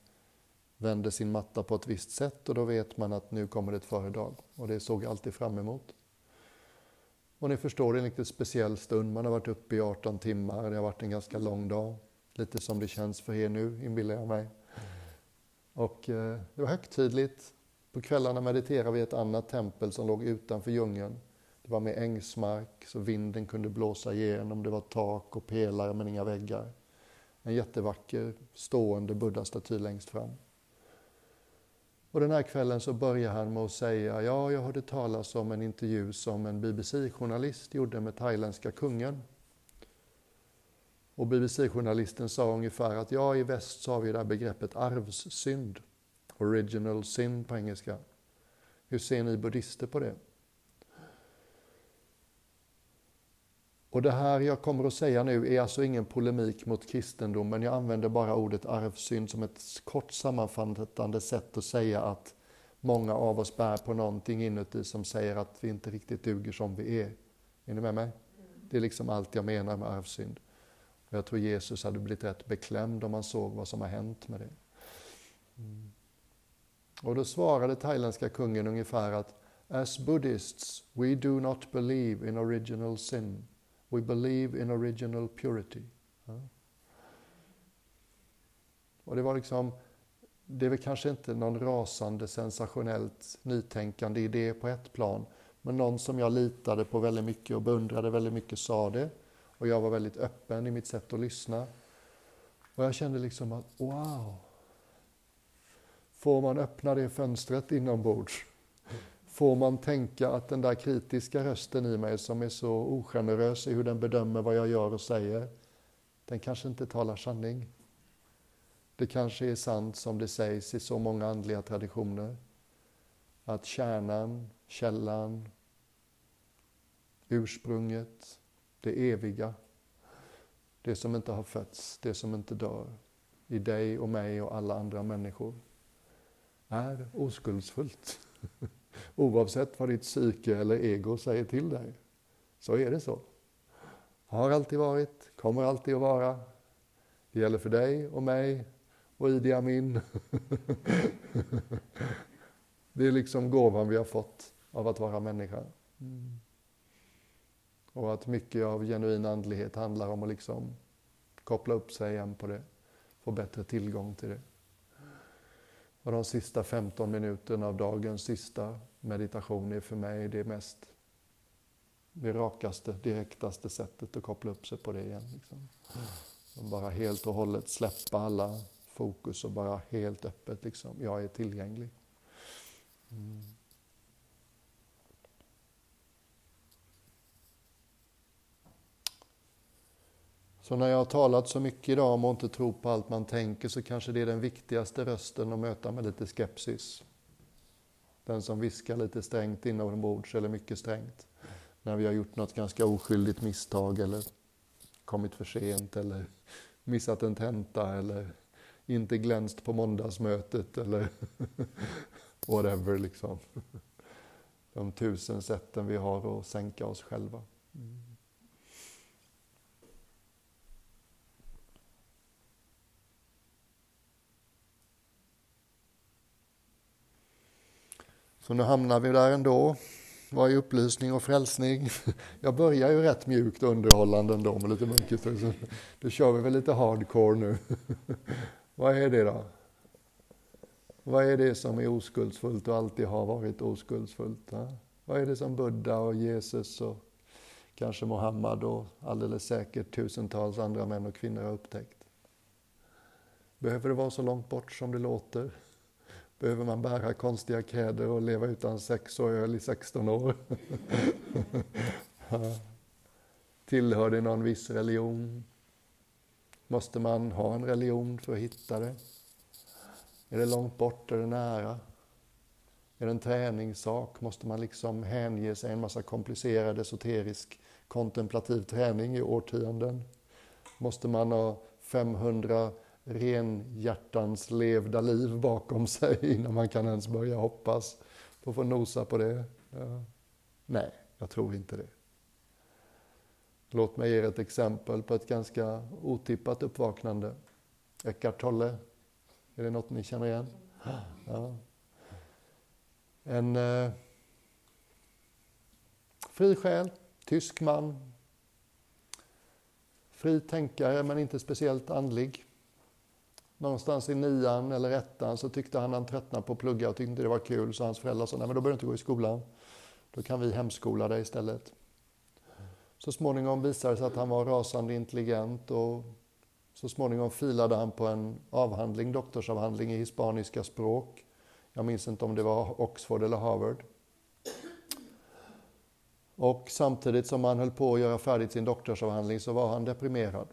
vänder 0.77 1.11
sin 1.11 1.33
matta 1.33 1.62
på 1.62 1.75
ett 1.75 1.87
visst 1.87 2.11
sätt 2.11 2.48
och 2.48 2.55
då 2.55 2.64
vet 2.64 2.96
man 2.96 3.12
att 3.12 3.31
nu 3.31 3.46
kommer 3.46 3.72
det 3.72 3.79
ett 3.79 3.85
föredrag. 3.85 4.37
Och 4.55 4.68
det 4.68 4.81
såg 4.81 5.05
jag 5.05 5.11
alltid 5.11 5.35
fram 5.35 5.59
emot. 5.59 5.94
Och 7.38 7.48
ni 7.48 7.57
förstår, 7.57 7.92
det 7.92 7.96
är 7.98 8.03
en 8.03 8.09
lite 8.09 8.25
speciell 8.25 8.77
stund. 8.77 9.12
Man 9.12 9.25
har 9.25 9.33
varit 9.33 9.48
uppe 9.48 9.77
i 9.77 9.81
18 9.81 10.18
timmar, 10.18 10.70
det 10.70 10.77
har 10.77 10.83
varit 10.83 11.03
en 11.03 11.11
ganska 11.11 11.38
lång 11.38 11.68
dag. 11.68 11.94
Lite 12.35 12.59
som 12.59 12.79
det 12.79 12.88
känns 12.88 13.20
för 13.20 13.35
er 13.35 13.48
nu, 13.48 13.85
inbillar 13.85 14.14
jag 14.14 14.29
mig. 14.29 14.48
Och 15.72 16.09
eh, 16.09 16.38
det 16.55 16.62
var 16.62 16.68
högtidligt. 16.68 17.55
På 17.92 18.00
kvällarna 18.00 18.40
mediterade 18.40 18.90
vi 18.90 18.98
i 18.98 19.03
ett 19.03 19.12
annat 19.12 19.48
tempel 19.48 19.92
som 19.92 20.07
låg 20.07 20.24
utanför 20.24 20.70
djungeln. 20.70 21.20
Det 21.62 21.70
var 21.70 21.81
med 21.81 21.98
ängsmark 21.98 22.85
så 22.87 22.98
vinden 22.98 23.46
kunde 23.46 23.68
blåsa 23.68 24.14
igenom. 24.14 24.62
Det 24.62 24.70
var 24.70 24.81
tak 24.81 25.37
och 25.37 25.46
pelare 25.46 25.92
men 25.92 26.09
inga 26.09 26.24
väggar. 26.24 26.72
En 27.42 27.55
jättevacker 27.55 28.35
stående 28.55 29.14
buddha-staty 29.14 29.79
längst 29.79 30.11
fram. 30.11 30.31
Och 32.11 32.20
den 32.20 32.31
här 32.31 32.42
kvällen 32.42 32.81
så 32.81 32.92
börjar 32.92 33.33
han 33.33 33.53
med 33.53 33.62
att 33.62 33.72
säga, 33.72 34.22
ja, 34.22 34.53
jag 34.53 34.62
hörde 34.62 34.83
talas 34.83 35.35
om 35.35 35.53
en 35.53 35.62
intervju 35.62 36.12
som 36.12 36.46
en 36.46 36.61
BBC-journalist 36.61 37.74
gjorde 37.74 38.00
med 38.00 38.16
thailändska 38.16 38.72
kungen. 38.72 39.22
Och 41.14 41.26
BBC-journalisten 41.26 42.29
sa 42.29 42.55
ungefär 42.55 42.96
att 42.96 43.12
ja, 43.12 43.37
i 43.37 43.42
väst 43.42 43.83
så 43.83 43.92
har 43.92 44.00
vi 44.00 44.12
det 44.12 44.18
här 44.18 44.24
begreppet 44.24 44.76
arvssynd, 44.76 45.81
original 46.40 47.05
sin 47.05 47.44
på 47.44 47.57
engelska. 47.57 47.98
Hur 48.88 48.98
ser 48.98 49.24
ni 49.24 49.37
buddhister 49.37 49.87
på 49.87 50.00
det? 50.00 50.14
Och 53.90 54.03
det 54.03 54.11
här 54.11 54.40
jag 54.40 54.62
kommer 54.62 54.85
att 54.85 54.94
säga 54.94 55.22
nu 55.22 55.55
är 55.55 55.61
alltså 55.61 55.85
ingen 55.85 56.05
polemik 56.05 56.66
mot 56.66 56.88
kristendomen. 56.88 57.62
Jag 57.62 57.74
använder 57.74 58.09
bara 58.09 58.35
ordet 58.35 58.66
arvsynd 58.66 59.31
som 59.31 59.42
ett 59.42 59.61
kort 59.85 60.12
sammanfattande 60.12 61.20
sätt 61.20 61.57
att 61.57 61.64
säga 61.64 62.00
att 62.00 62.35
många 62.81 63.14
av 63.14 63.38
oss 63.38 63.57
bär 63.57 63.76
på 63.76 63.94
någonting 63.94 64.44
inuti 64.44 64.85
som 64.85 65.05
säger 65.05 65.37
att 65.37 65.59
vi 65.61 65.68
inte 65.68 65.90
riktigt 65.90 66.24
duger 66.24 66.53
som 66.53 66.74
vi 66.74 67.00
är. 67.00 67.16
Är 67.64 67.74
ni 67.74 67.81
med 67.81 67.94
mig? 67.94 68.11
Det 68.70 68.76
är 68.76 68.81
liksom 68.81 69.09
allt 69.09 69.35
jag 69.35 69.44
menar 69.44 69.76
med 69.76 69.88
arvsynd. 69.88 70.40
Och 71.09 71.16
jag 71.16 71.26
tror 71.26 71.40
Jesus 71.40 71.85
hade 71.85 71.98
blivit 71.98 72.24
rätt 72.24 72.46
beklämd 72.46 73.05
om 73.05 73.14
han 73.14 73.22
såg 73.22 73.53
vad 73.53 73.68
som 73.68 73.81
har 73.81 73.88
hänt 73.88 74.29
med 74.29 74.40
det. 74.40 74.50
Och 77.03 77.15
då 77.15 77.25
svarade 77.25 77.77
thailändska 77.77 78.29
kungen 78.29 78.67
ungefär 78.67 79.13
att 79.13 79.35
As 79.69 79.99
Buddhists, 79.99 80.85
we 80.93 81.15
do 81.15 81.41
not 81.41 81.73
believe 81.73 82.29
in 82.29 82.39
original 82.39 82.99
sin. 82.99 83.47
We 83.89 84.01
believe 84.01 84.63
in 84.63 84.71
original 84.71 85.29
purity. 85.29 85.83
Ja. 86.25 86.41
Och 89.05 89.17
det 89.17 89.23
var 89.23 89.35
liksom, 89.35 89.73
det 90.47 90.67
är 90.67 90.71
väl 90.71 90.79
kanske 90.79 91.11
inte 91.11 91.35
någon 91.35 91.59
rasande 91.59 92.29
sensationellt 92.29 93.39
nytänkande 93.43 94.21
idé 94.21 94.55
på 94.55 94.69
ett 94.69 94.93
plan, 94.93 95.27
men 95.63 95.77
någon 95.77 95.99
som 95.99 96.19
jag 96.19 96.33
litade 96.33 96.85
på 96.85 96.99
väldigt 96.99 97.25
mycket 97.25 97.57
och 97.57 97.63
beundrade 97.63 98.11
väldigt 98.11 98.33
mycket 98.33 98.59
sa 98.59 98.91
det. 98.91 99.11
Och 99.43 99.69
jag 99.69 99.81
var 99.81 99.91
väldigt 99.91 100.17
öppen 100.17 100.67
i 100.67 100.71
mitt 100.71 100.87
sätt 100.87 101.13
att 101.13 101.21
lyssna. 101.21 101.67
Och 102.75 102.85
jag 102.85 102.95
kände 102.95 103.19
liksom 103.19 103.53
att 103.53 103.65
wow! 103.77 104.50
Får 106.20 106.40
man 106.40 106.59
öppna 106.59 106.94
det 106.94 107.09
fönstret 107.09 107.72
inombords 107.72 108.44
får 109.40 109.56
man 109.56 109.78
tänka 109.78 110.28
att 110.28 110.48
den 110.48 110.61
där 110.61 110.74
kritiska 110.74 111.44
rösten 111.44 111.87
i 111.87 111.98
mig 111.98 112.18
som 112.18 112.42
är 112.42 112.48
så 112.48 112.72
ogenerös 112.72 113.66
i 113.66 113.74
hur 113.74 113.85
den 113.85 114.00
bedömer 114.00 114.42
vad 114.42 114.56
jag 114.56 114.68
gör 114.68 114.94
och 114.94 115.00
säger, 115.00 115.48
den 116.24 116.40
kanske 116.40 116.68
inte 116.68 116.87
talar 116.87 117.16
sanning. 117.16 117.68
Det 118.96 119.06
kanske 119.06 119.46
är 119.46 119.54
sant 119.54 119.96
som 119.96 120.18
det 120.18 120.28
sägs 120.28 120.74
i 120.74 120.80
så 120.80 120.98
många 120.98 121.26
andliga 121.26 121.62
traditioner, 121.62 122.37
att 123.44 123.64
kärnan, 123.64 124.50
källan, 124.66 125.48
ursprunget, 127.28 128.40
det 128.80 129.11
eviga, 129.11 129.54
det 130.83 130.96
som 130.96 131.16
inte 131.16 131.33
har 131.33 131.44
fötts, 131.44 131.98
det 131.98 132.14
som 132.14 132.35
inte 132.35 132.54
dör, 132.54 132.87
i 133.46 133.59
dig 133.59 133.98
och 133.98 134.09
mig 134.09 134.42
och 134.42 134.56
alla 134.56 134.74
andra 134.74 135.02
människor, 135.02 135.54
är 136.70 137.09
oskuldsfullt. 137.12 138.20
Oavsett 139.16 139.80
vad 139.80 139.88
ditt 139.88 140.02
psyke 140.02 140.56
eller 140.56 140.76
ego 140.76 141.18
säger 141.18 141.44
till 141.44 141.68
dig, 141.68 141.92
så 142.59 142.76
är 142.76 142.90
det 142.90 143.00
så. 143.00 143.18
Har 144.26 144.50
alltid 144.50 144.78
varit, 144.78 145.30
kommer 145.37 145.62
alltid 145.62 145.94
att 145.94 146.00
vara. 146.00 146.40
Det 147.33 147.40
gäller 147.40 147.59
för 147.59 147.70
dig 147.70 148.09
och 148.09 148.22
mig 148.22 148.64
och 149.16 149.30
Idi 149.30 149.52
Amin. 149.52 149.92
det 152.92 153.06
är 153.06 153.12
liksom 153.12 153.50
gåvan 153.50 153.88
vi 153.88 153.96
har 153.96 154.04
fått 154.04 154.54
av 154.70 154.88
att 154.88 155.00
vara 155.00 155.20
människa. 155.20 155.64
Mm. 156.00 156.40
Och 157.92 158.14
att 158.14 158.26
mycket 158.26 158.64
av 158.64 158.85
genuin 158.85 159.26
andlighet 159.26 159.76
handlar 159.76 160.09
om 160.09 160.22
att 160.22 160.28
liksom 160.28 160.76
koppla 161.44 161.74
upp 161.74 161.92
sig 161.92 162.12
igen 162.12 162.35
på 162.35 162.46
det. 162.46 162.62
få 163.20 163.30
bättre 163.30 163.64
tillgång 163.64 164.14
till 164.14 164.28
det. 164.28 164.40
Och 166.11 166.16
de 166.16 166.25
sista 166.25 166.64
15 166.64 167.11
minuterna 167.11 167.66
av 167.66 167.77
dagens 167.77 168.23
sista 168.23 168.81
meditation 169.01 169.73
är 169.73 169.81
för 169.81 169.96
mig 169.96 170.29
det 170.29 170.44
mest 170.44 170.77
det 172.12 172.33
rakaste, 172.33 172.92
direktaste 172.92 173.70
sättet 173.70 174.16
att 174.16 174.23
koppla 174.23 174.51
upp 174.51 174.66
sig 174.66 174.79
på 174.79 174.92
det 174.92 175.03
igen. 175.03 175.23
Liksom. 175.35 175.68
Och 176.59 176.64
bara 176.64 176.90
helt 176.90 177.27
och 177.27 177.35
hållet 177.35 177.68
släppa 177.68 178.18
alla 178.18 178.61
fokus 178.87 179.44
och 179.44 179.51
bara 179.51 179.81
helt 179.88 180.25
öppet 180.25 180.64
liksom, 180.64 180.96
jag 181.01 181.25
är 181.25 181.29
tillgänglig. 181.29 181.88
Mm. 183.11 183.42
Så 190.70 190.76
när 190.76 190.88
jag 190.88 190.96
har 190.96 191.04
talat 191.04 191.48
så 191.48 191.61
mycket 191.61 191.88
idag 191.88 192.14
om 192.14 192.24
att 192.24 192.42
inte 192.42 192.56
tro 192.56 192.72
på 192.72 192.90
allt 192.90 193.09
man 193.09 193.24
tänker 193.24 193.68
så 193.68 193.83
kanske 193.83 194.12
det 194.12 194.20
är 194.20 194.26
den 194.26 194.40
viktigaste 194.40 195.04
rösten 195.04 195.52
att 195.52 195.59
möta 195.59 195.92
med 195.92 196.04
lite 196.04 196.26
skepsis. 196.26 197.02
Den 198.24 198.42
som 198.42 198.61
viskar 198.61 198.96
lite 198.96 199.22
strängt 199.22 199.66
inombords 199.66 200.35
eller 200.35 200.48
mycket 200.48 200.78
strängt. 200.78 201.26
När 201.83 201.96
vi 201.96 202.06
har 202.06 202.12
gjort 202.12 202.37
något 202.37 202.54
ganska 202.54 202.87
oskyldigt 202.87 203.42
misstag 203.42 203.98
eller 203.98 204.24
kommit 205.04 205.35
för 205.35 205.44
sent 205.44 205.96
eller 205.96 206.24
missat 206.85 207.22
en 207.22 207.35
tenta 207.35 207.94
eller 207.94 208.33
inte 208.87 209.18
glänst 209.18 209.64
på 209.64 209.72
måndagsmötet 209.72 210.78
eller 210.78 211.09
whatever 212.46 212.98
liksom. 212.98 213.38
De 214.72 214.92
tusen 214.92 215.42
sätten 215.42 215.87
vi 215.87 215.96
har 215.96 216.40
att 216.40 216.46
sänka 216.46 216.87
oss 216.87 217.02
själva. 217.02 217.42
Så 228.51 228.55
nu 228.55 228.63
hamnar 228.63 229.01
vi 229.01 229.09
där 229.09 229.31
ändå. 229.31 229.77
Vad 230.31 230.53
är 230.53 230.57
upplysning 230.57 231.13
och 231.13 231.23
frälsning? 231.23 231.89
Jag 232.41 232.57
börjar 232.57 232.91
ju 232.91 233.03
rätt 233.03 233.27
mjukt 233.27 233.63
och 233.63 233.69
underhållande 233.69 234.35
ändå 234.35 234.59
med 234.59 234.71
lite 234.71 234.87
munkigt. 234.87 235.27
Då 236.01 236.11
kör 236.11 236.33
vi 236.33 236.43
väl 236.43 236.53
lite 236.53 236.73
hardcore 236.73 237.39
nu. 237.39 237.59
Vad 238.75 238.99
är 238.99 239.11
det 239.11 239.25
då? 239.25 239.45
Vad 241.03 241.25
är 241.25 241.37
det 241.37 241.55
som 241.55 241.79
är 241.79 241.89
oskuldsfullt 241.89 242.69
och 242.69 242.77
alltid 242.77 243.07
har 243.07 243.27
varit 243.27 243.63
oskuldsfullt? 243.63 244.47
Ja? 244.51 244.69
Vad 245.05 245.21
är 245.21 245.27
det 245.27 245.37
som 245.37 245.57
Buddha 245.57 245.99
och 245.99 246.15
Jesus 246.15 246.81
och 246.81 246.97
kanske 247.75 248.07
Mohammed 248.07 248.65
och 248.65 248.87
alldeles 249.01 249.45
säkert 249.45 249.95
tusentals 249.95 250.59
andra 250.59 250.87
män 250.87 251.07
och 251.07 251.15
kvinnor 251.15 251.43
har 251.43 251.53
upptäckt? 251.53 252.05
Behöver 253.59 253.89
det 253.89 253.95
vara 253.95 254.11
så 254.11 254.23
långt 254.23 254.49
bort 254.49 254.73
som 254.73 254.93
det 254.93 254.99
låter? 254.99 255.51
Behöver 256.40 256.64
man 256.64 256.83
bära 256.83 257.14
konstiga 257.14 257.62
kläder 257.62 258.07
och 258.09 258.22
leva 258.22 258.46
utan 258.46 258.81
sex 258.81 259.20
och 259.20 259.31
öl 259.31 259.55
i 259.55 259.61
16 259.61 260.09
år? 260.09 260.35
Tillhör 263.66 264.11
det 264.11 264.20
någon 264.20 264.42
viss 264.42 264.70
religion? 264.70 265.44
Måste 266.66 267.00
man 267.00 267.33
ha 267.33 267.55
en 267.55 267.64
religion 267.64 268.18
för 268.18 268.33
att 268.33 268.38
hitta 268.38 268.79
det? 268.79 268.94
Är 270.29 270.38
det 270.38 270.46
långt 270.46 270.79
bort, 270.79 271.12
är 271.12 271.16
det 271.16 271.26
nära? 271.26 271.79
Är 272.98 273.07
det 273.07 273.11
en 273.11 273.18
träningssak? 273.18 274.20
Måste 274.20 274.46
man 274.46 274.61
liksom 274.61 275.03
hänge 275.03 275.55
sig 275.55 275.72
en 275.72 275.81
massa 275.81 276.03
komplicerad 276.03 276.79
esoterisk 276.79 277.61
kontemplativ 277.88 278.62
träning 278.62 279.16
i 279.16 279.22
årtionden? 279.22 280.03
Måste 280.79 281.09
man 281.09 281.33
ha 281.33 281.62
500 281.81 282.72
renhjärtans 283.05 284.51
levda 284.51 285.01
liv 285.01 285.39
bakom 285.39 285.87
sig 285.87 286.19
innan 286.35 286.55
man 286.55 286.69
kan 286.69 286.87
ens 286.87 287.09
börja 287.09 287.37
hoppas 287.37 287.99
på 288.43 288.51
att 288.51 288.57
få 288.57 288.63
nosa 288.63 289.05
på 289.05 289.19
det? 289.19 289.45
Ja. 289.71 290.05
Nej, 290.67 290.91
jag 291.19 291.31
tror 291.31 291.55
inte 291.55 291.77
det. 291.77 291.89
Låt 293.71 293.97
mig 293.97 294.11
ge 294.11 294.19
er 294.19 294.23
ett 294.23 294.39
exempel 294.39 295.03
på 295.03 295.15
ett 295.15 295.29
ganska 295.29 295.83
otippat 296.03 296.63
uppvaknande. 296.63 297.35
Eckart 298.05 298.41
Tolle, 298.41 298.77
är 299.55 299.63
det 299.63 299.71
något 299.71 299.91
ni 299.91 300.03
känner 300.03 300.27
igen? 300.27 300.47
Ja. 301.27 301.55
En 303.23 303.57
eh, 303.57 303.91
fri 306.31 306.57
själ, 306.57 306.91
tysk 307.25 307.61
man, 307.61 308.13
fri 310.11 310.41
tänkare 310.41 311.03
men 311.03 311.19
inte 311.19 311.39
speciellt 311.39 311.91
andlig. 311.91 312.45
Någonstans 313.61 314.09
i 314.09 314.14
nian 314.14 314.73
eller 314.73 314.90
ettan 314.90 315.37
så 315.37 315.49
tyckte 315.49 315.79
han 315.79 315.92
han 315.92 316.07
tröttnade 316.07 316.46
på 316.46 316.53
att 316.53 316.59
plugga 316.59 316.88
och 316.88 316.96
tyckte 316.96 317.11
inte 317.11 317.23
det 317.23 317.29
var 317.29 317.38
kul 317.38 317.75
så 317.75 317.85
hans 317.85 317.99
föräldrar 317.99 318.27
sa 318.27 318.37
nej 318.37 318.46
men 318.46 318.55
då 318.55 318.61
behöver 318.61 318.70
du 318.70 318.75
inte 318.75 318.87
gå 318.87 318.94
i 318.94 318.99
skolan. 318.99 319.40
Då 320.11 320.23
kan 320.23 320.40
vi 320.40 320.53
hemskola 320.53 321.09
dig 321.09 321.23
istället. 321.23 321.73
Så 322.99 323.12
småningom 323.12 323.62
visade 323.62 323.94
det 323.94 323.99
sig 323.99 324.07
att 324.07 324.16
han 324.16 324.29
var 324.29 324.44
rasande 324.44 324.94
intelligent 324.94 325.70
och 325.70 326.05
så 326.75 326.88
småningom 326.88 327.31
filade 327.31 327.77
han 327.77 327.90
på 327.90 328.07
en 328.07 328.40
avhandling, 328.51 329.12
doktorsavhandling 329.12 329.92
i 329.92 329.96
hispaniska 329.96 330.64
språk. 330.64 331.25
Jag 331.73 331.85
minns 331.85 332.09
inte 332.09 332.25
om 332.25 332.35
det 332.35 332.42
var 332.42 332.81
Oxford 332.81 333.23
eller 333.23 333.37
Harvard. 333.37 333.85
Och 336.37 336.66
samtidigt 336.70 337.27
som 337.27 337.44
han 337.44 337.59
höll 337.59 337.70
på 337.70 337.94
att 337.94 338.01
göra 338.01 338.18
färdigt 338.18 338.53
sin 338.53 338.64
doktorsavhandling 338.64 339.40
så 339.40 339.53
var 339.53 339.68
han 339.68 339.85
deprimerad. 339.85 340.49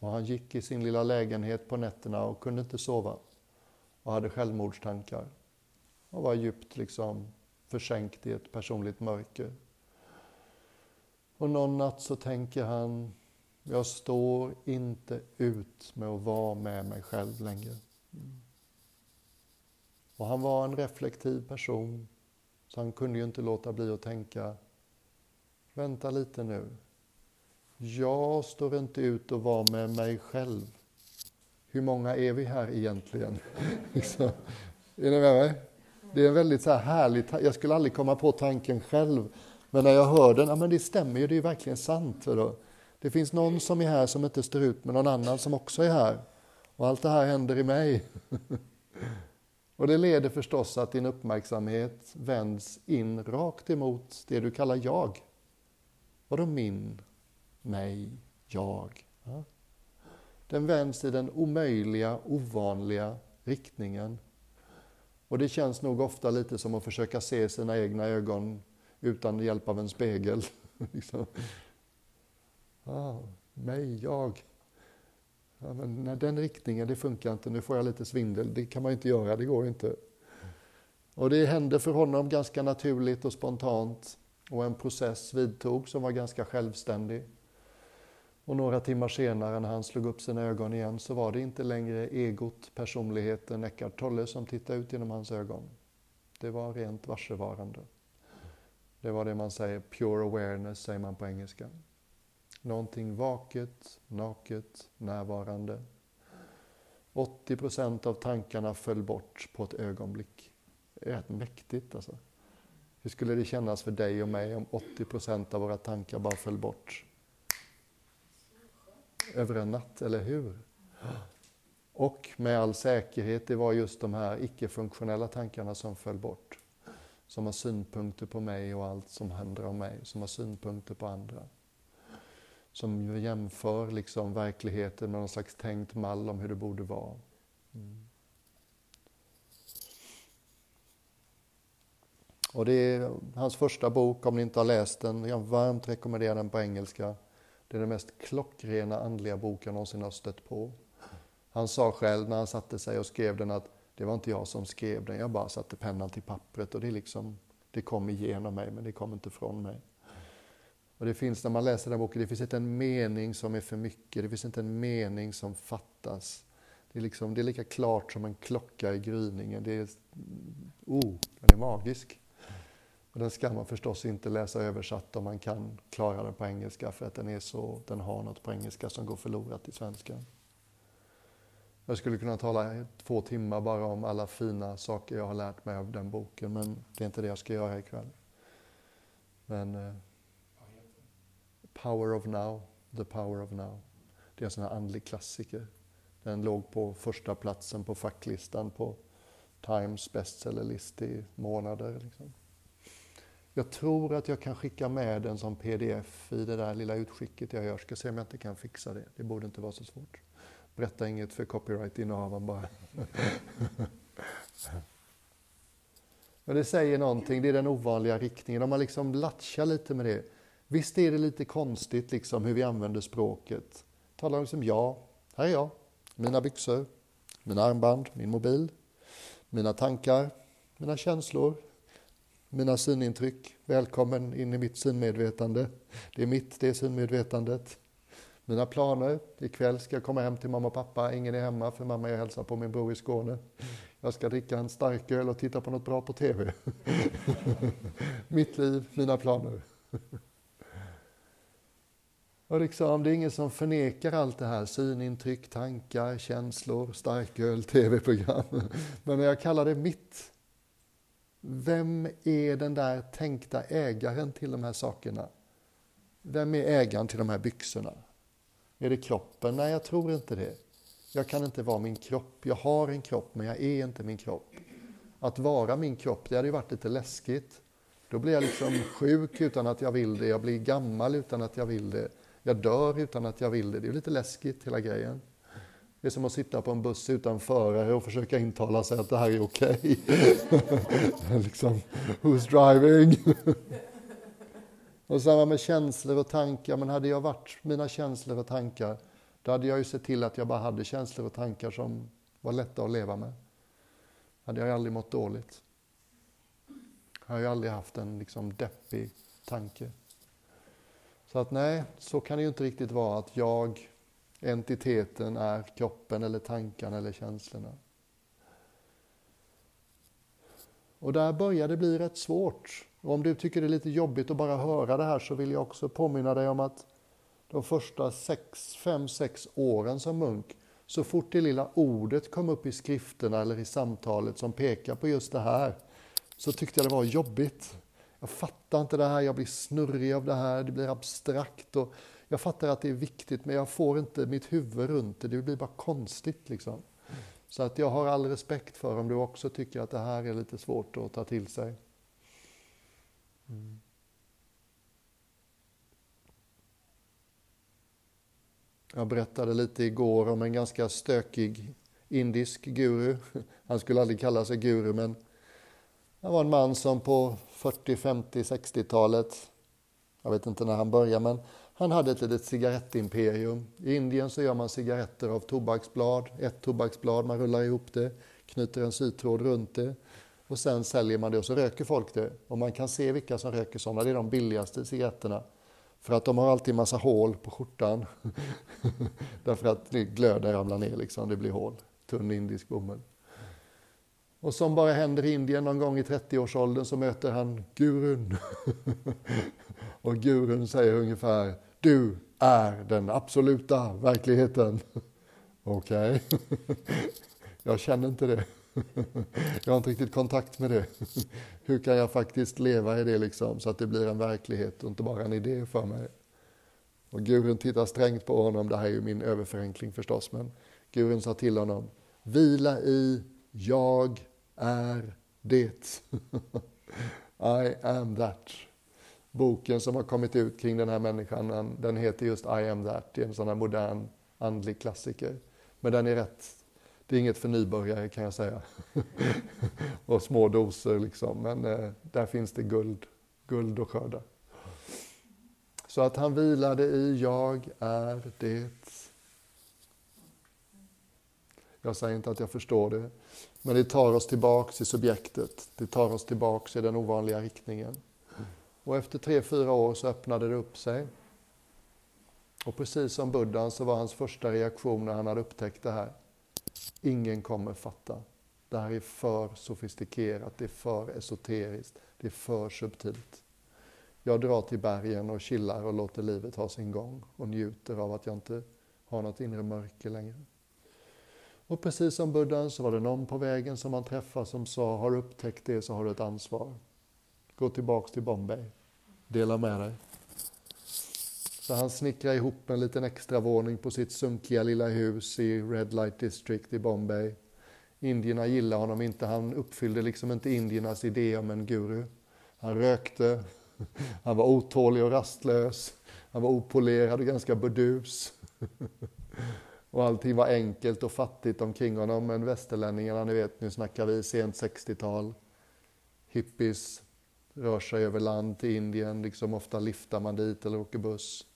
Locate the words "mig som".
129.78-130.20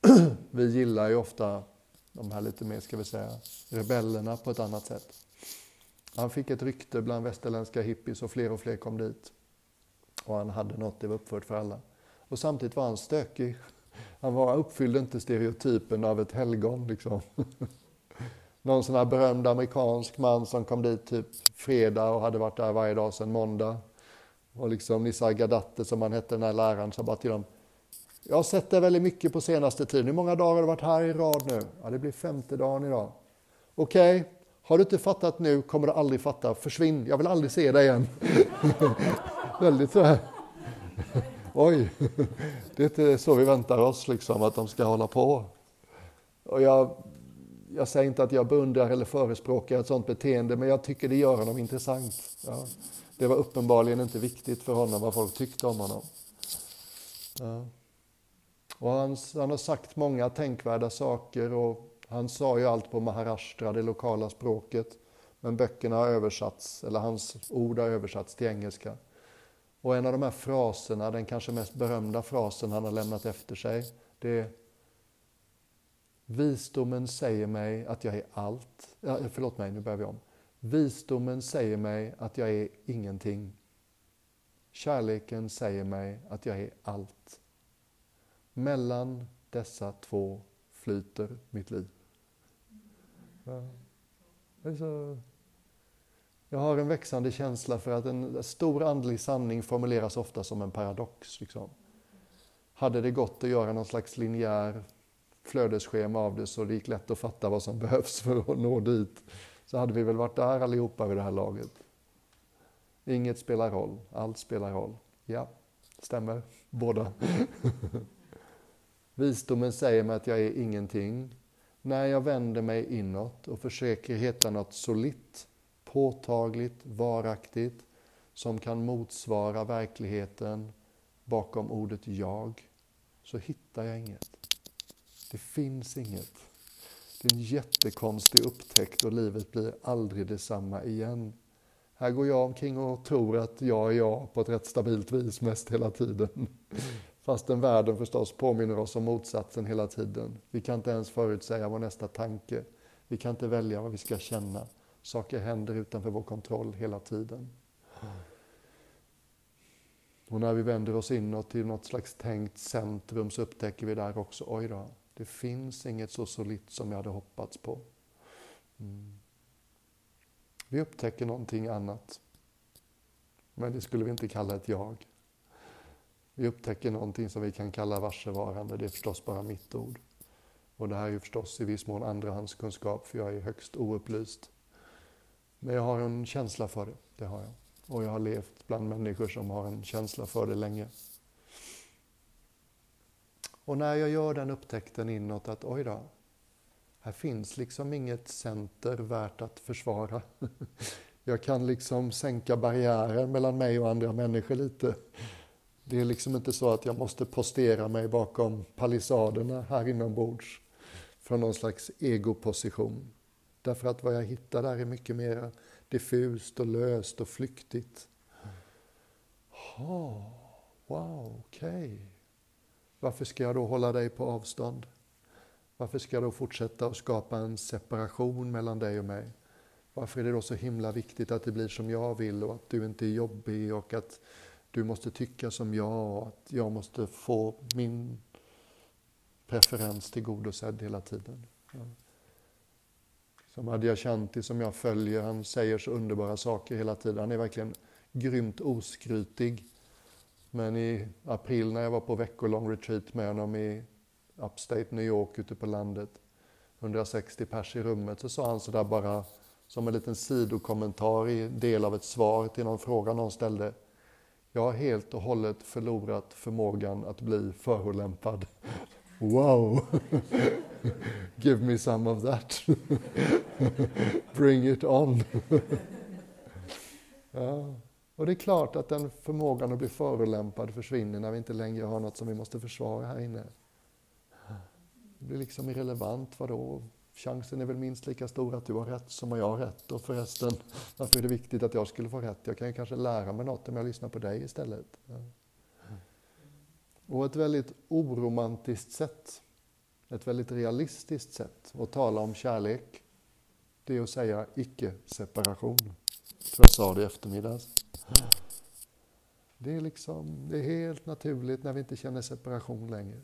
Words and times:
Vi 0.50 0.70
gillar 0.70 1.08
ju 1.08 1.14
ofta 1.14 1.62
de 2.12 2.32
här 2.32 2.40
lite 2.40 2.64
mer, 2.64 2.80
ska 2.80 2.96
vi 2.96 3.04
säga, 3.04 3.30
rebellerna 3.70 4.36
på 4.36 4.50
ett 4.50 4.58
annat 4.58 4.86
sätt. 4.86 5.14
Han 6.16 6.30
fick 6.30 6.50
ett 6.50 6.62
rykte 6.62 7.02
bland 7.02 7.24
västerländska 7.24 7.82
hippies 7.82 8.22
och 8.22 8.30
fler 8.30 8.52
och 8.52 8.60
fler 8.60 8.76
kom 8.76 8.98
dit. 8.98 9.32
Och 10.24 10.34
han 10.34 10.50
hade 10.50 10.76
något, 10.76 11.00
det 11.00 11.06
var 11.06 11.14
uppfört 11.14 11.44
för 11.44 11.54
alla. 11.54 11.80
Och 12.18 12.38
samtidigt 12.38 12.76
var 12.76 12.84
han 12.84 12.96
stökig. 12.96 13.56
Han 14.20 14.34
var, 14.34 14.56
uppfyllde 14.56 14.98
inte 14.98 15.20
stereotypen 15.20 16.04
av 16.04 16.20
ett 16.20 16.32
helgon. 16.32 16.86
Liksom. 16.86 17.20
Någon 18.62 18.84
sån 18.84 18.94
här 18.94 19.04
berömd 19.04 19.46
amerikansk 19.46 20.18
man 20.18 20.46
som 20.46 20.64
kom 20.64 20.82
dit 20.82 21.06
typ 21.06 21.26
fredag 21.54 22.10
och 22.10 22.20
hade 22.20 22.38
varit 22.38 22.56
där 22.56 22.72
varje 22.72 22.94
dag 22.94 23.14
sedan 23.14 23.32
måndag. 23.32 23.76
Och 24.58 24.68
liksom 24.68 25.04
Nissa 25.04 25.32
Gadatte 25.32 25.84
som 25.84 26.02
han 26.02 26.12
hette, 26.12 26.34
den 26.34 26.42
här 26.42 26.52
läraren, 26.52 26.92
sa 26.92 27.02
bara 27.02 27.16
till 27.16 27.30
dem. 27.30 27.44
Jag 28.22 28.36
har 28.36 28.42
sett 28.42 28.70
det 28.70 28.80
väldigt 28.80 29.02
mycket 29.02 29.32
på 29.32 29.40
senaste 29.40 29.86
tiden. 29.86 30.06
Hur 30.06 30.12
många 30.12 30.34
dagar 30.34 30.54
har 30.54 30.60
du 30.60 30.66
varit 30.66 30.80
här 30.80 31.02
i 31.02 31.12
rad 31.12 31.42
nu? 31.46 31.60
Ja, 31.82 31.90
det 31.90 31.98
blir 31.98 32.12
femte 32.12 32.56
dagen 32.56 32.84
idag. 32.84 33.12
Okej, 33.74 34.20
okay. 34.20 34.30
har 34.62 34.78
du 34.78 34.82
inte 34.82 34.98
fattat 34.98 35.38
nu 35.38 35.62
kommer 35.62 35.86
du 35.86 35.92
aldrig 35.92 36.20
fatta. 36.20 36.54
Försvinn, 36.54 37.06
jag 37.06 37.18
vill 37.18 37.26
aldrig 37.26 37.50
se 37.50 37.72
dig 37.72 37.84
igen. 37.86 38.08
väldigt 39.60 39.90
så 39.90 40.02
här. 40.02 40.18
Oj, 41.54 41.90
det 42.76 42.82
är 42.82 42.84
inte 42.84 43.18
så 43.18 43.34
vi 43.34 43.44
väntar 43.44 43.78
oss, 43.78 44.08
liksom, 44.08 44.42
att 44.42 44.54
de 44.54 44.68
ska 44.68 44.84
hålla 44.84 45.06
på. 45.06 45.44
Och 46.44 46.62
jag, 46.62 46.90
jag 47.74 47.88
säger 47.88 48.06
inte 48.06 48.22
att 48.22 48.32
jag 48.32 48.46
beundrar 48.46 48.90
eller 48.90 49.04
förespråkar 49.04 49.80
ett 49.80 49.86
sånt 49.86 50.06
beteende, 50.06 50.56
men 50.56 50.68
jag 50.68 50.82
tycker 50.82 51.08
det 51.08 51.16
gör 51.16 51.36
honom 51.36 51.58
intressant. 51.58 52.14
Ja. 52.46 52.66
Det 53.18 53.26
var 53.26 53.36
uppenbarligen 53.36 54.00
inte 54.00 54.18
viktigt 54.18 54.62
för 54.62 54.74
honom 54.74 55.00
vad 55.00 55.14
folk 55.14 55.34
tyckte 55.34 55.66
om 55.66 55.80
honom. 55.80 56.02
Ja. 57.38 57.66
Och 58.78 58.90
han, 58.90 59.16
han 59.34 59.50
har 59.50 59.56
sagt 59.56 59.96
många 59.96 60.30
tänkvärda 60.30 60.90
saker 60.90 61.52
och 61.52 61.98
han 62.08 62.28
sa 62.28 62.58
ju 62.58 62.66
allt 62.66 62.90
på 62.90 63.00
maharashtra, 63.00 63.72
det 63.72 63.82
lokala 63.82 64.30
språket. 64.30 64.98
Men 65.40 65.56
böckerna 65.56 65.96
har 65.96 66.08
översatts, 66.08 66.84
eller 66.84 67.00
hans 67.00 67.36
ord 67.50 67.78
har 67.78 67.86
översatts 67.86 68.34
till 68.34 68.46
engelska. 68.46 68.96
Och 69.80 69.96
en 69.96 70.06
av 70.06 70.12
de 70.12 70.22
här 70.22 70.30
fraserna, 70.30 71.10
den 71.10 71.24
kanske 71.24 71.52
mest 71.52 71.74
berömda 71.74 72.22
frasen 72.22 72.72
han 72.72 72.84
har 72.84 72.90
lämnat 72.90 73.26
efter 73.26 73.54
sig, 73.54 73.84
det 74.18 74.28
är 74.28 74.50
Visdomen 76.30 77.08
säger 77.08 77.46
mig 77.46 77.86
att 77.86 78.04
jag 78.04 78.14
är 78.14 78.26
allt. 78.32 78.96
Ja, 79.00 79.18
förlåt 79.32 79.58
mig, 79.58 79.72
nu 79.72 79.80
börjar 79.80 79.96
vi 79.96 80.04
om. 80.04 80.20
Visdomen 80.70 81.42
säger 81.42 81.76
mig 81.76 82.14
att 82.18 82.38
jag 82.38 82.50
är 82.50 82.68
ingenting. 82.84 83.52
Kärleken 84.72 85.50
säger 85.50 85.84
mig 85.84 86.20
att 86.28 86.46
jag 86.46 86.60
är 86.60 86.70
allt. 86.82 87.40
Mellan 88.52 89.26
dessa 89.50 89.92
två 89.92 90.40
flyter 90.70 91.38
mitt 91.50 91.70
liv. 91.70 91.88
Jag 96.48 96.58
har 96.58 96.78
en 96.78 96.88
växande 96.88 97.32
känsla 97.32 97.78
för 97.78 97.90
att 97.90 98.04
en 98.04 98.42
stor 98.42 98.82
andlig 98.82 99.20
sanning 99.20 99.62
formuleras 99.62 100.16
ofta 100.16 100.44
som 100.44 100.62
en 100.62 100.70
paradox. 100.70 101.40
Liksom. 101.40 101.70
Hade 102.72 103.00
det 103.00 103.10
gått 103.10 103.44
att 103.44 103.50
göra 103.50 103.72
någon 103.72 103.84
slags 103.84 104.16
linjär 104.16 104.84
flödesschema 105.42 106.18
av 106.18 106.36
det 106.36 106.46
så 106.46 106.64
det 106.64 106.74
gick 106.74 106.88
lätt 106.88 107.10
att 107.10 107.18
fatta 107.18 107.48
vad 107.48 107.62
som 107.62 107.78
behövs 107.78 108.20
för 108.20 108.52
att 108.52 108.58
nå 108.58 108.80
dit 108.80 109.22
så 109.70 109.78
hade 109.78 109.92
vi 109.92 110.02
väl 110.02 110.16
varit 110.16 110.36
där 110.36 110.60
allihopa 110.60 111.06
vid 111.06 111.16
det 111.16 111.22
här 111.22 111.30
laget. 111.30 111.82
Inget 113.04 113.38
spelar 113.38 113.70
roll, 113.70 113.98
allt 114.12 114.38
spelar 114.38 114.72
roll. 114.72 114.96
Ja, 115.24 115.48
stämmer, 115.98 116.42
båda. 116.70 117.12
Visdomen 119.14 119.72
säger 119.72 120.02
mig 120.02 120.16
att 120.16 120.26
jag 120.26 120.40
är 120.40 120.50
ingenting. 120.50 121.36
När 121.82 122.06
jag 122.06 122.20
vänder 122.20 122.62
mig 122.62 122.98
inåt 122.98 123.48
och 123.48 123.58
försöker 123.58 124.16
hitta 124.16 124.50
något 124.50 124.72
solitt, 124.72 125.48
påtagligt, 125.84 126.86
varaktigt 126.86 127.84
som 128.34 128.58
kan 128.58 128.84
motsvara 128.84 129.64
verkligheten 129.64 130.72
bakom 131.24 131.70
ordet 131.70 132.06
jag, 132.06 132.68
så 133.22 133.38
hittar 133.38 133.84
jag 133.84 133.98
inget. 133.98 134.30
Det 135.30 135.38
finns 135.38 135.96
inget. 135.96 136.47
Det 137.20 137.32
är 137.32 137.36
en 137.36 137.42
jättekonstig 137.42 138.46
upptäckt 138.46 139.04
och 139.04 139.12
livet 139.12 139.50
blir 139.50 139.74
aldrig 139.82 140.26
detsamma 140.26 140.84
igen. 140.84 141.32
Här 141.94 142.10
går 142.10 142.26
jag 142.26 142.44
omkring 142.44 142.78
och 142.78 143.04
tror 143.04 143.38
att 143.38 143.62
jag 143.62 143.92
är 143.92 143.96
jag 143.96 144.34
på 144.34 144.40
ett 144.40 144.48
rätt 144.48 144.66
stabilt 144.66 145.12
vis 145.12 145.40
mest 145.40 145.70
hela 145.70 145.90
tiden. 145.90 146.48
Fastän 147.20 147.60
världen 147.60 147.96
förstås 147.96 148.32
påminner 148.32 148.78
oss 148.78 148.96
om 148.96 149.04
motsatsen 149.04 149.66
hela 149.66 149.86
tiden. 149.86 150.38
Vi 150.50 150.60
kan 150.60 150.74
inte 150.74 150.90
ens 150.90 151.10
förutsäga 151.10 151.68
vår 151.68 151.78
nästa 151.78 152.08
tanke. 152.08 152.64
Vi 153.08 153.16
kan 153.16 153.30
inte 153.30 153.48
välja 153.48 153.80
vad 153.80 153.90
vi 153.90 153.98
ska 153.98 154.18
känna. 154.18 154.66
Saker 155.02 155.38
händer 155.38 155.74
utanför 155.74 156.10
vår 156.10 156.22
kontroll 156.22 156.72
hela 156.72 157.00
tiden. 157.00 157.50
Och 160.28 160.40
när 160.40 160.54
vi 160.54 160.62
vänder 160.62 160.96
oss 160.96 161.10
inåt 161.10 161.50
till 161.50 161.66
något 161.66 161.84
slags 161.84 162.14
tänkt 162.14 162.58
centrum 162.58 163.30
så 163.30 163.42
upptäcker 163.42 163.86
vi 163.86 163.94
där 163.94 164.18
också, 164.18 164.44
oj 164.46 164.68
då, 164.68 164.86
det 165.18 165.24
finns 165.24 165.86
inget 165.86 166.10
så 166.10 166.26
solitt 166.26 166.70
som 166.70 166.90
jag 166.90 166.96
hade 166.96 167.08
hoppats 167.08 167.58
på. 167.58 167.80
Mm. 168.80 169.18
Vi 170.68 170.80
upptäcker 170.80 171.26
någonting 171.26 171.66
annat. 171.66 172.20
Men 173.54 173.72
det 173.72 173.80
skulle 173.80 174.04
vi 174.04 174.10
inte 174.10 174.28
kalla 174.28 174.56
ett 174.56 174.68
jag. 174.68 175.06
Vi 176.34 176.46
upptäcker 176.46 176.90
någonting 176.90 177.30
som 177.30 177.42
vi 177.42 177.52
kan 177.52 177.72
kalla 177.72 178.00
varsevarande. 178.00 178.76
Det 178.76 178.84
är 178.84 178.88
förstås 178.88 179.24
bara 179.24 179.42
mitt 179.42 179.74
ord. 179.74 180.00
Och 180.76 180.88
det 180.88 180.96
här 180.96 181.06
är 181.06 181.10
ju 181.10 181.20
förstås 181.20 181.60
i 181.60 181.64
viss 181.64 181.86
mån 181.86 182.02
andrahandskunskap, 182.02 183.06
för 183.06 183.18
jag 183.18 183.34
är 183.34 183.40
högst 183.40 183.76
oupplyst. 183.76 184.50
Men 185.58 185.74
jag 185.74 185.82
har 185.82 186.00
en 186.00 186.26
känsla 186.26 186.68
för 186.68 186.86
det, 186.86 186.96
det 187.16 187.24
har 187.24 187.40
jag. 187.40 187.52
Och 187.86 188.04
jag 188.04 188.10
har 188.10 188.18
levt 188.18 188.66
bland 188.66 188.88
människor 188.88 189.28
som 189.28 189.50
har 189.50 189.66
en 189.66 189.82
känsla 189.84 190.26
för 190.26 190.46
det 190.46 190.54
länge. 190.54 190.88
Och 193.68 193.78
när 193.78 193.94
jag 193.94 194.08
gör 194.08 194.34
den 194.34 194.50
upptäckten 194.50 195.08
inåt 195.08 195.48
att 195.48 195.64
oj 195.64 195.84
då, 195.84 196.02
här 197.00 197.12
finns 197.12 197.56
liksom 197.56 197.92
inget 197.92 198.28
center 198.28 198.96
värt 198.96 199.42
att 199.42 199.60
försvara. 199.60 200.22
Jag 201.24 201.42
kan 201.42 201.66
liksom 201.66 202.12
sänka 202.12 202.56
barriären 202.56 203.32
mellan 203.32 203.58
mig 203.58 203.78
och 203.78 203.90
andra 203.90 204.12
människor 204.12 204.54
lite. 204.54 204.94
Det 205.84 206.00
är 206.00 206.04
liksom 206.04 206.36
inte 206.36 206.52
så 206.52 206.70
att 206.70 206.86
jag 206.86 206.98
måste 206.98 207.24
postera 207.24 207.88
mig 207.88 208.08
bakom 208.08 208.64
palissaderna 208.76 209.62
här 209.62 209.88
inombords 209.88 210.60
från 211.18 211.40
någon 211.40 211.54
slags 211.54 211.90
egoposition. 211.98 213.10
Därför 213.62 213.88
att 213.88 214.02
vad 214.02 214.14
jag 214.16 214.24
hittar 214.24 214.62
där 214.62 214.76
är 214.76 214.84
mycket 214.84 215.16
mer 215.16 215.52
diffust 215.88 216.60
och 216.60 216.66
löst 216.66 217.20
och 217.20 217.28
flyktigt. 217.28 218.08
Oh, 219.78 220.22
wow, 220.86 221.42
okej. 221.46 221.94
Okay. 221.94 222.07
Varför 223.00 223.24
ska 223.24 223.42
jag 223.42 223.54
då 223.54 223.66
hålla 223.66 223.92
dig 223.92 224.08
på 224.08 224.24
avstånd? 224.24 224.86
Varför 225.76 225.98
ska 225.98 226.16
jag 226.16 226.22
då 226.22 226.30
fortsätta 226.30 226.86
att 226.86 226.96
skapa 226.96 227.36
en 227.36 227.56
separation 227.56 228.50
mellan 228.50 228.78
dig 228.78 228.98
och 228.98 229.04
mig? 229.04 229.30
Varför 229.94 230.20
är 230.20 230.24
det 230.24 230.32
då 230.32 230.42
så 230.42 230.54
himla 230.54 230.92
viktigt 230.92 231.30
att 231.30 231.44
det 231.44 231.52
blir 231.52 231.68
som 231.68 231.90
jag 231.90 232.14
vill 232.14 232.44
och 232.44 232.54
att 232.54 232.68
du 232.68 232.84
inte 232.84 233.06
är 233.06 233.10
jobbig 233.10 233.74
och 233.74 233.94
att 233.94 234.20
du 234.70 234.84
måste 234.84 235.10
tycka 235.10 235.50
som 235.50 235.74
jag 235.74 236.16
och 236.16 236.28
att 236.28 236.46
jag 236.48 236.72
måste 236.72 237.06
få 237.06 237.54
min 237.74 238.18
preferens 239.46 240.10
tillgodosedd 240.10 240.82
hela 240.82 241.00
tiden. 241.00 241.46
Ja. 241.72 241.80
Som 243.54 243.68
Adyashanti 243.68 244.42
som 244.42 244.60
jag 244.60 244.74
följer, 244.74 245.22
han 245.22 245.44
säger 245.44 245.78
så 245.78 245.90
underbara 245.90 246.36
saker 246.36 246.76
hela 246.76 246.94
tiden. 246.94 247.18
Han 247.18 247.32
är 247.32 247.36
verkligen 247.36 247.74
grymt 248.12 248.60
oskrytig. 248.60 249.64
Men 250.50 250.76
i 250.76 251.08
april 251.24 251.72
när 251.72 251.80
jag 251.80 251.90
var 251.90 252.00
på 252.00 252.14
veckolång 252.14 252.70
retreat 252.70 253.14
med 253.14 253.28
honom 253.28 253.56
i 253.56 253.82
Upstate 254.36 254.86
New 254.90 255.04
York 255.04 255.38
ute 255.38 255.54
på 255.54 255.66
landet, 255.66 256.10
160 256.80 257.44
pers 257.46 257.76
i 257.76 257.82
rummet, 257.82 258.20
så 258.20 258.28
sa 258.28 258.48
han 258.48 258.60
sådär 258.60 258.84
bara 258.84 259.24
som 259.66 259.88
en 259.88 259.94
liten 259.94 260.14
sidokommentar 260.14 261.28
i 261.28 261.48
del 261.48 261.84
av 261.84 261.94
ett 261.94 262.04
svar 262.04 262.48
till 262.48 262.64
någon 262.64 262.78
fråga 262.78 263.12
någon 263.12 263.30
ställde. 263.30 263.74
Jag 264.52 264.62
har 264.62 264.72
helt 264.72 265.14
och 265.14 265.22
hållet 265.22 265.62
förlorat 265.62 266.32
förmågan 266.34 267.04
att 267.04 267.20
bli 267.20 267.52
förolämpad. 267.52 268.46
Wow! 269.20 269.80
Give 271.36 271.66
me 271.66 271.78
some 271.78 272.10
of 272.10 272.22
that. 272.22 272.62
Bring 274.36 274.68
it 274.68 274.84
on. 274.84 275.24
ja. 277.30 277.74
Och 278.18 278.26
det 278.26 278.32
är 278.32 278.34
klart 278.34 278.76
att 278.76 278.88
den 278.88 279.10
förmågan 279.10 279.72
att 279.72 279.78
bli 279.78 279.88
förolämpad 279.88 280.74
försvinner 280.74 281.20
när 281.20 281.30
vi 281.30 281.38
inte 281.38 281.52
längre 281.52 281.84
har 281.84 282.00
något 282.00 282.16
som 282.16 282.28
vi 282.28 282.34
måste 282.34 282.60
försvara 282.60 283.06
här 283.06 283.18
inne. 283.18 283.44
Det 285.18 285.24
blir 285.24 285.38
liksom 285.38 285.70
irrelevant, 285.70 286.40
vadå? 286.40 286.82
Chansen 287.14 287.60
är 287.60 287.64
väl 287.64 287.76
minst 287.76 288.06
lika 288.06 288.28
stor 288.28 288.54
att 288.54 288.66
du 288.66 288.72
har 288.72 288.84
rätt 288.84 289.10
som 289.10 289.32
att 289.32 289.38
jag 289.38 289.48
har 289.48 289.58
rätt. 289.58 289.92
Och 289.92 290.00
förresten, 290.00 290.50
varför 290.96 291.18
är 291.18 291.22
det 291.22 291.28
viktigt 291.28 291.62
att 291.62 291.74
jag 291.74 291.88
skulle 291.88 292.08
få 292.08 292.20
rätt? 292.20 292.38
Jag 292.44 292.58
kan 292.58 292.66
ju 292.66 292.72
kanske 292.72 292.96
lära 292.96 293.32
mig 293.32 293.46
något 293.46 293.68
om 293.68 293.76
jag 293.76 293.86
lyssnar 293.86 294.08
på 294.08 294.18
dig 294.18 294.42
istället. 294.42 295.00
Och 297.06 297.24
ett 297.26 297.36
väldigt 297.36 297.72
oromantiskt 297.88 298.92
sätt, 298.92 299.42
ett 300.08 300.26
väldigt 300.26 300.52
realistiskt 300.52 301.32
sätt 301.32 301.74
att 301.78 301.92
tala 301.92 302.20
om 302.20 302.34
kärlek, 302.34 303.02
det 303.84 303.96
är 303.96 304.00
att 304.00 304.10
säga 304.10 304.46
icke-separation. 304.54 305.78
Jag 306.56 306.70
sa 306.70 306.94
det 306.94 307.02
i 307.02 307.04
eftermiddags. 307.04 307.68
Det 309.58 309.74
är, 309.74 309.80
liksom, 309.80 310.48
det 310.50 310.58
är 310.58 310.62
helt 310.62 311.06
naturligt 311.06 311.62
när 311.62 311.72
vi 311.72 311.80
inte 311.80 311.96
känner 311.96 312.20
separation 312.20 312.90
längre. 312.90 313.20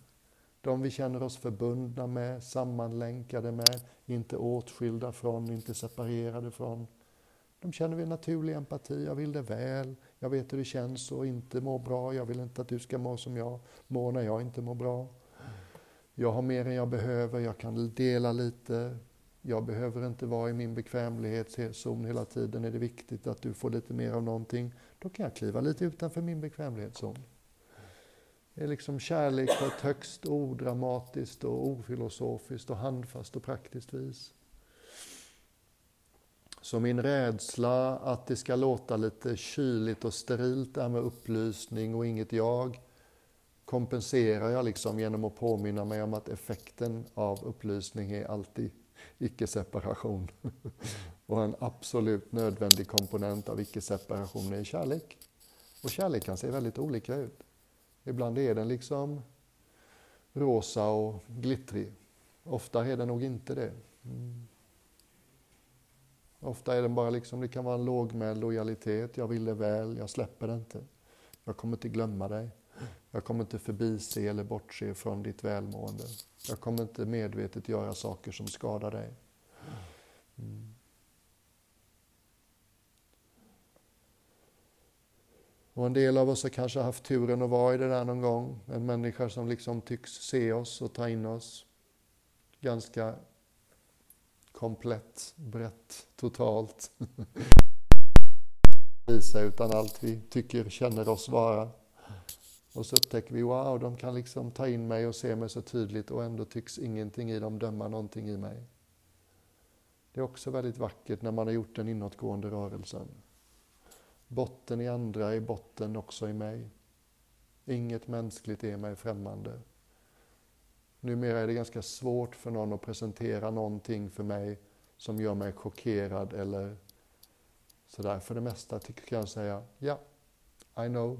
De 0.60 0.82
vi 0.82 0.90
känner 0.90 1.22
oss 1.22 1.36
förbundna 1.36 2.06
med, 2.06 2.42
sammanlänkade 2.42 3.52
med, 3.52 3.80
inte 4.06 4.36
åtskilda 4.36 5.12
från, 5.12 5.50
inte 5.50 5.74
separerade 5.74 6.50
från. 6.50 6.86
De 7.60 7.72
känner 7.72 7.96
vi 7.96 8.02
en 8.02 8.08
naturlig 8.08 8.54
empati, 8.54 9.04
jag 9.04 9.14
vill 9.14 9.32
det 9.32 9.42
väl, 9.42 9.96
jag 10.18 10.30
vet 10.30 10.52
hur 10.52 10.58
det 10.58 10.64
känns 10.64 11.12
att 11.12 11.26
inte 11.26 11.60
må 11.60 11.78
bra, 11.78 12.14
jag 12.14 12.26
vill 12.26 12.40
inte 12.40 12.62
att 12.62 12.68
du 12.68 12.78
ska 12.78 12.98
må 12.98 13.16
som 13.16 13.36
jag 13.36 13.60
mår 13.86 14.12
när 14.12 14.22
jag 14.22 14.40
inte 14.40 14.60
mår 14.60 14.74
bra. 14.74 15.06
Jag 16.14 16.32
har 16.32 16.42
mer 16.42 16.66
än 16.66 16.74
jag 16.74 16.88
behöver, 16.88 17.40
jag 17.40 17.58
kan 17.58 17.94
dela 17.94 18.32
lite, 18.32 18.96
jag 19.47 19.64
behöver 19.64 20.07
inte 20.07 20.26
vara 20.26 20.51
i 20.51 20.53
min 20.53 20.74
bekvämlighetszon 20.74 22.05
hela 22.05 22.24
tiden. 22.24 22.64
Är 22.64 22.70
det 22.70 22.78
viktigt 22.78 23.26
att 23.26 23.42
du 23.42 23.55
får 23.55 23.70
lite 23.70 23.92
mer 23.92 24.12
av 24.12 24.22
någonting, 24.22 24.74
då 24.99 25.09
kan 25.09 25.24
jag 25.24 25.36
kliva 25.36 25.61
lite 25.61 25.84
utanför 25.84 26.20
min 26.20 26.40
bekvämlighetszon. 26.40 27.18
Det 28.55 28.64
är 28.64 28.68
liksom 28.68 29.01
kärlek 29.01 29.59
på 29.59 29.64
ett 29.64 29.80
högst 29.80 30.26
odramatiskt 30.26 31.45
och 31.45 31.68
ofilosofiskt 31.68 32.70
och 32.70 32.76
handfast 32.76 33.36
och 33.36 33.42
praktiskt 33.42 33.95
vis. 33.95 34.34
Så 36.61 36.80
min 36.80 37.03
rädsla 37.03 37.99
att 37.99 38.26
det 38.26 38.36
ska 38.36 38.57
låta 38.57 38.97
lite 38.97 39.36
kyligt 39.36 40.05
och 40.05 40.14
sterilt 40.14 40.74
där 40.74 40.88
med 40.88 41.03
upplysning 41.03 41.95
och 41.95 42.07
inget 42.07 42.32
jag 42.32 42.80
kompenserar 43.64 44.51
jag 44.51 44.64
liksom 44.64 44.99
genom 44.99 45.24
att 45.24 45.36
påminna 45.36 45.84
mig 45.84 46.03
om 46.03 46.14
att 46.14 46.28
effekten 46.28 47.05
av 47.14 47.45
upplysning 47.45 48.12
är 48.12 48.24
alltid 48.24 48.70
icke-separation. 49.18 50.30
och 51.26 51.44
en 51.44 51.57
absolut 51.59 52.32
nödvändig 52.32 52.88
komponent 52.88 53.48
av 53.48 53.61
icke-separation 53.61 54.52
är 54.52 54.64
kärlek. 54.64 55.18
Och 55.84 55.90
kärlek 55.90 56.24
kan 56.24 56.36
se 56.36 56.50
väldigt 56.50 56.78
olika 56.78 57.16
ut. 57.16 57.42
Ibland 58.05 58.38
är 58.38 58.55
den 58.55 58.68
liksom 58.68 59.22
rosa 60.32 60.88
och 60.88 61.22
glittrig. 61.26 61.92
Ofta 62.44 62.86
är 62.86 62.96
den 62.96 63.09
nog 63.09 63.22
inte 63.22 63.55
det. 63.55 63.72
Mm. 64.05 64.46
Ofta 66.40 66.76
är 66.76 66.82
den 66.82 66.94
bara 66.94 67.11
liksom, 67.11 67.40
det 67.40 67.48
kan 67.48 67.64
vara 67.64 67.74
en 67.74 67.84
lågmäld 67.84 68.40
lojalitet. 68.40 69.16
Jag 69.16 69.28
vill 69.28 69.44
det 69.44 69.55
väl, 69.55 69.96
jag 69.96 70.11
släpper 70.11 70.46
det 70.46 70.55
inte. 70.55 70.80
Jag 71.44 71.57
kommer 71.57 71.76
inte 71.76 71.88
glömma 71.88 72.28
dig. 72.28 72.50
Jag 73.14 73.24
kommer 73.24 73.40
inte 73.40 73.58
förbise 73.58 74.22
eller 74.22 74.44
bortse 74.44 74.94
från 74.94 75.22
ditt 75.22 75.44
välmående. 75.44 76.04
Jag 76.48 76.60
kommer 76.60 76.82
inte 76.82 77.06
medvetet 77.06 77.68
göra 77.68 77.94
saker 77.94 78.32
som 78.32 78.46
skadar 78.46 78.90
dig. 78.90 79.14
Mm. 80.38 80.74
Och 85.72 85.86
en 85.86 85.92
del 85.92 86.18
av 86.18 86.28
oss 86.28 86.42
har 86.42 86.50
kanske 86.50 86.80
haft 86.80 87.04
turen 87.04 87.42
att 87.42 87.50
vara 87.50 87.74
i 87.74 87.78
det 87.78 87.88
där 87.88 88.04
någon 88.04 88.20
gång. 88.20 88.60
En 88.66 88.86
människa 88.86 89.28
som 89.28 89.48
liksom 89.48 89.80
tycks 89.80 90.12
se 90.12 90.52
oss 90.52 90.82
och 90.82 90.92
ta 90.92 91.08
in 91.08 91.26
oss. 91.26 91.66
Ganska 92.60 93.14
komplett, 94.52 95.34
brett, 95.36 96.06
totalt. 96.16 96.90
Visa 99.06 99.40
utan 99.40 99.72
allt 99.72 100.02
vi 100.02 100.20
tycker, 100.30 100.68
känner 100.68 101.08
oss 101.08 101.28
vara. 101.28 101.70
Och 102.75 102.87
så 102.87 102.97
upptäcker 102.97 103.35
vi, 103.35 103.43
wow, 103.43 103.81
de 103.81 103.97
kan 103.97 104.14
liksom 104.14 104.51
ta 104.51 104.68
in 104.68 104.89
mig 104.89 105.07
och 105.07 105.14
se 105.14 105.37
mig 105.37 105.49
så 105.49 105.62
tydligt 105.62 106.11
och 106.11 106.25
ändå 106.25 106.45
tycks 106.45 106.79
ingenting 106.79 107.31
i 107.31 107.39
dem 107.39 107.59
döma 107.59 107.89
någonting 107.89 108.29
i 108.29 108.37
mig. 108.37 108.64
Det 110.12 110.20
är 110.20 110.25
också 110.25 110.51
väldigt 110.51 110.79
vackert 110.79 111.22
när 111.22 111.33
man 111.33 111.47
har 111.47 111.55
gjort 111.55 111.77
den 111.77 111.89
inåtgående 111.89 112.51
rörelsen. 112.51 113.09
Botten 114.29 114.81
i 114.81 114.89
andra 114.89 115.35
är 115.35 115.41
botten 115.41 115.97
också 115.97 116.29
i 116.29 116.33
mig. 116.33 116.70
Inget 117.64 118.09
mänskligt 118.09 118.64
är 118.64 118.77
mig 118.77 118.97
främmande. 118.97 119.61
Numera 121.01 121.39
är 121.39 121.47
det 121.47 121.55
ganska 121.55 121.83
svårt 121.83 122.37
för 122.37 122.51
någon 122.51 122.72
att 122.72 122.81
presentera 122.81 123.51
någonting 123.51 124.11
för 124.11 124.22
mig 124.22 124.61
som 124.97 125.20
gör 125.20 125.35
mig 125.35 125.53
chockerad 125.53 126.33
eller 126.33 126.77
sådär. 127.87 128.20
För 128.20 128.35
det 128.35 128.41
mesta 128.41 128.81
kan 128.81 129.18
jag 129.18 129.29
säga, 129.29 129.62
ja, 129.79 129.99
i 130.77 130.89
know, 130.89 131.18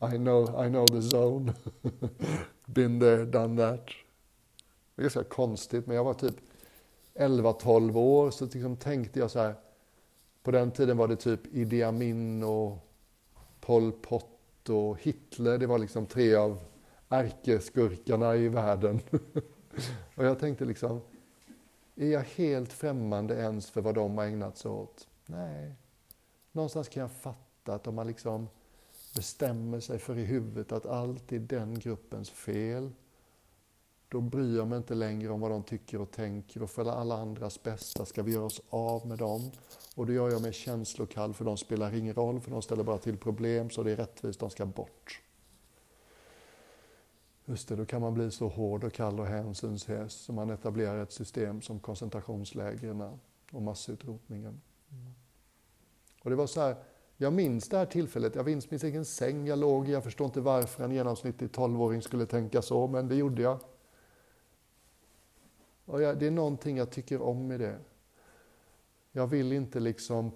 I 0.00 0.16
know, 0.16 0.64
I 0.66 0.68
know 0.68 0.86
the 0.86 1.02
zone. 1.02 1.54
Been 2.66 3.00
there, 3.00 3.24
done 3.24 3.56
that. 3.56 3.86
Det 4.94 5.02
är 5.02 5.02
ganska 5.02 5.24
konstigt, 5.24 5.86
men 5.86 5.96
jag 5.96 6.04
var 6.04 6.14
typ 6.14 6.36
11-12 7.14 7.96
år, 7.96 8.30
så 8.30 8.44
liksom 8.44 8.76
tänkte 8.76 9.18
jag 9.18 9.30
så 9.30 9.38
här, 9.38 9.54
på 10.42 10.50
den 10.50 10.70
tiden 10.70 10.96
var 10.96 11.08
det 11.08 11.16
typ 11.16 11.46
Idi 11.46 11.82
Amin 11.82 12.42
och 12.42 12.78
Pol 13.60 13.92
Pot 13.92 14.68
och 14.68 15.00
Hitler. 15.02 15.58
Det 15.58 15.66
var 15.66 15.78
liksom 15.78 16.06
tre 16.06 16.34
av 16.34 16.58
ärkeskurkarna 17.08 18.36
i 18.36 18.48
världen. 18.48 19.00
och 20.14 20.24
jag 20.24 20.38
tänkte 20.38 20.64
liksom, 20.64 21.00
är 21.94 22.08
jag 22.08 22.20
helt 22.20 22.72
främmande 22.72 23.34
ens 23.34 23.70
för 23.70 23.80
vad 23.80 23.94
de 23.94 24.18
har 24.18 24.24
ägnat 24.24 24.58
sig 24.58 24.70
åt? 24.70 25.08
Nej. 25.26 25.74
Någonstans 26.52 26.88
kan 26.88 27.00
jag 27.00 27.10
fatta 27.10 27.74
att 27.74 27.86
om 27.86 27.94
man 27.94 28.06
liksom 28.06 28.48
bestämmer 29.16 29.80
sig 29.80 29.98
för 29.98 30.18
i 30.18 30.24
huvudet 30.24 30.72
att 30.72 30.86
allt 30.86 31.32
är 31.32 31.38
den 31.38 31.78
gruppens 31.78 32.30
fel, 32.30 32.90
då 34.08 34.20
bryr 34.20 34.56
jag 34.56 34.68
mig 34.68 34.76
inte 34.76 34.94
längre 34.94 35.32
om 35.32 35.40
vad 35.40 35.50
de 35.50 35.62
tycker 35.62 36.00
och 36.00 36.10
tänker 36.10 36.62
och 36.62 36.70
för 36.70 36.90
alla 36.90 37.16
andras 37.16 37.62
bästa 37.62 38.04
ska 38.04 38.22
vi 38.22 38.32
göra 38.32 38.44
oss 38.44 38.60
av 38.70 39.06
med 39.06 39.18
dem. 39.18 39.50
Och 39.94 40.06
då 40.06 40.12
gör 40.12 40.30
jag 40.30 40.42
mig 40.42 40.52
känslokall 40.52 41.34
för 41.34 41.44
de 41.44 41.56
spelar 41.56 41.94
ingen 41.94 42.14
roll, 42.14 42.40
för 42.40 42.50
de 42.50 42.62
ställer 42.62 42.84
bara 42.84 42.98
till 42.98 43.16
problem 43.16 43.70
så 43.70 43.82
det 43.82 43.92
är 43.92 43.96
rättvist, 43.96 44.40
de 44.40 44.50
ska 44.50 44.66
bort. 44.66 45.20
Just 47.44 47.68
det, 47.68 47.76
då 47.76 47.86
kan 47.86 48.00
man 48.00 48.14
bli 48.14 48.30
så 48.30 48.48
hård 48.48 48.84
och 48.84 48.92
kall 48.92 49.20
och 49.20 49.26
hänsynslös 49.26 50.12
så 50.12 50.32
man 50.32 50.50
etablerar 50.50 51.02
ett 51.02 51.12
system 51.12 51.62
som 51.62 51.80
koncentrationslägren 51.80 53.18
och 53.52 53.62
massutrotningen. 53.62 54.60
Mm. 54.90 55.14
Och 56.22 56.30
det 56.30 56.36
var 56.36 56.46
så 56.46 56.60
här, 56.60 56.76
jag 57.16 57.32
minns 57.32 57.68
det 57.68 57.76
här 57.78 57.86
tillfället, 57.86 58.34
jag 58.34 58.46
minns 58.46 58.70
min 58.70 58.80
egen 58.82 59.04
säng 59.04 59.46
jag 59.46 59.58
låg 59.58 59.88
i. 59.88 59.92
Jag 59.92 60.04
förstår 60.04 60.24
inte 60.24 60.40
varför 60.40 60.84
en 60.84 60.90
genomsnittlig 60.90 61.52
tolvåring 61.52 62.02
skulle 62.02 62.26
tänka 62.26 62.62
så, 62.62 62.86
men 62.86 63.08
det 63.08 63.14
gjorde 63.14 63.42
jag. 63.42 63.58
Och 65.84 66.02
jag, 66.02 66.18
det 66.18 66.26
är 66.26 66.30
någonting 66.30 66.76
jag 66.76 66.90
tycker 66.90 67.22
om 67.22 67.52
i 67.52 67.58
det. 67.58 67.78
Jag 69.12 69.26
vill 69.26 69.52
inte 69.52 69.80
liksom 69.80 70.30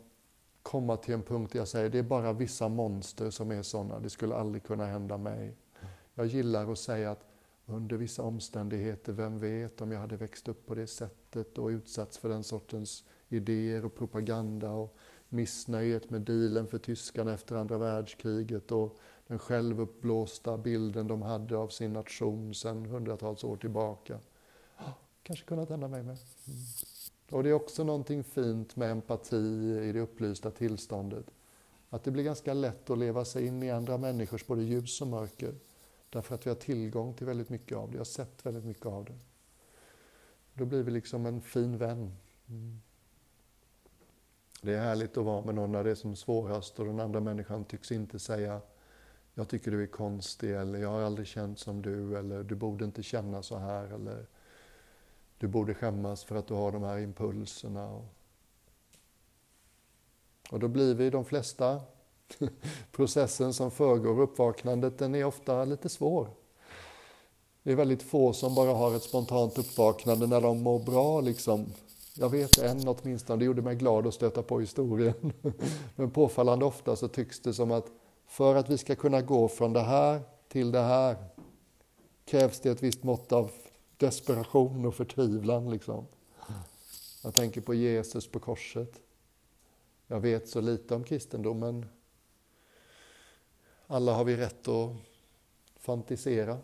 komma 0.63 0.97
till 0.97 1.15
en 1.15 1.23
punkt 1.23 1.53
där 1.53 1.59
jag 1.59 1.69
säger 1.69 1.91
det 1.91 1.99
är 1.99 2.03
bara 2.03 2.33
vissa 2.33 2.69
monster 2.69 3.31
som 3.31 3.51
är 3.51 3.63
sådana, 3.63 4.01
det 4.01 4.11
skulle 4.11 4.35
aldrig 4.35 4.63
kunna 4.63 4.87
hända 4.87 5.17
mig. 5.19 5.57
Jag 6.15 6.27
gillar 6.27 6.73
att 6.73 6.79
säga 6.79 7.11
att 7.11 7.27
under 7.67 7.97
vissa 7.97 8.23
omständigheter, 8.23 9.13
vem 9.13 9.39
vet 9.39 9.81
om 9.81 9.93
jag 9.93 10.01
hade 10.01 10.17
växt 10.17 10.49
upp 10.49 10.67
på 10.67 10.75
det 10.75 10.87
sättet 10.87 11.59
och 11.59 11.67
utsatts 11.67 12.19
för 12.19 12.29
den 12.29 12.45
sortens 12.45 13.05
idéer 13.29 13.85
och 13.85 13.95
propaganda 13.95 14.71
och 14.71 14.97
missnöjet 15.31 16.11
med 16.11 16.21
dealen 16.21 16.67
för 16.67 16.79
tyskarna 16.79 17.35
efter 17.35 17.57
andra 17.57 17.79
världskriget 17.79 18.73
och 18.73 18.99
den 19.27 19.39
självuppblåsta 19.39 20.59
bilden 20.59 21.07
de 21.07 21.23
hade 21.23 21.57
av 21.57 21.69
sin 21.69 21.93
nation 21.93 22.55
sedan 22.55 22.87
hundratals 22.87 23.45
år 23.45 23.57
tillbaka. 23.57 24.19
Kanske 25.23 25.47
kunnat 25.47 25.69
hända 25.69 25.89
mig 25.89 26.03
med. 26.03 26.19
Mm. 26.47 26.59
Och 27.31 27.43
det 27.43 27.49
är 27.49 27.53
också 27.53 27.85
någonting 27.85 28.25
fint 28.25 28.77
med 28.77 28.91
empati 28.91 29.37
i 29.83 29.93
det 29.93 30.01
upplysta 30.01 30.51
tillståndet. 30.51 31.27
Att 31.91 32.05
det 32.05 32.11
blir 32.11 32.25
ganska 32.25 32.55
lätt 32.55 32.91
att 32.91 32.99
leva 32.99 33.25
sig 33.25 33.47
in 33.47 33.63
i 33.63 33.71
andra 33.71 33.99
människors 33.99 34.47
både 34.47 34.63
ljus 34.63 35.01
och 35.01 35.07
mörker. 35.07 35.55
Därför 36.11 36.35
att 36.35 36.47
vi 36.47 36.51
har 36.51 36.57
tillgång 36.57 37.15
till 37.15 37.27
väldigt 37.27 37.49
mycket 37.49 37.79
av 37.79 37.87
det, 37.87 37.93
vi 37.93 37.99
har 37.99 38.05
sett 38.05 38.47
väldigt 38.47 38.65
mycket 38.65 38.87
av 38.87 39.05
det. 39.05 39.19
Då 40.55 40.65
blir 40.65 40.83
vi 40.83 40.91
liksom 40.91 41.27
en 41.27 41.41
fin 41.41 41.79
vän. 41.79 42.17
Mm. 42.49 42.81
Det 44.61 44.75
är 44.75 44.81
härligt 44.81 45.17
att 45.17 45.25
vara 45.25 45.45
med 45.45 45.55
någon 45.55 45.73
när 45.73 45.85
det 45.85 45.91
är 45.91 45.95
som 45.95 46.17
svårast 46.17 46.79
och 46.79 46.87
den 46.87 47.01
andra 47.01 47.21
människan 47.21 47.65
tycks 47.65 47.93
inte 47.93 48.19
säga 48.19 48.61
jag 49.35 49.49
tycker 49.49 49.71
du 49.71 49.83
är 49.83 49.87
konstig 49.87 50.51
eller 50.51 50.79
jag 50.79 50.89
har 50.89 51.01
aldrig 51.01 51.27
känt 51.27 51.59
som 51.59 51.83
du 51.83 52.19
eller 52.19 52.43
du 52.43 52.55
borde 52.55 52.85
inte 52.85 53.03
känna 53.03 53.43
så 53.43 53.57
här 53.57 53.85
eller 53.95 54.27
du 55.39 55.49
borde 55.49 55.75
skämmas 55.75 56.25
för 56.25 56.37
att 56.37 56.47
du 56.47 56.55
har 56.55 56.73
de 56.73 56.83
här 56.83 56.99
impulserna. 56.99 57.89
Och, 57.89 58.05
och 60.51 60.61
då 60.61 60.69
blir 60.69 60.95
vi 60.95 61.11
de 61.11 61.25
flesta 61.25 61.81
processen 62.93 63.55
som 63.55 63.71
föregår 63.71 64.21
uppvaknandet, 64.21 64.99
den 64.99 65.15
är 65.15 65.25
ofta 65.25 65.65
lite 65.65 65.89
svår. 65.89 66.29
Det 67.63 67.73
är 67.73 67.77
väldigt 67.77 68.03
få 68.03 68.33
som 68.33 68.55
bara 68.55 68.73
har 68.73 68.97
ett 68.97 69.03
spontant 69.03 69.59
uppvaknande 69.59 70.27
när 70.27 70.41
de 70.41 70.63
mår 70.63 70.79
bra. 70.79 71.21
Liksom. 71.21 71.73
Jag 72.21 72.31
vet 72.31 72.59
en 72.59 72.89
åtminstone, 72.89 73.39
det 73.39 73.45
gjorde 73.45 73.63
mig 73.63 73.77
glad 73.77 74.07
att 74.07 74.15
stöta 74.15 74.43
på 74.43 74.61
historien. 74.61 75.33
Men 75.97 76.11
påfallande 76.11 76.65
ofta 76.65 76.97
så 76.97 77.09
tycks 77.09 77.41
det 77.41 77.55
som 77.55 77.71
att 77.71 77.87
för 78.27 78.55
att 78.55 78.71
vi 78.71 78.79
ska 78.79 78.95
kunna 78.95 79.21
gå 79.21 79.49
från 79.49 79.73
det 79.73 79.81
här 79.81 80.21
till 80.49 80.73
det 80.73 80.81
här 80.81 81.17
krävs 82.25 82.61
det 82.61 82.71
ett 82.71 82.83
visst 82.83 83.03
mått 83.03 83.33
av 83.33 83.51
desperation 83.97 84.87
och 84.87 84.95
förtvivlan. 84.95 85.71
Liksom. 85.71 86.07
Jag 87.23 87.35
tänker 87.35 87.61
på 87.61 87.75
Jesus 87.75 88.27
på 88.27 88.41
korset. 88.41 89.01
Jag 90.07 90.21
vet 90.21 90.49
så 90.49 90.61
lite 90.61 90.95
om 90.95 91.05
kristendomen. 91.05 91.87
Alla 93.87 94.15
har 94.15 94.25
vi 94.25 94.37
rätt 94.37 94.69
att 94.69 94.91
fantisera. 95.77 96.59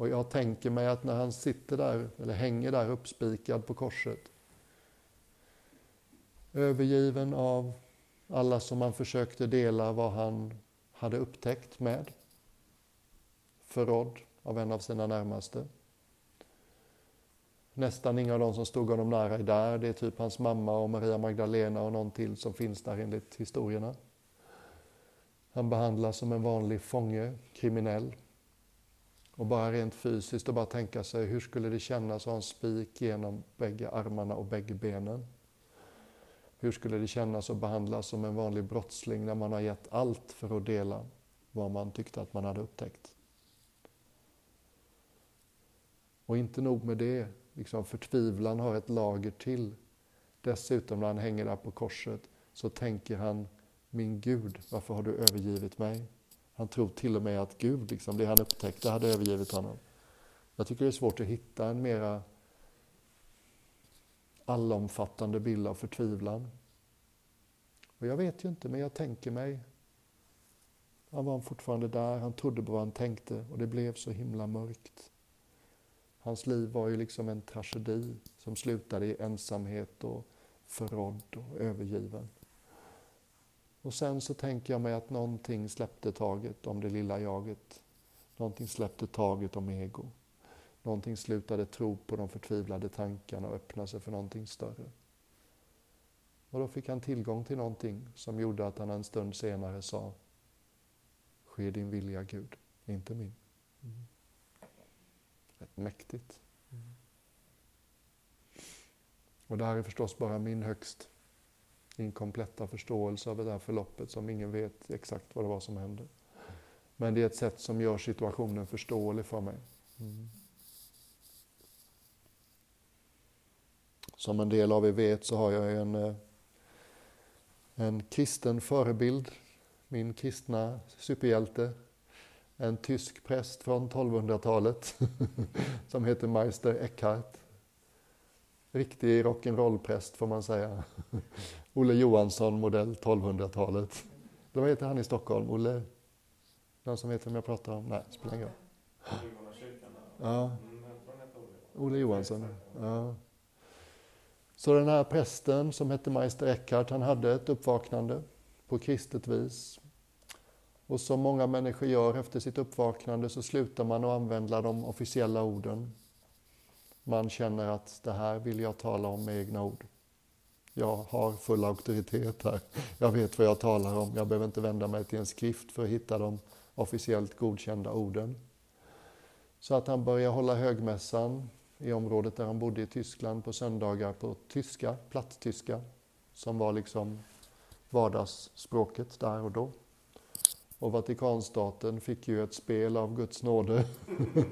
Och 0.00 0.08
jag 0.08 0.30
tänker 0.30 0.70
mig 0.70 0.86
att 0.86 1.04
när 1.04 1.14
han 1.14 1.32
sitter 1.32 1.76
där, 1.76 2.08
eller 2.18 2.34
hänger 2.34 2.72
där 2.72 2.90
uppspikad 2.90 3.66
på 3.66 3.74
korset, 3.74 4.18
övergiven 6.52 7.34
av 7.34 7.72
alla 8.28 8.60
som 8.60 8.80
han 8.80 8.92
försökte 8.92 9.46
dela 9.46 9.92
vad 9.92 10.12
han 10.12 10.54
hade 10.92 11.16
upptäckt 11.16 11.80
med, 11.80 12.12
förrådd 13.64 14.18
av 14.42 14.58
en 14.58 14.72
av 14.72 14.78
sina 14.78 15.06
närmaste. 15.06 15.66
Nästan 17.74 18.18
inga 18.18 18.34
av 18.34 18.40
de 18.40 18.54
som 18.54 18.66
stod 18.66 18.90
honom 18.90 19.10
nära 19.10 19.34
är 19.34 19.42
där. 19.42 19.78
Det 19.78 19.88
är 19.88 19.92
typ 19.92 20.18
hans 20.18 20.38
mamma 20.38 20.78
och 20.78 20.90
Maria 20.90 21.18
Magdalena 21.18 21.82
och 21.82 21.92
någon 21.92 22.10
till 22.10 22.36
som 22.36 22.54
finns 22.54 22.82
där 22.82 22.98
enligt 22.98 23.36
historierna. 23.36 23.94
Han 25.52 25.70
behandlas 25.70 26.16
som 26.16 26.32
en 26.32 26.42
vanlig 26.42 26.80
fånge, 26.80 27.34
kriminell. 27.52 28.14
Och 29.30 29.46
bara 29.46 29.72
rent 29.72 29.94
fysiskt 29.94 30.48
och 30.48 30.54
bara 30.54 30.66
tänka 30.66 31.04
sig 31.04 31.26
hur 31.26 31.40
skulle 31.40 31.68
det 31.68 31.78
kännas 31.78 32.22
att 32.22 32.30
ha 32.30 32.36
en 32.36 32.42
spik 32.42 33.00
genom 33.00 33.42
bägge 33.56 33.90
armarna 33.90 34.34
och 34.34 34.44
bägge 34.44 34.74
benen? 34.74 35.26
Hur 36.58 36.72
skulle 36.72 36.98
det 36.98 37.06
kännas 37.06 37.50
att 37.50 37.56
behandlas 37.56 38.06
som 38.06 38.24
en 38.24 38.34
vanlig 38.34 38.64
brottsling 38.64 39.24
när 39.24 39.34
man 39.34 39.52
har 39.52 39.60
gett 39.60 39.88
allt 39.92 40.32
för 40.32 40.56
att 40.56 40.66
dela 40.66 41.06
vad 41.52 41.70
man 41.70 41.90
tyckte 41.90 42.20
att 42.20 42.34
man 42.34 42.44
hade 42.44 42.60
upptäckt? 42.60 43.14
Och 46.26 46.36
inte 46.36 46.60
nog 46.60 46.84
med 46.84 46.98
det, 46.98 47.26
liksom 47.52 47.84
förtvivlan 47.84 48.60
har 48.60 48.74
ett 48.74 48.88
lager 48.88 49.30
till. 49.30 49.74
Dessutom 50.40 51.00
när 51.00 51.06
han 51.06 51.18
hänger 51.18 51.44
där 51.44 51.56
på 51.56 51.70
korset 51.70 52.20
så 52.52 52.68
tänker 52.68 53.16
han, 53.16 53.48
min 53.90 54.20
Gud, 54.20 54.58
varför 54.70 54.94
har 54.94 55.02
du 55.02 55.14
övergivit 55.14 55.78
mig? 55.78 56.06
Han 56.60 56.68
tror 56.68 56.88
till 56.88 57.16
och 57.16 57.22
med 57.22 57.40
att 57.40 57.58
Gud, 57.58 57.90
liksom, 57.90 58.16
det 58.16 58.26
han 58.26 58.40
upptäckte, 58.40 58.90
hade 58.90 59.08
övergivit 59.08 59.52
honom. 59.52 59.78
Jag 60.56 60.66
tycker 60.66 60.84
det 60.84 60.88
är 60.88 60.92
svårt 60.92 61.20
att 61.20 61.26
hitta 61.26 61.66
en 61.66 61.82
mera 61.82 62.22
allomfattande 64.44 65.40
bild 65.40 65.66
av 65.66 65.74
förtvivlan. 65.74 66.50
Och 67.98 68.06
jag 68.06 68.16
vet 68.16 68.44
ju 68.44 68.48
inte, 68.48 68.68
men 68.68 68.80
jag 68.80 68.94
tänker 68.94 69.30
mig. 69.30 69.60
Han 71.10 71.24
var 71.24 71.40
fortfarande 71.40 71.88
där, 71.88 72.18
han 72.18 72.32
trodde 72.32 72.62
på 72.62 72.72
vad 72.72 72.80
han 72.80 72.92
tänkte 72.92 73.44
och 73.50 73.58
det 73.58 73.66
blev 73.66 73.94
så 73.94 74.10
himla 74.10 74.46
mörkt. 74.46 75.12
Hans 76.18 76.46
liv 76.46 76.68
var 76.68 76.88
ju 76.88 76.96
liksom 76.96 77.28
en 77.28 77.42
tragedi 77.42 78.16
som 78.38 78.56
slutade 78.56 79.06
i 79.06 79.16
ensamhet 79.22 80.04
och 80.04 80.26
förrådd 80.66 81.36
och 81.36 81.60
övergiven. 81.60 82.28
Och 83.82 83.94
sen 83.94 84.20
så 84.20 84.34
tänker 84.34 84.74
jag 84.74 84.80
mig 84.80 84.92
att 84.94 85.10
någonting 85.10 85.68
släppte 85.68 86.12
taget 86.12 86.66
om 86.66 86.80
det 86.80 86.88
lilla 86.88 87.20
jaget. 87.20 87.82
Någonting 88.36 88.68
släppte 88.68 89.06
taget 89.06 89.56
om 89.56 89.68
ego. 89.68 90.06
Någonting 90.82 91.16
slutade 91.16 91.66
tro 91.66 91.96
på 91.96 92.16
de 92.16 92.28
förtvivlade 92.28 92.88
tankarna 92.88 93.48
och 93.48 93.54
öppnade 93.54 93.88
sig 93.88 94.00
för 94.00 94.10
någonting 94.10 94.46
större. 94.46 94.90
Och 96.50 96.60
då 96.60 96.68
fick 96.68 96.88
han 96.88 97.00
tillgång 97.00 97.44
till 97.44 97.56
någonting 97.56 98.08
som 98.14 98.40
gjorde 98.40 98.66
att 98.66 98.78
han 98.78 98.90
en 98.90 99.04
stund 99.04 99.36
senare 99.36 99.82
sa 99.82 100.12
Ske 101.44 101.70
din 101.70 101.90
vilja 101.90 102.22
Gud, 102.22 102.56
inte 102.84 103.14
min. 103.14 103.34
Mm. 103.82 104.04
Rätt 105.58 105.76
mäktigt. 105.76 106.40
Mm. 106.70 106.94
Och 109.46 109.58
det 109.58 109.64
här 109.64 109.76
är 109.76 109.82
förstås 109.82 110.18
bara 110.18 110.38
min 110.38 110.62
högst 110.62 111.08
inkompletta 112.00 112.66
förståelse 112.66 113.30
av 113.30 113.36
det 113.36 113.50
här 113.50 113.58
förloppet 113.58 114.10
som 114.10 114.30
ingen 114.30 114.52
vet 114.52 114.90
exakt 114.90 115.26
vad 115.34 115.44
det 115.44 115.48
var 115.48 115.60
som 115.60 115.76
hände. 115.76 116.04
Men 116.96 117.14
det 117.14 117.22
är 117.22 117.26
ett 117.26 117.36
sätt 117.36 117.60
som 117.60 117.80
gör 117.80 117.98
situationen 117.98 118.66
förståelig 118.66 119.26
för 119.26 119.40
mig. 119.40 119.56
Mm. 120.00 120.30
Som 124.16 124.40
en 124.40 124.48
del 124.48 124.72
av 124.72 124.86
er 124.86 124.92
vet 124.92 125.24
så 125.24 125.36
har 125.36 125.52
jag 125.52 125.72
en, 125.72 125.94
eh, 125.94 126.14
en 127.74 128.02
kristen 128.02 128.60
förebild, 128.60 129.30
min 129.88 130.14
kristna 130.14 130.80
superhjälte, 130.98 131.72
en 132.56 132.76
tysk 132.76 133.24
präst 133.24 133.62
från 133.62 133.90
1200-talet 133.90 135.00
som 135.88 136.04
heter 136.04 136.28
Meister 136.28 136.74
Eckhart. 136.74 137.36
Riktig 138.72 139.24
rock'n'roll-präst 139.24 140.16
får 140.16 140.26
man 140.26 140.42
säga. 140.42 140.84
Olle 141.74 141.94
Johansson, 141.94 142.60
modell 142.60 142.94
1200-talet. 142.94 144.04
Vad 144.52 144.68
heter 144.68 144.86
han 144.86 144.98
i 144.98 145.04
Stockholm? 145.04 145.50
Olle? 145.50 145.82
Någon 146.82 146.96
som 146.96 147.10
vet 147.10 147.26
vem 147.26 147.34
jag 147.34 147.44
pratar 147.44 147.72
om? 147.72 147.84
Nej, 147.84 148.02
spelar 148.10 148.34
ingen 148.34 148.48
roll. 148.48 148.56
Ja. 150.20 150.50
Olle 151.74 151.98
Johansson. 151.98 152.46
Ja. 152.80 153.14
Så 154.56 154.74
den 154.74 154.88
här 154.88 155.04
prästen 155.04 155.72
som 155.72 155.90
hette 155.90 156.10
Meister 156.10 156.46
Eckhart, 156.46 156.90
han 156.90 157.02
hade 157.02 157.32
ett 157.32 157.48
uppvaknande 157.48 158.22
på 158.68 158.78
kristet 158.78 159.28
vis. 159.28 159.80
Och 160.86 161.00
som 161.00 161.20
många 161.20 161.46
människor 161.46 161.88
gör 161.88 162.14
efter 162.14 162.40
sitt 162.40 162.58
uppvaknande 162.58 163.28
så 163.28 163.42
slutar 163.42 163.84
man 163.84 164.04
att 164.04 164.10
använda 164.10 164.62
de 164.62 164.84
officiella 164.84 165.42
orden. 165.42 165.92
Man 167.02 167.30
känner 167.30 167.66
att 167.66 168.00
det 168.04 168.12
här 168.12 168.38
vill 168.38 168.60
jag 168.60 168.78
tala 168.78 169.08
om 169.08 169.24
med 169.24 169.40
egna 169.40 169.62
ord. 169.62 169.86
Jag 170.74 170.96
har 170.96 171.32
full 171.32 171.64
auktoritet 171.64 172.42
här. 172.42 172.60
Jag 172.98 173.12
vet 173.12 173.38
vad 173.38 173.46
jag 173.46 173.60
talar 173.60 173.98
om. 173.98 174.12
Jag 174.16 174.26
behöver 174.26 174.46
inte 174.46 174.60
vända 174.60 174.88
mig 174.88 175.04
till 175.04 175.18
en 175.18 175.26
skrift 175.26 175.72
för 175.72 175.84
att 175.84 175.88
hitta 175.88 176.18
de 176.18 176.38
officiellt 176.74 177.36
godkända 177.36 177.92
orden. 177.92 178.36
Så 179.60 179.74
att 179.74 179.86
han 179.86 180.04
började 180.04 180.34
hålla 180.34 180.54
högmässan 180.54 181.50
i 181.78 181.92
området 181.92 182.36
där 182.36 182.44
han 182.44 182.58
bodde 182.58 182.82
i 182.82 182.86
Tyskland 182.86 183.44
på 183.44 183.52
söndagar 183.52 184.12
på 184.12 184.36
tyska, 184.48 184.96
platttyska, 185.10 185.80
som 186.34 186.58
var 186.58 186.72
liksom 186.72 187.22
vardagsspråket 187.90 189.20
där 189.20 189.40
och 189.40 189.50
då. 189.50 189.70
Och 190.78 190.92
Vatikanstaten 190.92 192.00
fick 192.00 192.28
ju 192.28 192.44
ett 192.44 192.54
spel 192.54 192.96
av 192.96 193.16
Guds 193.16 193.42
nåde. 193.42 193.84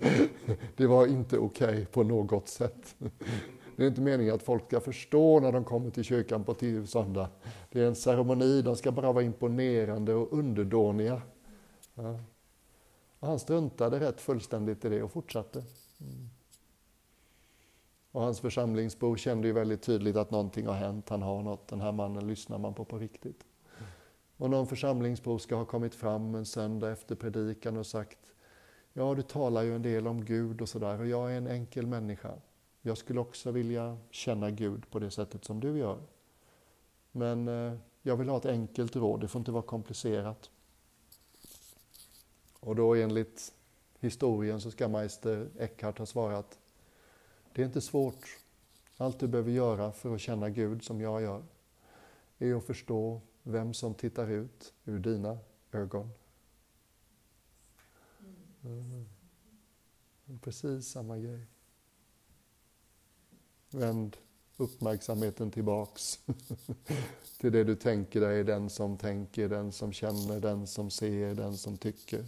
det 0.77 0.87
var 0.87 1.07
inte 1.07 1.39
okej 1.39 1.69
okay 1.69 1.85
på 1.85 2.03
något 2.03 2.49
sätt. 2.49 2.97
Det 3.79 3.85
är 3.85 3.89
inte 3.89 4.01
meningen 4.01 4.35
att 4.35 4.43
folk 4.43 4.67
ska 4.67 4.81
förstå 4.81 5.41
när 5.41 5.53
de 5.53 5.65
kommer 5.65 5.91
till 5.91 6.05
kyrkan 6.05 6.45
på 6.45 6.55
söndag. 6.87 7.29
Det 7.71 7.81
är 7.81 7.87
en 7.87 7.95
ceremoni, 7.95 8.63
de 8.63 8.77
ska 8.77 8.93
bara 8.93 9.13
vara 9.13 9.25
imponerande 9.25 10.15
och 10.15 10.33
underdåniga. 10.33 11.23
Ja. 11.95 12.21
Och 13.19 13.29
han 13.29 13.39
struntade 13.39 14.01
rätt 14.01 14.21
fullständigt 14.21 14.85
i 14.85 14.89
det 14.89 15.03
och 15.03 15.13
fortsatte. 15.13 15.59
Mm. 16.01 16.31
Och 18.13 18.23
hans 18.23 18.41
församlingsbor 18.41 19.17
kände 19.17 19.49
ju 19.49 19.53
väldigt 19.53 19.83
tydligt 19.83 20.17
att 20.17 20.31
någonting 20.31 20.67
har 20.67 20.75
hänt, 20.75 21.09
han 21.09 21.23
har 21.23 21.43
något, 21.43 21.69
den 21.69 21.81
här 21.81 21.93
mannen 21.93 22.27
lyssnar 22.27 22.59
man 22.59 22.75
på 22.75 22.85
på 22.85 22.99
riktigt. 22.99 23.45
Och 24.37 24.51
någon 24.51 24.67
församlingsbor 24.67 25.39
ska 25.39 25.57
ha 25.57 25.65
kommit 25.65 25.95
fram 25.95 26.35
en 26.35 26.47
söndag 26.47 26.91
efter 26.91 27.15
predikan 27.15 27.77
och 27.77 27.87
sagt 27.87 28.19
Ja, 28.93 29.15
du 29.15 29.23
talar 29.23 29.63
ju 29.63 29.75
en 29.75 29.83
del 29.83 30.07
om 30.07 30.25
Gud 30.25 30.61
och 30.61 30.69
sådär 30.69 31.01
och 31.01 31.07
jag 31.07 31.33
är 31.33 31.37
en 31.37 31.47
enkel 31.47 31.87
människa. 31.87 32.35
Jag 32.89 32.99
skulle 32.99 33.21
också 33.21 33.51
vilja 33.51 33.99
känna 34.11 34.51
Gud 34.51 34.91
på 34.91 34.99
det 34.99 35.11
sättet 35.11 35.45
som 35.45 35.61
du 35.61 35.79
gör. 35.79 35.99
Men 37.13 37.49
eh, 37.49 37.79
jag 38.03 38.17
vill 38.17 38.29
ha 38.29 38.37
ett 38.37 38.47
enkelt 38.47 38.97
råd, 38.97 39.21
det 39.21 39.29
får 39.29 39.39
inte 39.39 39.51
vara 39.51 39.63
komplicerat. 39.63 40.51
Och 42.61 42.77
då 42.77 42.95
enligt 42.95 43.53
historien 44.01 44.61
så 44.61 44.71
ska 44.71 44.89
Meister 44.89 45.49
Eckhart 45.59 45.99
ha 45.99 46.07
svarat 46.07 46.59
Det 47.53 47.63
är 47.63 47.67
inte 47.67 47.81
svårt. 47.81 48.39
Allt 48.97 49.19
du 49.21 49.27
behöver 49.27 49.51
göra 49.51 49.93
för 49.93 50.15
att 50.15 50.21
känna 50.21 50.51
Gud 50.51 50.85
som 50.85 51.01
jag 51.01 51.23
gör 51.23 51.43
är 52.39 52.55
att 52.55 52.65
förstå 52.65 53.21
vem 53.43 53.75
som 53.75 53.95
tittar 53.95 54.31
ut 54.31 54.75
ur 54.85 54.99
dina 54.99 55.39
ögon. 55.73 56.11
Mm. 58.65 59.09
Precis 60.41 60.89
samma 60.89 61.19
grej. 61.19 61.58
Vänd 63.71 64.17
uppmärksamheten 64.57 65.51
tillbaks 65.51 66.19
till 67.41 67.53
det 67.53 67.65
du 67.65 67.75
tänker 67.75 68.21
dig, 68.21 68.45
den 68.45 68.71
som 68.71 68.97
tänker, 68.97 69.49
den 69.49 69.73
som 69.73 69.93
känner, 69.93 70.41
den 70.41 70.67
som 70.67 70.91
ser, 70.91 71.35
den 71.35 71.57
som 71.57 71.77
tycker. 71.77 72.25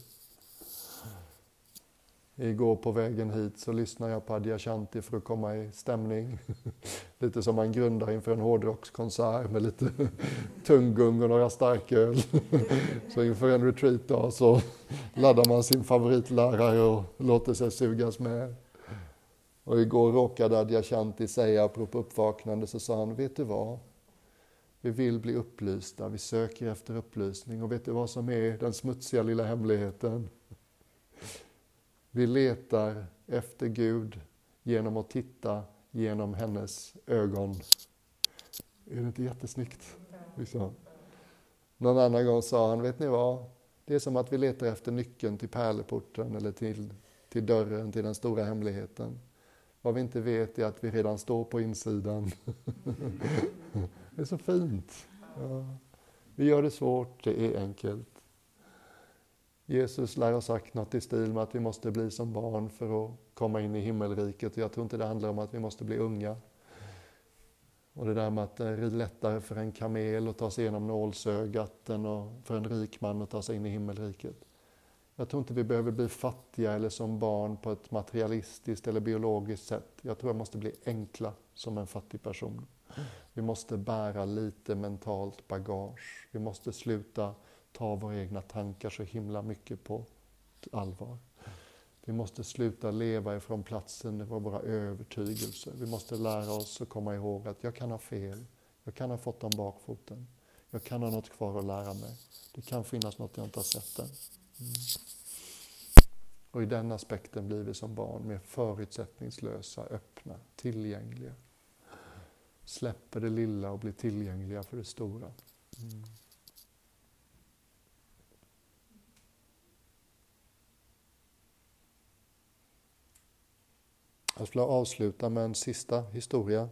Igår 2.36 2.76
på 2.76 2.92
vägen 2.92 3.30
hit 3.30 3.58
så 3.58 3.72
lyssnade 3.72 4.12
jag 4.12 4.26
på 4.26 4.34
Adyashanti 4.34 5.02
för 5.02 5.16
att 5.16 5.24
komma 5.24 5.56
i 5.56 5.70
stämning. 5.72 6.38
lite 7.18 7.42
som 7.42 7.56
man 7.56 7.72
grundar 7.72 8.10
inför 8.10 8.32
en 8.32 8.40
hårdrockskonsert 8.40 9.50
med 9.50 9.62
lite 9.62 9.90
tunggung 10.66 11.22
och 11.22 11.28
några 11.28 11.50
starköl. 11.50 12.22
så 13.14 13.24
inför 13.24 13.50
en 13.50 13.64
retreat 13.64 14.34
så 14.34 14.60
laddar 15.14 15.48
man 15.48 15.62
sin 15.62 15.84
favoritlärare 15.84 16.80
och 16.80 17.02
låter 17.16 17.54
sig 17.54 17.70
sugas 17.70 18.18
med. 18.18 18.54
Och 19.64 19.80
igår 19.80 20.12
råkade 20.12 20.58
Adyashanti 20.58 21.28
säga, 21.28 21.64
apropå 21.64 21.98
uppvaknande, 21.98 22.66
så 22.66 22.80
sa 22.80 22.98
han, 22.98 23.14
vet 23.14 23.36
du 23.36 23.44
vad? 23.44 23.78
Vi 24.80 24.90
vill 24.90 25.20
bli 25.20 25.34
upplysta, 25.34 26.08
vi 26.08 26.18
söker 26.18 26.66
efter 26.66 26.96
upplysning 26.96 27.62
och 27.62 27.72
vet 27.72 27.84
du 27.84 27.90
vad 27.90 28.10
som 28.10 28.28
är 28.28 28.58
den 28.58 28.72
smutsiga 28.72 29.22
lilla 29.22 29.44
hemligheten? 29.44 30.28
Vi 32.10 32.26
letar 32.26 33.06
efter 33.26 33.66
Gud 33.66 34.20
genom 34.62 34.96
att 34.96 35.10
titta 35.10 35.62
genom 35.90 36.34
hennes 36.34 36.94
ögon. 37.06 37.50
Är 38.90 38.96
det 38.96 39.06
inte 39.06 39.22
jättesnyggt? 39.22 39.96
Liksom. 40.34 40.74
Någon 41.76 41.98
annan 41.98 42.26
gång 42.26 42.42
sa 42.42 42.68
han, 42.68 42.82
vet 42.82 42.98
ni 42.98 43.06
vad? 43.06 43.44
Det 43.84 43.94
är 43.94 43.98
som 43.98 44.16
att 44.16 44.32
vi 44.32 44.38
letar 44.38 44.66
efter 44.66 44.92
nyckeln 44.92 45.38
till 45.38 45.48
pärleporten 45.48 46.34
eller 46.34 46.52
till, 46.52 46.94
till 47.28 47.46
dörren 47.46 47.92
till 47.92 48.04
den 48.04 48.14
stora 48.14 48.44
hemligheten. 48.44 49.18
Vad 49.82 49.94
vi 49.94 50.00
inte 50.00 50.20
vet 50.20 50.58
är 50.58 50.64
att 50.64 50.84
vi 50.84 50.90
redan 50.90 51.18
står 51.18 51.44
på 51.44 51.60
insidan. 51.60 52.30
det 54.10 54.22
är 54.22 54.24
så 54.24 54.38
fint. 54.38 55.08
Ja. 55.36 55.76
Vi 56.34 56.44
gör 56.44 56.62
det 56.62 56.70
svårt, 56.70 57.24
det 57.24 57.46
är 57.46 57.60
enkelt. 57.60 58.08
Jesus 59.66 60.16
lär 60.16 60.32
ha 60.32 60.40
sagt 60.40 60.74
något 60.74 60.94
i 60.94 61.00
stil 61.00 61.32
med 61.32 61.42
att 61.42 61.54
vi 61.54 61.60
måste 61.60 61.90
bli 61.90 62.10
som 62.10 62.32
barn 62.32 62.70
för 62.70 63.04
att 63.04 63.10
komma 63.34 63.60
in 63.60 63.76
i 63.76 63.80
himmelriket. 63.80 64.56
Jag 64.56 64.72
tror 64.72 64.84
inte 64.84 64.96
det 64.96 65.06
handlar 65.06 65.28
om 65.28 65.38
att 65.38 65.54
vi 65.54 65.58
måste 65.58 65.84
bli 65.84 65.96
unga. 65.96 66.36
Och 67.92 68.06
det 68.06 68.14
där 68.14 68.30
med 68.30 68.44
att 68.44 68.56
det 68.56 68.66
är 68.66 68.90
lättare 68.90 69.40
för 69.40 69.56
en 69.56 69.72
kamel 69.72 70.28
att 70.28 70.38
ta 70.38 70.50
sig 70.50 70.62
igenom 70.62 70.86
nålsögat 70.86 71.90
än 71.90 72.02
för 72.44 72.56
en 72.56 72.64
rik 72.64 73.00
man 73.00 73.22
att 73.22 73.30
ta 73.30 73.42
sig 73.42 73.56
in 73.56 73.66
i 73.66 73.70
himmelriket. 73.70 74.44
Jag 75.20 75.28
tror 75.28 75.40
inte 75.40 75.54
vi 75.54 75.64
behöver 75.64 75.92
bli 75.92 76.08
fattiga 76.08 76.72
eller 76.72 76.88
som 76.88 77.18
barn 77.18 77.56
på 77.56 77.72
ett 77.72 77.90
materialistiskt 77.90 78.88
eller 78.88 79.00
biologiskt 79.00 79.66
sätt. 79.66 79.98
Jag 80.02 80.18
tror 80.18 80.28
jag 80.28 80.36
måste 80.36 80.58
bli 80.58 80.74
enkla 80.84 81.32
som 81.54 81.78
en 81.78 81.86
fattig 81.86 82.22
person. 82.22 82.66
Vi 83.32 83.42
måste 83.42 83.76
bära 83.76 84.24
lite 84.24 84.74
mentalt 84.74 85.48
bagage. 85.48 86.28
Vi 86.30 86.38
måste 86.38 86.72
sluta 86.72 87.34
ta 87.72 87.94
våra 87.94 88.16
egna 88.16 88.42
tankar 88.42 88.90
så 88.90 89.02
himla 89.02 89.42
mycket 89.42 89.84
på 89.84 90.04
allvar. 90.72 91.18
Vi 92.04 92.12
måste 92.12 92.44
sluta 92.44 92.90
leva 92.90 93.36
ifrån 93.36 93.62
platsen 93.62 94.28
för 94.28 94.40
våra 94.40 94.60
övertygelser. 94.60 95.72
Vi 95.74 95.86
måste 95.86 96.16
lära 96.16 96.52
oss 96.52 96.80
att 96.80 96.88
komma 96.88 97.14
ihåg 97.14 97.48
att 97.48 97.64
jag 97.64 97.74
kan 97.74 97.90
ha 97.90 97.98
fel. 97.98 98.44
Jag 98.84 98.94
kan 98.94 99.10
ha 99.10 99.18
fått 99.18 99.44
om 99.44 99.52
bakfoten. 99.56 100.26
Jag 100.70 100.84
kan 100.84 101.02
ha 101.02 101.10
något 101.10 101.30
kvar 101.30 101.58
att 101.58 101.64
lära 101.64 101.94
mig. 101.94 102.16
Det 102.54 102.62
kan 102.62 102.84
finnas 102.84 103.18
något 103.18 103.36
jag 103.36 103.46
inte 103.46 103.58
har 103.58 103.64
sett 103.64 103.98
än. 103.98 104.39
Och 106.50 106.62
i 106.62 106.66
den 106.66 106.92
aspekten 106.92 107.46
blir 107.46 107.62
vi 107.62 107.74
som 107.74 107.94
barn 107.94 108.28
mer 108.28 108.38
förutsättningslösa, 108.38 109.82
öppna, 109.82 110.34
tillgängliga. 110.56 111.34
Släpper 112.64 113.20
det 113.20 113.30
lilla 113.30 113.70
och 113.70 113.78
blir 113.78 113.92
tillgängliga 113.92 114.62
för 114.62 114.76
det 114.76 114.84
stora. 114.84 115.32
Mm. 115.78 116.04
Jag 124.38 124.48
skulle 124.48 124.64
avsluta 124.64 125.28
med 125.28 125.44
en 125.44 125.54
sista 125.54 126.00
historia. 126.00 126.68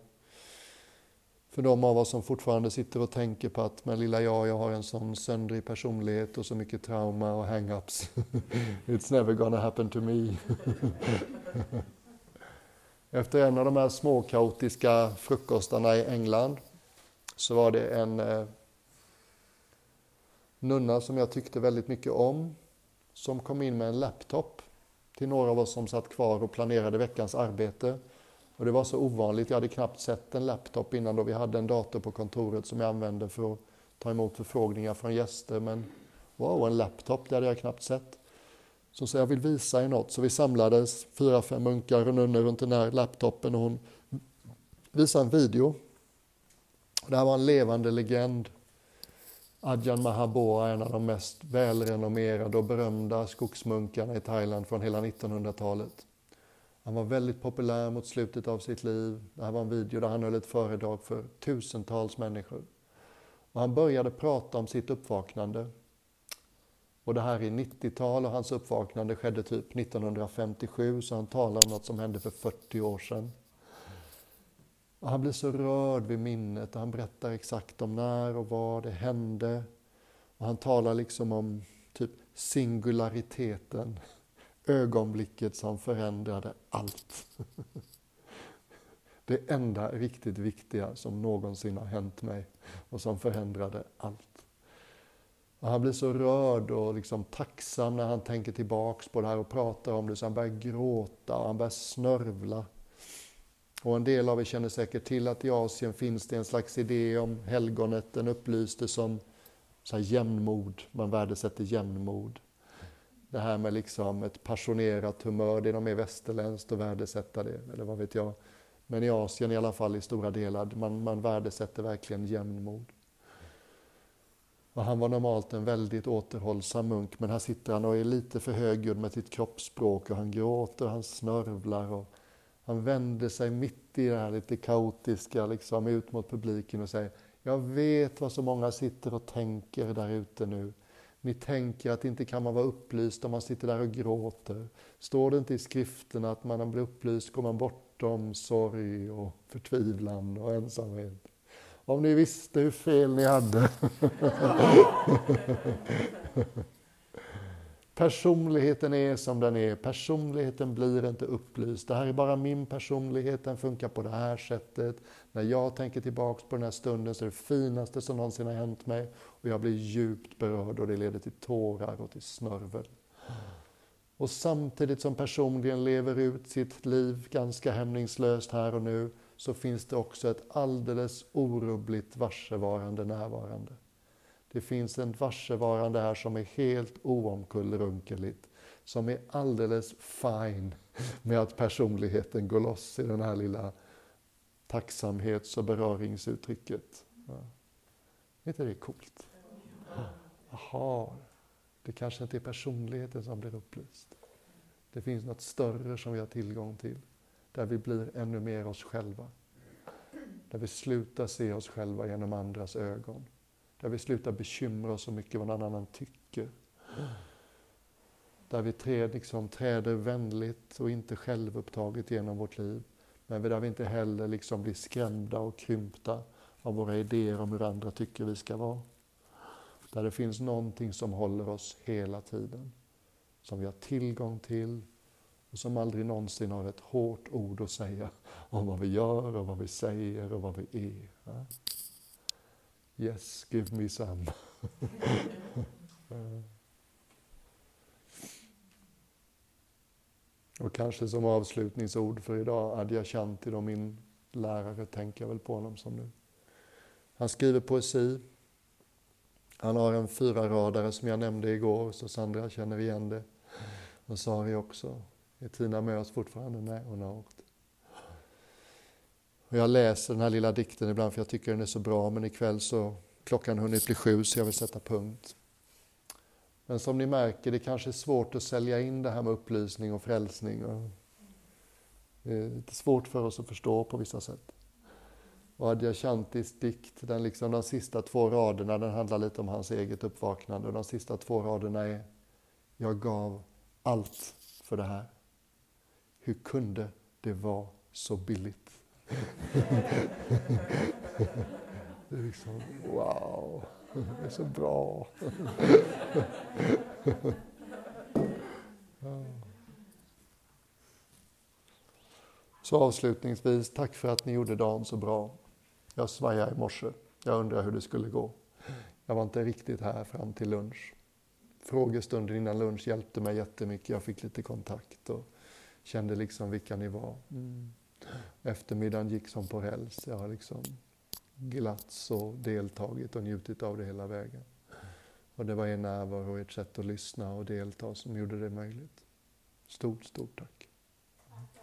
För 1.50 1.62
de 1.62 1.84
av 1.84 1.98
oss 1.98 2.10
som 2.10 2.22
fortfarande 2.22 2.70
sitter 2.70 3.00
och 3.00 3.10
tänker 3.10 3.48
på 3.48 3.62
att 3.62 3.84
men 3.84 4.00
lilla 4.00 4.22
jag, 4.22 4.48
jag 4.48 4.58
har 4.58 4.70
en 4.70 4.82
sån 4.82 5.16
söndrig 5.16 5.64
personlighet 5.64 6.38
och 6.38 6.46
så 6.46 6.54
mycket 6.54 6.82
trauma 6.82 7.32
och 7.32 7.44
hang-ups. 7.44 8.10
It's 8.86 9.12
never 9.12 9.34
gonna 9.34 9.56
happen 9.56 9.90
to 9.90 10.00
me. 10.00 10.36
Efter 13.10 13.46
en 13.46 13.58
av 13.58 13.64
de 13.64 13.76
här 13.76 13.88
små 13.88 14.22
kaotiska 14.22 15.10
frukostarna 15.16 15.96
i 15.96 16.04
England 16.04 16.56
så 17.36 17.54
var 17.54 17.70
det 17.70 17.88
en 17.88 18.20
eh, 18.20 18.44
nunna 20.58 21.00
som 21.00 21.16
jag 21.16 21.30
tyckte 21.30 21.60
väldigt 21.60 21.88
mycket 21.88 22.12
om 22.12 22.56
som 23.12 23.40
kom 23.40 23.62
in 23.62 23.78
med 23.78 23.88
en 23.88 24.00
laptop 24.00 24.62
till 25.18 25.28
några 25.28 25.50
av 25.50 25.58
oss 25.58 25.72
som 25.72 25.86
satt 25.86 26.08
kvar 26.08 26.42
och 26.42 26.52
planerade 26.52 26.98
veckans 26.98 27.34
arbete. 27.34 27.98
Och 28.58 28.64
det 28.64 28.70
var 28.70 28.84
så 28.84 28.98
ovanligt, 28.98 29.50
jag 29.50 29.56
hade 29.56 29.68
knappt 29.68 30.00
sett 30.00 30.34
en 30.34 30.46
laptop 30.46 30.94
innan 30.94 31.16
då 31.16 31.22
vi 31.22 31.32
hade 31.32 31.58
en 31.58 31.66
dator 31.66 32.00
på 32.00 32.10
kontoret 32.10 32.66
som 32.66 32.80
jag 32.80 32.88
använde 32.88 33.28
för 33.28 33.52
att 33.52 33.58
ta 33.98 34.10
emot 34.10 34.36
förfrågningar 34.36 34.94
från 34.94 35.14
gäster. 35.14 35.60
Men 35.60 35.84
wow, 36.36 36.66
en 36.66 36.76
laptop, 36.76 37.28
det 37.28 37.34
hade 37.34 37.46
jag 37.46 37.58
knappt 37.58 37.82
sett. 37.82 38.18
Så 38.92 39.06
sa 39.06 39.18
jag 39.18 39.26
vill 39.26 39.40
visa 39.40 39.84
er 39.84 39.88
något. 39.88 40.12
Så 40.12 40.20
vi 40.20 40.30
samlades, 40.30 41.06
fyra, 41.12 41.42
fem 41.42 41.62
munkar 41.62 42.08
och 42.08 42.14
nunnor 42.14 42.40
runt 42.40 42.58
den 42.58 42.72
här 42.72 42.90
laptopen 42.90 43.54
och 43.54 43.60
hon 43.60 43.78
visade 44.92 45.24
en 45.24 45.30
video. 45.30 45.74
Det 47.06 47.16
här 47.16 47.24
var 47.24 47.34
en 47.34 47.46
levande 47.46 47.90
legend 47.90 48.48
Ajahn 49.60 50.02
Mahabua 50.02 50.68
en 50.68 50.82
av 50.82 50.92
de 50.92 51.06
mest 51.06 51.44
välrenommerade 51.44 52.58
och 52.58 52.64
berömda 52.64 53.26
skogsmunkarna 53.26 54.16
i 54.16 54.20
Thailand 54.20 54.66
från 54.66 54.82
hela 54.82 55.00
1900-talet. 55.00 56.06
Han 56.88 56.94
var 56.94 57.04
väldigt 57.04 57.42
populär 57.42 57.90
mot 57.90 58.06
slutet 58.06 58.48
av 58.48 58.58
sitt 58.58 58.84
liv. 58.84 59.24
Det 59.34 59.44
här 59.44 59.52
var 59.52 59.60
en 59.60 59.68
video 59.68 60.00
där 60.00 60.08
han 60.08 60.22
höll 60.22 60.34
ett 60.34 60.46
föredrag 60.46 61.02
för 61.02 61.24
tusentals 61.38 62.18
människor. 62.18 62.62
Och 63.52 63.60
han 63.60 63.74
började 63.74 64.10
prata 64.10 64.58
om 64.58 64.66
sitt 64.66 64.90
uppvaknande. 64.90 65.66
Och 67.04 67.14
det 67.14 67.20
här 67.20 67.42
är 67.42 67.50
90-tal 67.50 68.24
och 68.26 68.30
hans 68.30 68.52
uppvaknande 68.52 69.16
skedde 69.16 69.42
typ 69.42 69.76
1957 69.76 71.02
så 71.02 71.14
han 71.14 71.26
talar 71.26 71.66
om 71.66 71.72
något 71.72 71.84
som 71.84 71.98
hände 71.98 72.20
för 72.20 72.30
40 72.30 72.80
år 72.80 72.98
sedan. 72.98 73.32
Och 74.98 75.10
han 75.10 75.20
blir 75.20 75.32
så 75.32 75.52
rörd 75.52 76.02
vid 76.02 76.18
minnet 76.18 76.74
och 76.74 76.80
han 76.80 76.90
berättar 76.90 77.30
exakt 77.30 77.82
om 77.82 77.96
när 77.96 78.36
och 78.36 78.48
var 78.48 78.82
det 78.82 78.90
hände. 78.90 79.62
Och 80.38 80.46
han 80.46 80.56
talar 80.56 80.94
liksom 80.94 81.32
om 81.32 81.62
typ 81.92 82.10
singulariteten, 82.34 84.00
ögonblicket 84.68 85.56
som 85.56 85.78
förändrade 85.78 86.54
allt. 86.70 87.26
Det 89.24 89.50
enda 89.50 89.92
riktigt 89.92 90.38
viktiga 90.38 90.96
som 90.96 91.22
någonsin 91.22 91.76
har 91.76 91.84
hänt 91.84 92.22
mig 92.22 92.46
och 92.88 93.00
som 93.00 93.18
förändrade 93.18 93.84
allt. 93.96 94.44
Och 95.60 95.68
han 95.68 95.80
blir 95.80 95.92
så 95.92 96.12
rörd 96.12 96.70
och 96.70 96.94
liksom 96.94 97.24
tacksam 97.24 97.96
när 97.96 98.06
han 98.06 98.20
tänker 98.20 98.52
tillbaks 98.52 99.08
på 99.08 99.20
det 99.20 99.26
här 99.26 99.38
och 99.38 99.48
pratar 99.48 99.92
om 99.92 100.06
det 100.06 100.16
så 100.16 100.26
han 100.26 100.34
börjar 100.34 100.58
gråta 100.58 101.36
och 101.36 101.46
han 101.46 101.58
börjar 101.58 101.70
snörvla. 101.70 102.64
Och 103.82 103.96
en 103.96 104.04
del 104.04 104.28
av 104.28 104.40
er 104.40 104.44
känner 104.44 104.68
säkert 104.68 105.04
till 105.04 105.28
att 105.28 105.44
i 105.44 105.50
Asien 105.50 105.92
finns 105.92 106.28
det 106.28 106.36
en 106.36 106.44
slags 106.44 106.78
idé 106.78 107.18
om 107.18 107.40
helgonet, 107.42 108.12
den 108.12 108.28
upplyste 108.28 108.88
som 108.88 109.20
så 109.82 109.96
här 109.96 110.02
jämnmod, 110.02 110.82
man 110.90 111.10
värdesätter 111.10 111.64
jämnmod. 111.64 112.40
Det 113.30 113.38
här 113.38 113.58
med 113.58 113.72
liksom 113.72 114.22
ett 114.22 114.44
passionerat 114.44 115.22
humör, 115.22 115.60
det 115.60 115.68
är 115.68 115.72
nog 115.72 115.82
mer 115.82 115.94
västerländskt 115.94 116.72
att 116.72 116.78
värdesätta 116.78 117.42
det, 117.42 117.60
eller 117.72 117.84
vad 117.84 117.98
vet 117.98 118.14
jag. 118.14 118.32
Men 118.86 119.02
i 119.02 119.10
Asien 119.10 119.52
i 119.52 119.56
alla 119.56 119.72
fall 119.72 119.96
i 119.96 120.00
stora 120.00 120.30
delar, 120.30 120.70
man, 120.74 121.02
man 121.02 121.20
värdesätter 121.20 121.82
verkligen 121.82 122.26
jämnmod. 122.26 122.84
Och 124.72 124.84
han 124.84 124.98
var 124.98 125.08
normalt 125.08 125.52
en 125.52 125.64
väldigt 125.64 126.06
återhållsam 126.06 126.88
munk, 126.88 127.20
men 127.20 127.30
här 127.30 127.38
sitter 127.38 127.72
han 127.72 127.84
och 127.84 127.96
är 127.96 128.04
lite 128.04 128.40
för 128.40 128.52
högljudd 128.52 128.96
med 128.96 129.12
sitt 129.12 129.30
kroppsspråk 129.30 130.10
och 130.10 130.16
han 130.16 130.30
gråter, 130.30 130.86
han 130.86 131.02
snörvlar 131.02 131.92
och 131.92 132.12
han 132.64 132.84
vänder 132.84 133.28
sig 133.28 133.50
mitt 133.50 133.98
i 133.98 134.08
det 134.08 134.16
här 134.16 134.30
lite 134.30 134.56
kaotiska 134.56 135.46
liksom, 135.46 135.86
ut 135.86 136.12
mot 136.12 136.30
publiken 136.30 136.80
och 136.80 136.90
säger 136.90 137.10
Jag 137.42 137.58
vet 137.58 138.20
vad 138.20 138.32
så 138.32 138.42
många 138.42 138.70
sitter 138.72 139.14
och 139.14 139.26
tänker 139.26 139.94
där 139.94 140.08
ute 140.08 140.46
nu. 140.46 140.72
Ni 141.20 141.34
tänker 141.34 141.90
att 141.90 142.04
inte 142.04 142.24
kan 142.24 142.42
man 142.42 142.54
vara 142.54 142.64
upplyst 142.64 143.24
om 143.24 143.30
man 143.30 143.42
sitter 143.42 143.66
där 143.66 143.80
och 143.80 143.90
gråter. 143.90 144.68
Står 144.98 145.30
det 145.30 145.38
inte 145.38 145.54
i 145.54 145.58
skrifterna 145.58 146.30
att 146.30 146.44
man 146.44 146.70
blir 146.70 146.82
upplyst 146.82 147.32
går 147.32 147.42
man 147.42 147.58
bortom 147.58 148.34
sorg 148.34 149.10
och 149.10 149.36
förtvivlan 149.46 150.38
och 150.38 150.54
ensamhet? 150.54 151.28
Om 151.84 152.02
ni 152.02 152.14
visste 152.14 152.60
hur 152.60 152.70
fel 152.70 153.14
ni 153.14 153.24
hade. 153.24 153.70
Personligheten 157.98 158.94
är 158.94 159.16
som 159.16 159.40
den 159.40 159.56
är. 159.56 159.74
Personligheten 159.74 160.74
blir 160.74 161.08
inte 161.08 161.24
upplyst. 161.24 161.88
Det 161.88 161.94
här 161.94 162.06
är 162.06 162.12
bara 162.12 162.36
min 162.36 162.66
personlighet, 162.66 163.44
den 163.44 163.56
funkar 163.56 163.88
på 163.88 164.02
det 164.02 164.10
här 164.10 164.36
sättet. 164.36 164.96
När 165.32 165.42
jag 165.42 165.76
tänker 165.76 166.00
tillbaks 166.00 166.42
på 166.42 166.56
den 166.56 166.62
här 166.62 166.70
stunden 166.70 167.14
så 167.14 167.24
är 167.24 167.26
det 167.26 167.34
finaste 167.34 168.00
som 168.00 168.16
någonsin 168.16 168.46
har 168.46 168.54
hänt 168.54 168.86
mig. 168.86 169.12
Och 169.16 169.48
jag 169.48 169.60
blir 169.60 169.70
djupt 169.70 170.38
berörd 170.38 170.80
och 170.80 170.86
det 170.86 170.96
leder 170.96 171.18
till 171.18 171.32
tårar 171.32 172.00
och 172.00 172.10
till 172.10 172.22
snörvel. 172.22 172.88
Och 174.16 174.30
samtidigt 174.30 175.00
som 175.00 175.14
personligen 175.14 175.84
lever 175.84 176.18
ut 176.18 176.48
sitt 176.48 176.86
liv 176.86 177.28
ganska 177.30 177.72
hämningslöst 177.72 178.50
här 178.50 178.74
och 178.74 178.82
nu 178.82 179.10
så 179.36 179.54
finns 179.54 179.84
det 179.84 179.96
också 179.96 180.30
ett 180.30 180.44
alldeles 180.48 181.24
orubbligt 181.32 182.16
varsevarande 182.16 183.04
närvarande. 183.04 183.72
Det 184.58 184.62
finns 184.62 184.98
en 184.98 185.12
varsevarande 185.12 186.00
här 186.00 186.14
som 186.14 186.36
är 186.36 186.42
helt 186.42 186.94
oomkullrunkeligt, 187.02 188.48
som 188.84 189.08
är 189.08 189.20
alldeles 189.28 189.94
fine 189.98 190.74
med 191.22 191.38
att 191.38 191.56
personligheten 191.56 192.48
går 192.48 192.60
loss 192.60 192.98
i 192.98 193.02
den 193.02 193.20
här 193.20 193.36
lilla 193.36 193.72
tacksamhets 194.66 195.56
och 195.56 195.64
beröringsuttrycket. 195.64 197.04
Ja. 197.28 197.46
Är 198.44 198.50
inte 198.50 198.64
det 198.64 198.74
coolt? 198.74 199.28
Jaha, 200.50 201.16
det 201.82 201.92
kanske 201.92 202.22
inte 202.22 202.36
är 202.36 202.40
personligheten 202.40 203.24
som 203.24 203.40
blir 203.40 203.54
upplyst. 203.54 204.14
Det 204.92 205.02
finns 205.02 205.24
något 205.24 205.40
större 205.40 205.98
som 205.98 206.12
vi 206.12 206.18
har 206.18 206.26
tillgång 206.26 206.76
till, 206.76 206.98
där 207.52 207.66
vi 207.66 207.78
blir 207.78 208.16
ännu 208.16 208.40
mer 208.40 208.66
oss 208.66 208.82
själva. 208.82 209.30
Där 210.50 210.58
vi 210.58 210.66
slutar 210.66 211.26
se 211.26 211.52
oss 211.52 211.68
själva 211.68 212.06
genom 212.06 212.32
andras 212.32 212.76
ögon. 212.76 213.24
Där 213.80 213.88
vi 213.88 213.98
slutar 213.98 214.32
bekymra 214.32 214.92
oss 214.92 215.02
så 215.02 215.12
mycket 215.12 215.38
vad 215.40 215.46
någon 215.46 215.62
annan 215.62 215.86
tycker. 215.86 216.48
Där 218.48 218.62
vi 218.62 218.72
träd, 218.72 219.14
liksom, 219.14 219.48
träder 219.48 219.94
vänligt 219.94 220.80
och 220.80 220.90
inte 220.90 221.16
självupptaget 221.16 222.10
genom 222.10 222.38
vårt 222.38 222.58
liv. 222.58 222.82
Men 223.26 223.42
där 223.42 223.60
vi 223.60 223.68
inte 223.68 223.84
heller 223.84 224.28
liksom 224.28 224.62
blir 224.62 224.74
skrämda 224.74 225.38
och 225.38 225.58
krympta 225.58 226.22
av 226.62 226.74
våra 226.74 226.96
idéer 226.96 227.40
om 227.40 227.52
hur 227.52 227.62
andra 227.62 227.90
tycker 227.90 228.24
vi 228.24 228.36
ska 228.36 228.56
vara. 228.56 228.80
Där 229.92 230.02
det 230.02 230.10
finns 230.10 230.40
någonting 230.40 230.92
som 230.92 231.12
håller 231.12 231.48
oss 231.48 231.76
hela 231.84 232.20
tiden. 232.20 232.72
Som 233.42 233.58
vi 233.58 233.64
har 233.64 233.72
tillgång 233.72 234.38
till 234.38 234.82
och 235.50 235.58
som 235.58 235.76
aldrig 235.76 236.06
någonsin 236.06 236.50
har 236.50 236.64
ett 236.64 236.80
hårt 236.80 237.28
ord 237.30 237.60
att 237.60 237.70
säga 237.70 238.10
om 238.28 238.66
vad 238.66 238.78
vi 238.78 238.86
gör 238.86 239.36
och 239.36 239.46
vad 239.46 239.58
vi 239.58 239.68
säger 239.68 240.32
och 240.32 240.42
vad 240.42 240.56
vi 240.56 240.88
är. 240.88 241.08
Yes, 243.00 243.46
give 243.50 243.76
me 243.76 243.88
some. 243.88 244.26
och 250.60 250.72
kanske 250.72 251.08
som 251.08 251.24
avslutningsord 251.24 252.20
för 252.20 252.36
idag, 252.36 252.78
Adya 252.78 253.04
Shanti, 253.04 253.50
då 253.50 253.60
min 253.60 253.98
lärare, 254.32 254.86
tänker 254.86 255.24
jag 255.24 255.28
väl 255.28 255.38
på 255.38 255.54
honom 255.54 255.76
som 255.76 255.96
nu. 255.96 256.10
Han 257.16 257.28
skriver 257.28 257.60
poesi. 257.60 258.20
Han 259.56 259.76
har 259.76 259.92
en 259.92 260.08
fyra 260.08 260.48
radare 260.48 260.92
som 260.92 261.08
jag 261.08 261.18
nämnde 261.18 261.50
igår, 261.50 261.92
så 261.92 262.08
Sandra 262.08 262.50
känner 262.50 262.78
igen 262.78 263.08
det. 263.08 263.22
Och 264.06 264.18
Sari 264.18 264.54
också. 264.54 265.02
Är 265.38 265.48
Tina 265.48 265.80
med 265.80 265.98
oss 265.98 266.10
fortfarande? 266.10 266.60
Nej, 266.60 266.84
hon 266.84 267.00
har 267.00 267.12
åkt. 267.12 267.37
Och 269.48 269.56
jag 269.56 269.70
läser 269.70 270.14
den 270.14 270.20
här 270.20 270.30
lilla 270.30 270.52
dikten 270.52 270.88
ibland 270.88 271.12
för 271.12 271.20
jag 271.20 271.28
tycker 271.28 271.50
den 271.50 271.60
är 271.60 271.66
så 271.66 271.78
bra, 271.78 272.10
men 272.10 272.24
ikväll 272.24 272.60
så 272.60 272.94
klockan 273.24 273.58
hunnit 273.58 273.86
bli 273.86 273.94
sju 273.94 274.24
så 274.24 274.38
jag 274.38 274.44
vill 274.44 274.54
sätta 274.54 274.80
punkt. 274.80 275.36
Men 276.66 276.78
som 276.78 276.98
ni 276.98 277.06
märker, 277.06 277.50
det 277.50 277.58
kanske 277.58 277.90
är 277.90 277.92
svårt 277.92 278.34
att 278.34 278.42
sälja 278.42 278.80
in 278.80 279.02
det 279.02 279.10
här 279.10 279.22
med 279.22 279.32
upplysning 279.32 279.92
och 279.92 280.02
frälsning. 280.02 280.64
Och 280.64 280.90
det 282.22 282.32
är 282.32 282.50
lite 282.50 282.74
svårt 282.74 283.08
för 283.08 283.22
oss 283.22 283.40
att 283.40 283.48
förstå 283.48 283.84
på 283.84 283.96
vissa 283.96 284.20
sätt. 284.20 284.52
Och 285.56 285.70
Adyashantis 285.70 286.60
dikt, 286.60 286.94
den 287.00 287.22
liksom, 287.22 287.50
de 287.50 287.62
sista 287.62 288.02
två 288.02 288.30
raderna, 288.30 288.78
den 288.78 288.90
handlar 288.90 289.18
lite 289.18 289.40
om 289.40 289.48
hans 289.48 289.70
eget 289.70 290.04
uppvaknande. 290.04 290.68
Och 290.68 290.74
de 290.74 290.84
sista 290.84 291.16
två 291.16 291.42
raderna 291.42 291.86
är 291.86 292.04
Jag 292.76 293.00
gav 293.00 293.42
allt 293.82 294.34
för 294.62 294.76
det 294.76 294.82
här. 294.82 295.04
Hur 296.18 296.34
kunde 296.34 296.88
det 297.20 297.32
vara 297.32 297.66
så 297.92 298.16
billigt? 298.16 298.70
Det 302.08 302.16
är 302.16 302.22
liksom, 302.22 302.62
wow, 302.86 303.64
det 303.92 304.26
är 304.26 304.30
så 304.30 304.44
bra. 304.44 305.08
Så 312.62 312.76
avslutningsvis, 312.76 313.70
tack 313.70 313.94
för 313.94 314.08
att 314.08 314.24
ni 314.24 314.32
gjorde 314.32 314.56
dagen 314.56 314.84
så 314.84 314.96
bra. 314.96 315.30
Jag 315.94 316.10
svajade 316.10 316.52
i 316.52 316.58
morse. 316.58 316.86
Jag 317.24 317.40
undrar 317.40 317.62
hur 317.62 317.72
det 317.72 317.80
skulle 317.80 318.08
gå. 318.08 318.30
Jag 319.06 319.14
var 319.14 319.22
inte 319.22 319.44
riktigt 319.44 319.80
här 319.80 320.04
fram 320.04 320.32
till 320.32 320.50
lunch. 320.50 320.94
Frågestunden 321.60 322.36
innan 322.36 322.58
lunch 322.58 322.88
hjälpte 322.88 323.20
mig 323.20 323.36
jättemycket. 323.36 323.88
Jag 323.88 324.02
fick 324.02 324.22
lite 324.22 324.42
kontakt 324.42 325.10
och 325.10 325.28
kände 325.82 326.14
liksom 326.14 326.50
vilka 326.50 326.76
ni 326.76 326.88
var. 326.88 327.16
Mm. 327.30 327.72
Eftermiddagen 328.42 329.08
gick 329.08 329.28
som 329.28 329.46
på 329.46 329.60
räls. 329.60 330.06
Jag 330.06 330.18
har 330.18 330.28
liksom 330.28 330.62
glatts 331.36 332.10
och 332.10 332.34
deltagit 332.34 333.16
och 333.16 333.22
njutit 333.22 333.62
av 333.62 333.76
det 333.76 333.84
hela 333.84 334.06
vägen. 334.06 334.44
Och 335.34 335.46
det 335.46 335.54
var 335.54 335.66
er 335.66 335.76
närvaro 335.76 336.32
och 336.32 336.40
ert 336.40 336.52
sätt 336.52 336.78
att 336.78 336.84
lyssna 336.84 337.32
och 337.32 337.44
delta 337.44 337.94
som 337.94 338.16
gjorde 338.16 338.40
det 338.40 338.50
möjligt. 338.50 339.04
Stort, 339.68 340.04
stort 340.04 340.38
tack. 340.38 340.57